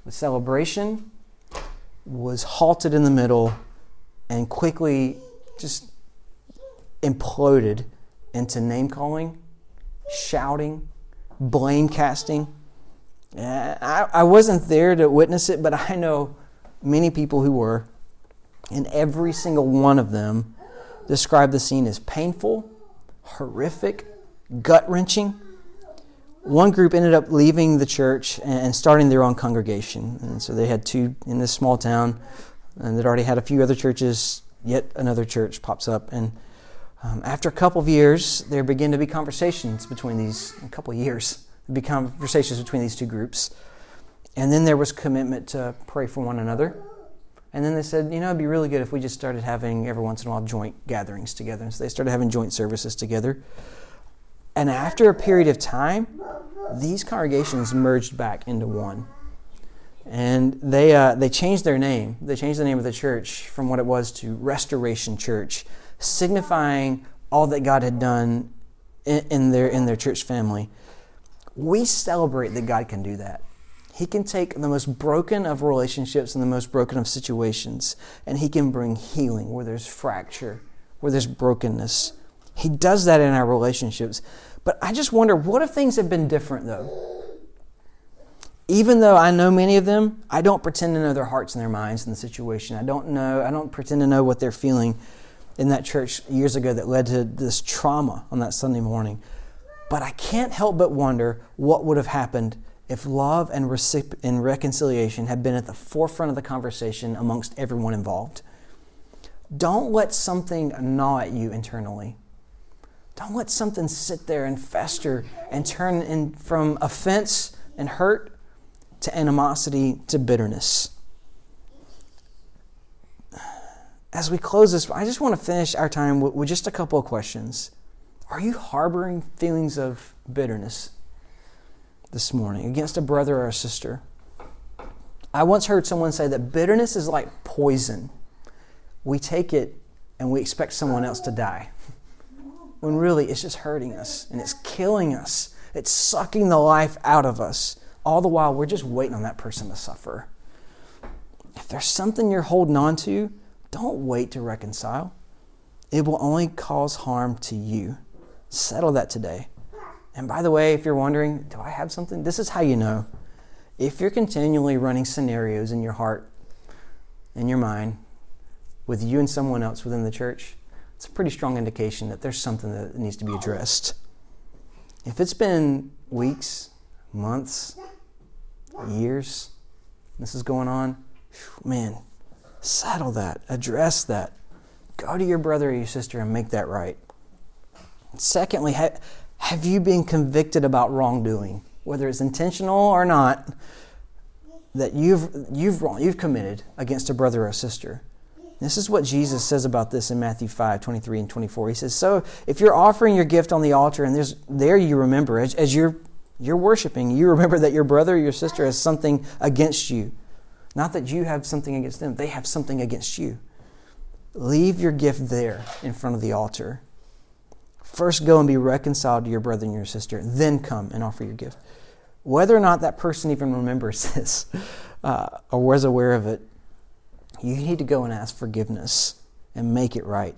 with 0.05 0.15
celebration, 0.15 1.11
was 2.05 2.43
halted 2.43 2.95
in 2.95 3.03
the 3.03 3.11
middle 3.11 3.55
and 4.29 4.49
quickly 4.49 5.17
just 5.59 5.91
imploded 7.05 7.85
into 8.33 8.61
name 8.61 8.89
calling, 8.89 9.39
shouting, 10.11 10.89
blame 11.39 11.89
casting. 11.89 12.49
Uh, 13.37 13.77
I, 13.81 14.09
I 14.13 14.23
wasn't 14.23 14.69
there 14.69 14.95
to 14.97 15.09
witness 15.09 15.49
it, 15.49 15.63
but 15.63 15.91
I 15.91 15.97
know 15.97 16.37
many 16.83 17.11
people 17.11 17.43
who 17.43 17.53
were. 17.53 17.87
And 18.71 18.87
every 18.89 19.33
single 19.33 19.67
one 19.67 19.99
of 19.99 20.11
them 20.11 20.55
described 21.07 21.53
the 21.53 21.61
scene 21.61 21.87
as 21.87 21.99
painful, 21.99 22.71
horrific, 23.23 24.07
gut 24.63 24.89
wrenching. 24.89 25.35
One 26.43 26.71
group 26.71 26.95
ended 26.95 27.15
up 27.15 27.31
leaving 27.31 27.79
the 27.79 27.87
church 27.87 28.41
and 28.45 28.75
starting 28.75 29.09
their 29.09 29.23
own 29.23 29.35
congregation. 29.35 30.19
And 30.23 30.43
so 30.43 30.55
they 30.55 30.67
had 30.67 30.85
two 30.85 31.15
in 31.27 31.39
this 31.39 31.53
small 31.53 31.77
town, 31.77 32.21
and 32.77 32.99
they'd 32.99 33.07
already 33.07 33.23
had 33.23 33.39
a 33.39 33.43
few 33.43 33.63
other 33.63 33.75
churches. 33.75 34.43
Yet 34.65 34.91
another 34.97 35.25
church 35.25 35.61
pops 35.61 35.89
up. 35.89 36.11
And 36.13 36.33
um, 37.05 37.23
after 37.25 37.49
a 37.49 37.53
couple 37.53 37.81
of 37.81 37.89
years, 37.89 38.41
there 38.51 38.65
begin 38.65 38.91
to 38.91 38.99
be 38.99 39.07
conversations 39.07 39.87
between 39.87 40.17
these, 40.19 40.55
a 40.65 40.69
couple 40.69 40.93
of 40.93 40.99
years, 40.99 41.47
be 41.73 41.81
conversations 41.81 42.61
between 42.61 42.83
these 42.83 42.97
two 42.97 43.07
groups. 43.07 43.55
And 44.37 44.53
then 44.53 44.65
there 44.65 44.77
was 44.77 44.91
commitment 44.91 45.47
to 45.49 45.77
pray 45.87 46.09
for 46.09 46.25
one 46.25 46.41
another 46.41 46.83
and 47.55 47.65
then 47.65 47.77
they 47.77 47.83
said, 47.83 48.13
you 48.13 48.19
know, 48.19 48.27
it'd 48.27 48.39
be 48.39 48.47
really 48.47 48.69
good 48.69 48.83
if 48.83 48.91
we 48.91 48.99
just 48.99 49.15
started 49.15 49.45
having 49.45 49.87
every 49.87 50.03
once 50.03 50.23
in 50.23 50.29
a 50.29 50.33
while 50.33 50.43
joint 50.43 50.75
gatherings 50.89 51.33
together. 51.33 51.63
And 51.63 51.73
so 51.73 51.85
they 51.85 51.89
started 51.89 52.11
having 52.11 52.29
joint 52.29 52.53
services 52.53 52.97
together. 52.97 53.41
And 54.57 54.69
after 54.69 55.09
a 55.09 55.15
period 55.15 55.47
of 55.47 55.61
time, 55.61 56.21
these 56.73 57.05
congregations 57.05 57.73
merged 57.73 58.17
back 58.17 58.49
into 58.49 58.67
one. 58.67 59.07
And 60.05 60.59
they, 60.61 60.97
uh, 60.97 61.15
they 61.15 61.29
changed 61.29 61.65
their 61.65 61.79
name. 61.79 62.17
They 62.21 62.35
changed 62.35 62.59
the 62.59 62.65
name 62.65 62.77
of 62.77 62.85
the 62.85 62.93
church 62.93 63.49
from 63.49 63.69
what 63.69 63.79
it 63.79 63.87
was 63.87 64.11
to 64.13 64.35
Restoration 64.35 65.17
Church, 65.17 65.65
signifying 66.05 67.05
all 67.31 67.47
that 67.49 67.61
God 67.61 67.83
had 67.83 67.99
done 67.99 68.53
in, 69.05 69.27
in 69.31 69.51
their, 69.51 69.67
in 69.67 69.87
their 69.87 69.97
church 69.97 70.23
family. 70.23 70.71
We 71.57 71.85
celebrate 71.85 72.49
that 72.49 72.67
God 72.67 72.89
can 72.89 73.03
do 73.03 73.17
that. 73.17 73.43
He 73.95 74.07
can 74.07 74.25
take 74.25 74.55
the 74.55 74.69
most 74.69 74.99
broken 74.99 75.47
of 75.47 75.63
relationships 75.63 76.35
and 76.35 76.43
the 76.43 76.47
most 76.47 76.73
broken 76.73 76.99
of 76.99 77.07
situations, 77.07 77.95
and 78.27 78.39
He 78.39 78.49
can 78.49 78.73
bring 78.73 78.97
healing 78.97 79.53
where 79.53 79.65
there's 79.65 79.87
fracture, 79.87 80.61
where 80.99 81.13
there's 81.13 81.29
brokenness. 81.29 82.13
He 82.57 82.69
does 82.69 83.05
that 83.05 83.21
in 83.21 83.33
our 83.33 83.47
relationships. 83.47 84.21
But 84.65 84.79
I 84.83 84.93
just 84.93 85.13
wonder 85.13 85.37
what 85.37 85.63
if 85.63 85.71
things 85.71 85.97
have 85.97 86.09
been 86.09 86.27
different, 86.27 86.67
though? 86.67 87.23
Even 88.67 89.01
though 89.01 89.17
I 89.17 89.31
know 89.31 89.51
many 89.51 89.77
of 89.77 89.85
them, 89.85 90.25
I 90.31 90.41
don't 90.41 90.63
pretend 90.63 90.95
to 90.95 91.01
know 91.01 91.13
their 91.13 91.27
hearts 91.27 91.55
and 91.55 91.61
their 91.61 91.69
minds 91.69 92.07
in 92.07 92.11
the 92.11 92.17
situation. 92.17 92.77
I 92.77 92.83
don't 92.83 93.09
know, 93.09 93.43
I 93.43 93.51
don't 93.51 93.71
pretend 93.71 94.01
to 94.01 94.07
know 94.07 94.25
what 94.25 94.41
they're 94.41 94.51
feeling 94.53 94.99
in 95.59 95.69
that 95.69 95.85
church 95.85 96.21
years 96.29 96.57
ago 96.57 96.73
that 96.75 96.89
led 96.89 97.07
to 97.07 97.25
this 97.25 97.61
trauma 97.61 98.27
on 98.31 98.41
that 98.41 98.55
Sunday 98.55 98.81
morning. 98.81 99.23
But 99.91 100.03
I 100.03 100.11
can't 100.13 100.53
help 100.53 100.79
but 100.79 100.93
wonder 100.93 101.41
what 101.57 101.85
would 101.85 101.97
have 101.97 102.09
happened 102.09 102.57
if 102.89 103.07
love 103.07 103.51
and, 103.53 103.67
recip- 103.67 104.19
and 104.23 104.43
reconciliation 104.43 105.27
had 105.27 105.43
been 105.43 105.55
at 105.55 105.67
the 105.67 105.75
forefront 105.75 106.31
of 106.31 106.37
the 106.37 106.43
conversation 106.43 107.17
amongst 107.17 107.59
everyone 107.59 107.95
involved. 107.95 108.43
Don't 109.55 109.93
let 109.93 110.13
something 110.13 110.73
gnaw 110.81 111.21
at 111.21 111.33
you 111.33 111.53
internally. 111.53 112.17
Don't 113.17 113.35
let 113.35 113.49
something 113.49 113.87
sit 113.89 114.27
there 114.27 114.45
and 114.45 114.61
fester 114.61 115.25
and 115.51 115.65
turn 115.65 116.03
in 116.03 116.33
from 116.33 116.77
offense 116.81 117.57
and 117.79 117.89
hurt 117.89 118.37
to 119.01 119.17
animosity 119.17 120.01
to 120.09 120.19
bitterness. 120.19 120.91
As 124.15 124.31
we 124.31 124.39
close 124.39 124.73
this, 124.73 124.91
I 124.91 125.05
just 125.05 125.21
want 125.21 125.39
to 125.39 125.45
finish 125.45 125.75
our 125.75 125.91
time 125.91 126.23
with, 126.23 126.33
with 126.33 126.49
just 126.49 126.67
a 126.67 126.71
couple 126.71 126.99
of 126.99 127.05
questions. 127.05 127.73
Are 128.31 128.41
you 128.41 128.57
harboring 128.57 129.21
feelings 129.37 129.77
of 129.77 130.15
bitterness 130.33 130.91
this 132.15 132.33
morning 132.33 132.67
against 132.67 132.97
a 132.97 133.03
brother 133.03 133.39
or 133.39 133.49
a 133.49 133.53
sister. 133.53 134.01
I 135.35 135.43
once 135.43 135.67
heard 135.67 135.85
someone 135.85 136.13
say 136.13 136.29
that 136.29 136.53
bitterness 136.53 136.95
is 136.95 137.09
like 137.09 137.29
poison. 137.43 138.09
We 139.03 139.19
take 139.19 139.53
it 139.53 139.77
and 140.21 140.31
we 140.31 140.41
expect 140.41 140.75
someone 140.75 141.05
else 141.05 141.19
to 141.21 141.33
die. 141.33 141.71
When 142.79 142.95
really 142.95 143.27
it's 143.27 143.43
just 143.43 143.57
hurting 143.59 143.95
us 143.95 144.31
and 144.31 144.41
it's 144.41 144.53
killing 144.53 145.13
us. 145.13 145.57
It's 145.75 145.91
sucking 145.91 146.51
the 146.51 146.59
life 146.59 146.97
out 147.03 147.27
of 147.27 147.41
us. 147.41 147.81
All 148.05 148.21
the 148.21 148.29
while 148.29 148.55
we're 148.55 148.67
just 148.67 148.85
waiting 148.85 149.17
on 149.17 149.25
that 149.25 149.37
person 149.37 149.69
to 149.71 149.77
suffer. 149.77 150.29
If 151.57 151.67
there's 151.67 151.85
something 151.85 152.31
you're 152.31 152.43
holding 152.43 152.77
on 152.77 152.95
to, 152.97 153.33
don't 153.75 154.07
wait 154.07 154.31
to 154.31 154.41
reconcile. 154.41 155.13
It 155.91 156.05
will 156.05 156.19
only 156.21 156.47
cause 156.47 156.95
harm 156.95 157.37
to 157.39 157.57
you. 157.57 157.99
Settle 158.49 158.93
that 158.93 159.11
today. 159.11 159.49
And 160.15 160.29
by 160.29 160.43
the 160.43 160.51
way, 160.53 160.75
if 160.75 160.85
you're 160.85 160.95
wondering, 160.95 161.47
do 161.49 161.59
I 161.59 161.71
have 161.71 161.91
something? 161.91 162.23
This 162.23 162.39
is 162.39 162.51
how 162.51 162.61
you 162.61 162.77
know. 162.77 163.05
If 163.77 164.01
you're 164.01 164.11
continually 164.11 164.77
running 164.77 165.05
scenarios 165.05 165.73
in 165.73 165.83
your 165.83 165.95
heart, 165.95 166.31
in 167.35 167.49
your 167.49 167.59
mind, 167.59 167.99
with 168.87 169.03
you 169.03 169.19
and 169.19 169.29
someone 169.29 169.65
else 169.65 169.85
within 169.85 170.05
the 170.05 170.11
church, 170.13 170.55
it's 170.95 171.07
a 171.07 171.11
pretty 171.11 171.33
strong 171.33 171.59
indication 171.59 172.09
that 172.11 172.21
there's 172.21 172.39
something 172.39 172.71
that 172.71 172.97
needs 172.97 173.17
to 173.17 173.25
be 173.25 173.35
addressed. 173.35 173.95
If 175.05 175.19
it's 175.19 175.35
been 175.35 175.91
weeks, 176.11 176.71
months, 177.13 177.77
years, 178.89 179.51
this 180.21 180.37
is 180.37 180.45
going 180.45 180.69
on, 180.69 181.03
man, 181.65 181.97
settle 182.65 183.13
that, 183.13 183.41
address 183.49 184.05
that. 184.05 184.33
Go 184.97 185.19
to 185.19 185.25
your 185.25 185.39
brother 185.39 185.71
or 185.71 185.75
your 185.75 185.87
sister 185.87 186.21
and 186.21 186.33
make 186.33 186.51
that 186.51 186.69
right. 186.69 186.97
Secondly, 188.17 188.75
have 189.39 189.65
you 189.65 189.81
been 189.81 190.05
convicted 190.05 190.65
about 190.65 190.93
wrongdoing, 190.93 191.65
whether 191.83 192.09
it's 192.09 192.21
intentional 192.21 192.77
or 192.77 193.05
not, 193.05 193.53
that 194.75 194.95
you've, 194.95 195.29
you've, 195.53 195.83
wrong, 195.83 196.01
you've 196.01 196.17
committed 196.17 196.63
against 196.77 197.11
a 197.11 197.15
brother 197.15 197.47
or 197.47 197.53
sister? 197.53 198.03
This 198.61 198.79
is 198.79 198.89
what 198.89 199.05
Jesus 199.05 199.45
says 199.45 199.65
about 199.65 199.91
this 199.91 200.11
in 200.11 200.19
Matthew 200.19 200.49
5 200.49 200.81
23 200.81 201.21
and 201.21 201.31
24. 201.31 201.69
He 201.69 201.75
says, 201.75 201.95
So 201.95 202.25
if 202.47 202.61
you're 202.61 202.75
offering 202.75 203.15
your 203.15 203.25
gift 203.25 203.53
on 203.53 203.63
the 203.63 203.73
altar 203.73 204.05
and 204.05 204.15
there's, 204.15 204.37
there 204.49 204.77
you 204.77 204.97
remember, 204.97 205.39
as, 205.39 205.55
as 205.55 205.75
you're, 205.75 205.97
you're 206.41 206.57
worshiping, 206.57 207.11
you 207.11 207.29
remember 207.29 207.59
that 207.59 207.73
your 207.73 207.85
brother 207.85 208.15
or 208.15 208.19
your 208.19 208.33
sister 208.33 208.65
has 208.65 208.81
something 208.81 209.27
against 209.41 209.91
you. 209.91 210.13
Not 210.75 210.93
that 210.93 211.11
you 211.11 211.25
have 211.25 211.47
something 211.47 211.75
against 211.75 212.01
them, 212.01 212.17
they 212.17 212.29
have 212.29 212.47
something 212.47 212.81
against 212.81 213.19
you. 213.19 213.39
Leave 214.35 214.81
your 214.81 214.93
gift 214.93 215.29
there 215.29 215.65
in 215.83 215.93
front 215.93 216.17
of 216.17 216.23
the 216.23 216.33
altar 216.33 216.81
First, 217.95 218.27
go 218.27 218.41
and 218.41 218.49
be 218.49 218.57
reconciled 218.57 219.25
to 219.25 219.31
your 219.31 219.39
brother 219.39 219.67
and 219.67 219.73
your 219.73 219.85
sister, 219.85 220.21
then 220.21 220.59
come 220.59 220.91
and 220.93 221.05
offer 221.05 221.23
your 221.23 221.35
gift. 221.35 221.59
Whether 222.25 222.57
or 222.57 222.61
not 222.61 222.81
that 222.81 222.99
person 222.99 223.31
even 223.31 223.55
remembers 223.55 224.13
this 224.15 224.47
uh, 225.05 225.29
or 225.53 225.63
was 225.63 225.85
aware 225.85 226.15
of 226.15 226.27
it, 226.27 226.41
you 227.41 227.55
need 227.57 227.79
to 227.79 227.85
go 227.85 228.03
and 228.03 228.13
ask 228.13 228.37
forgiveness 228.37 229.21
and 229.55 229.73
make 229.73 229.95
it 229.95 230.05
right. 230.05 230.35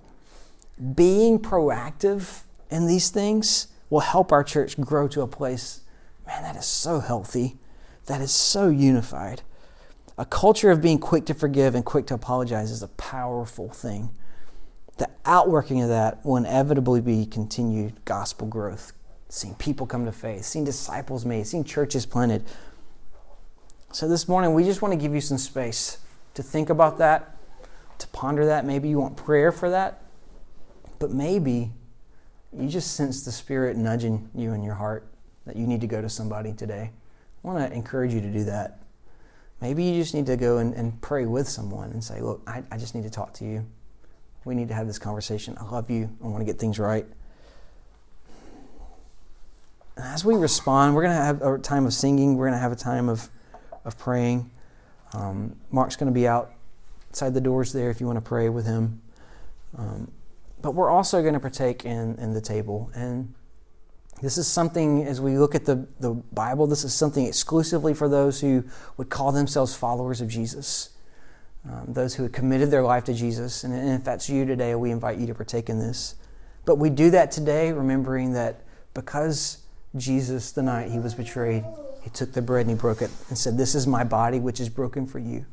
Being 0.95 1.39
proactive 1.39 2.43
in 2.70 2.87
these 2.87 3.09
things 3.09 3.68
will 3.89 4.01
help 4.01 4.32
our 4.32 4.45
church 4.45 4.78
grow 4.78 5.09
to 5.09 5.22
a 5.22 5.26
place, 5.26 5.80
man, 6.26 6.43
that 6.43 6.57
is 6.57 6.66
so 6.66 7.01
healthy, 7.01 7.57
that 8.05 8.20
is 8.20 8.32
so 8.32 8.68
unified. 8.68 9.41
A 10.18 10.24
culture 10.24 10.70
of 10.70 10.80
being 10.80 10.98
quick 10.98 11.26
to 11.26 11.34
forgive 11.34 11.74
and 11.74 11.84
quick 11.84 12.06
to 12.06 12.14
apologize 12.14 12.70
is 12.70 12.82
a 12.82 12.88
powerful 12.88 13.68
thing 13.68 14.10
the 14.98 15.10
outworking 15.24 15.82
of 15.82 15.88
that 15.88 16.24
will 16.24 16.36
inevitably 16.36 17.00
be 17.00 17.26
continued 17.26 18.04
gospel 18.04 18.46
growth, 18.46 18.92
seeing 19.28 19.54
people 19.54 19.86
come 19.86 20.04
to 20.06 20.12
faith, 20.12 20.44
seeing 20.44 20.64
disciples 20.64 21.24
made, 21.24 21.46
seeing 21.46 21.64
churches 21.64 22.06
planted. 22.06 22.44
So 23.92 24.08
this 24.08 24.28
morning, 24.28 24.54
we 24.54 24.64
just 24.64 24.82
want 24.82 24.92
to 24.92 24.98
give 24.98 25.14
you 25.14 25.20
some 25.20 25.38
space 25.38 25.98
to 26.34 26.42
think 26.42 26.70
about 26.70 26.98
that, 26.98 27.36
to 27.98 28.06
ponder 28.08 28.46
that. 28.46 28.64
Maybe 28.64 28.88
you 28.88 28.98
want 28.98 29.16
prayer 29.16 29.52
for 29.52 29.70
that, 29.70 30.02
but 30.98 31.10
maybe 31.10 31.72
you 32.52 32.68
just 32.68 32.94
sense 32.94 33.24
the 33.24 33.32
Spirit 33.32 33.76
nudging 33.76 34.30
you 34.34 34.52
in 34.52 34.62
your 34.62 34.74
heart 34.74 35.06
that 35.44 35.56
you 35.56 35.66
need 35.66 35.82
to 35.82 35.86
go 35.86 36.00
to 36.00 36.08
somebody 36.08 36.52
today. 36.52 36.90
I 37.44 37.46
want 37.46 37.70
to 37.70 37.76
encourage 37.76 38.14
you 38.14 38.20
to 38.20 38.30
do 38.30 38.44
that. 38.44 38.80
Maybe 39.61 39.84
you 39.84 40.00
just 40.00 40.14
need 40.14 40.26
to 40.26 40.36
go 40.36 40.59
and, 40.59 40.74
and 40.74 41.00
pray 41.00 41.26
with 41.26 41.48
someone 41.48 41.90
and 41.90 42.04
say, 42.04 42.20
Look, 42.20 42.42
I, 42.46 42.62
I 42.70 42.76
just 42.76 42.94
need 42.94 43.04
to 43.04 43.11
talk 43.11 43.32
to 43.34 43.44
you. 43.44 43.66
We 44.44 44.54
need 44.54 44.68
to 44.68 44.74
have 44.74 44.86
this 44.86 44.98
conversation. 44.98 45.57
I 45.59 45.64
love 45.64 45.90
you. 45.90 46.11
I 46.22 46.26
want 46.26 46.40
to 46.40 46.44
get 46.44 46.59
things 46.59 46.78
right. 46.78 47.07
And 49.96 50.04
as 50.04 50.24
we 50.24 50.34
respond, 50.34 50.94
we're 50.94 51.02
going 51.02 51.16
to 51.16 51.22
have 51.22 51.42
a 51.42 51.59
time 51.59 51.86
of 51.86 51.94
singing. 51.94 52.36
We're 52.36 52.46
going 52.46 52.59
to 52.59 52.61
have 52.61 52.70
a 52.70 52.76
time 52.76 53.09
of, 53.09 53.28
of 53.84 53.98
praying. 53.98 54.50
Um, 55.14 55.57
Mark's 55.70 55.96
going 55.96 56.12
to 56.12 56.14
be 56.14 56.28
outside 56.28 57.32
the 57.32 57.40
doors 57.40 57.72
there 57.72 57.90
if 57.90 58.00
you 58.00 58.07
want 58.07 58.18
to 58.18 58.22
pray 58.22 58.48
with 58.50 58.66
him. 58.66 59.00
Um, 59.76 60.12
but 60.61 60.72
we're 60.72 60.90
also 60.90 61.22
going 61.22 61.34
to 61.34 61.40
partake 61.40 61.84
in, 61.84 62.16
in 62.16 62.34
the 62.34 62.40
table. 62.40 62.90
And 62.94 63.34
this 64.22 64.38
is 64.38 64.46
something, 64.46 65.04
as 65.04 65.20
we 65.20 65.38
look 65.38 65.54
at 65.54 65.64
the, 65.64 65.86
the 66.00 66.10
Bible, 66.10 66.66
this 66.66 66.84
is 66.84 66.94
something 66.94 67.26
exclusively 67.26 67.94
for 67.94 68.08
those 68.08 68.40
who 68.40 68.64
would 68.96 69.10
call 69.10 69.32
themselves 69.32 69.74
followers 69.74 70.20
of 70.20 70.28
Jesus 70.28 70.90
um, 71.68 71.86
those 71.88 72.14
who 72.14 72.22
have 72.22 72.32
committed 72.32 72.70
their 72.70 72.82
life 72.82 73.04
to 73.04 73.14
Jesus. 73.14 73.64
And, 73.64 73.74
and 73.74 73.90
if 73.90 74.04
that's 74.04 74.28
you 74.28 74.44
today, 74.44 74.74
we 74.74 74.90
invite 74.90 75.18
you 75.18 75.26
to 75.26 75.34
partake 75.34 75.68
in 75.68 75.78
this. 75.78 76.14
But 76.64 76.76
we 76.76 76.90
do 76.90 77.10
that 77.10 77.30
today, 77.30 77.72
remembering 77.72 78.32
that 78.32 78.60
because 78.94 79.58
Jesus, 79.96 80.52
the 80.52 80.62
night 80.62 80.90
he 80.90 80.98
was 80.98 81.14
betrayed, 81.14 81.64
he 82.02 82.10
took 82.10 82.32
the 82.32 82.42
bread 82.42 82.66
and 82.66 82.70
he 82.70 82.76
broke 82.76 83.02
it 83.02 83.10
and 83.28 83.36
said, 83.36 83.58
This 83.58 83.74
is 83.74 83.86
my 83.86 84.04
body, 84.04 84.38
which 84.38 84.60
is 84.60 84.68
broken 84.68 85.06
for 85.06 85.18
you. 85.18 85.46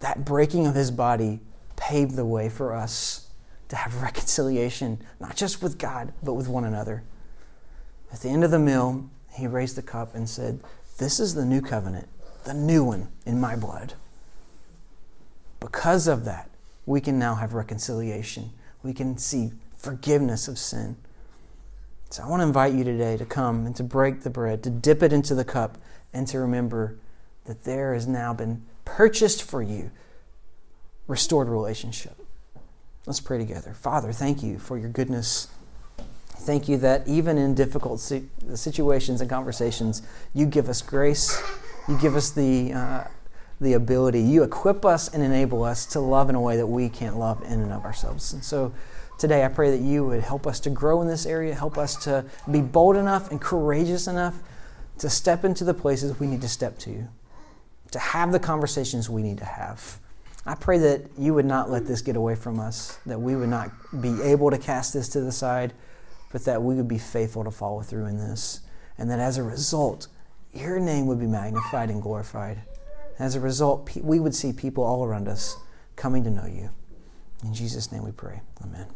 That 0.00 0.24
breaking 0.24 0.66
of 0.66 0.74
his 0.74 0.90
body 0.90 1.40
paved 1.76 2.16
the 2.16 2.24
way 2.24 2.48
for 2.48 2.74
us 2.74 3.28
to 3.68 3.76
have 3.76 4.02
reconciliation, 4.02 5.02
not 5.20 5.36
just 5.36 5.62
with 5.62 5.78
God, 5.78 6.12
but 6.22 6.34
with 6.34 6.48
one 6.48 6.64
another. 6.64 7.04
At 8.16 8.22
the 8.22 8.30
end 8.30 8.44
of 8.44 8.50
the 8.50 8.58
meal, 8.58 9.10
he 9.34 9.46
raised 9.46 9.76
the 9.76 9.82
cup 9.82 10.14
and 10.14 10.26
said, 10.26 10.60
This 10.96 11.20
is 11.20 11.34
the 11.34 11.44
new 11.44 11.60
covenant, 11.60 12.08
the 12.44 12.54
new 12.54 12.82
one 12.82 13.08
in 13.26 13.38
my 13.38 13.56
blood. 13.56 13.92
Because 15.60 16.08
of 16.08 16.24
that, 16.24 16.48
we 16.86 17.02
can 17.02 17.18
now 17.18 17.34
have 17.34 17.52
reconciliation. 17.52 18.52
We 18.82 18.94
can 18.94 19.18
see 19.18 19.52
forgiveness 19.76 20.48
of 20.48 20.56
sin. 20.56 20.96
So 22.08 22.22
I 22.22 22.28
want 22.28 22.40
to 22.40 22.46
invite 22.46 22.72
you 22.72 22.84
today 22.84 23.18
to 23.18 23.26
come 23.26 23.66
and 23.66 23.76
to 23.76 23.82
break 23.82 24.22
the 24.22 24.30
bread, 24.30 24.62
to 24.62 24.70
dip 24.70 25.02
it 25.02 25.12
into 25.12 25.34
the 25.34 25.44
cup, 25.44 25.76
and 26.14 26.26
to 26.28 26.38
remember 26.38 26.96
that 27.44 27.64
there 27.64 27.92
has 27.92 28.06
now 28.06 28.32
been 28.32 28.64
purchased 28.86 29.42
for 29.42 29.60
you 29.60 29.90
restored 31.06 31.50
relationship. 31.50 32.16
Let's 33.04 33.20
pray 33.20 33.36
together. 33.36 33.74
Father, 33.74 34.10
thank 34.10 34.42
you 34.42 34.58
for 34.58 34.78
your 34.78 34.88
goodness. 34.88 35.48
Thank 36.46 36.68
you 36.68 36.76
that 36.78 37.06
even 37.08 37.36
in 37.38 37.54
difficult 37.54 38.00
situations 38.00 39.20
and 39.20 39.28
conversations, 39.28 40.02
you 40.32 40.46
give 40.46 40.68
us 40.68 40.80
grace 40.80 41.42
You 41.88 41.96
give 41.98 42.16
us 42.16 42.30
the, 42.30 42.72
uh, 42.72 43.04
the 43.60 43.74
ability. 43.74 44.20
You 44.20 44.42
equip 44.42 44.84
us 44.84 45.12
and 45.12 45.22
enable 45.22 45.62
us 45.62 45.86
to 45.86 46.00
love 46.00 46.28
in 46.28 46.34
a 46.34 46.40
way 46.40 46.56
that 46.56 46.66
we 46.66 46.88
can't 46.88 47.16
love 47.16 47.42
in 47.42 47.60
and 47.60 47.72
of 47.72 47.84
ourselves. 47.84 48.32
And 48.32 48.42
so 48.42 48.72
today 49.18 49.44
I 49.44 49.48
pray 49.48 49.70
that 49.70 49.80
you 49.80 50.04
would 50.04 50.22
help 50.22 50.46
us 50.46 50.58
to 50.60 50.70
grow 50.70 51.00
in 51.02 51.08
this 51.08 51.26
area, 51.26 51.54
help 51.54 51.78
us 51.78 51.94
to 52.04 52.24
be 52.50 52.60
bold 52.60 52.96
enough 52.96 53.30
and 53.30 53.40
courageous 53.40 54.08
enough 54.08 54.34
to 54.98 55.08
step 55.08 55.44
into 55.44 55.62
the 55.62 55.74
places 55.74 56.18
we 56.18 56.26
need 56.26 56.40
to 56.40 56.48
step 56.48 56.78
to, 56.80 57.06
to 57.92 57.98
have 57.98 58.32
the 58.32 58.40
conversations 58.40 59.08
we 59.08 59.22
need 59.22 59.38
to 59.38 59.44
have. 59.44 59.98
I 60.44 60.54
pray 60.54 60.78
that 60.78 61.02
you 61.18 61.34
would 61.34 61.44
not 61.44 61.70
let 61.70 61.86
this 61.86 62.02
get 62.02 62.16
away 62.16 62.34
from 62.34 62.58
us, 62.58 62.98
that 63.06 63.20
we 63.20 63.36
would 63.36 63.48
not 63.48 63.70
be 64.00 64.22
able 64.22 64.50
to 64.50 64.58
cast 64.58 64.92
this 64.92 65.08
to 65.10 65.20
the 65.20 65.32
side, 65.32 65.72
but 66.36 66.44
that 66.44 66.62
we 66.62 66.74
would 66.74 66.86
be 66.86 66.98
faithful 66.98 67.44
to 67.44 67.50
follow 67.50 67.80
through 67.80 68.04
in 68.04 68.18
this. 68.18 68.60
And 68.98 69.10
that 69.10 69.18
as 69.18 69.38
a 69.38 69.42
result, 69.42 70.08
your 70.52 70.78
name 70.78 71.06
would 71.06 71.18
be 71.18 71.26
magnified 71.26 71.88
and 71.88 72.02
glorified. 72.02 72.60
As 73.18 73.36
a 73.36 73.40
result, 73.40 73.88
we 73.96 74.20
would 74.20 74.34
see 74.34 74.52
people 74.52 74.84
all 74.84 75.02
around 75.02 75.28
us 75.28 75.56
coming 75.96 76.24
to 76.24 76.30
know 76.30 76.44
you. 76.44 76.68
In 77.42 77.54
Jesus' 77.54 77.90
name 77.90 78.04
we 78.04 78.12
pray. 78.12 78.42
Amen. 78.62 78.86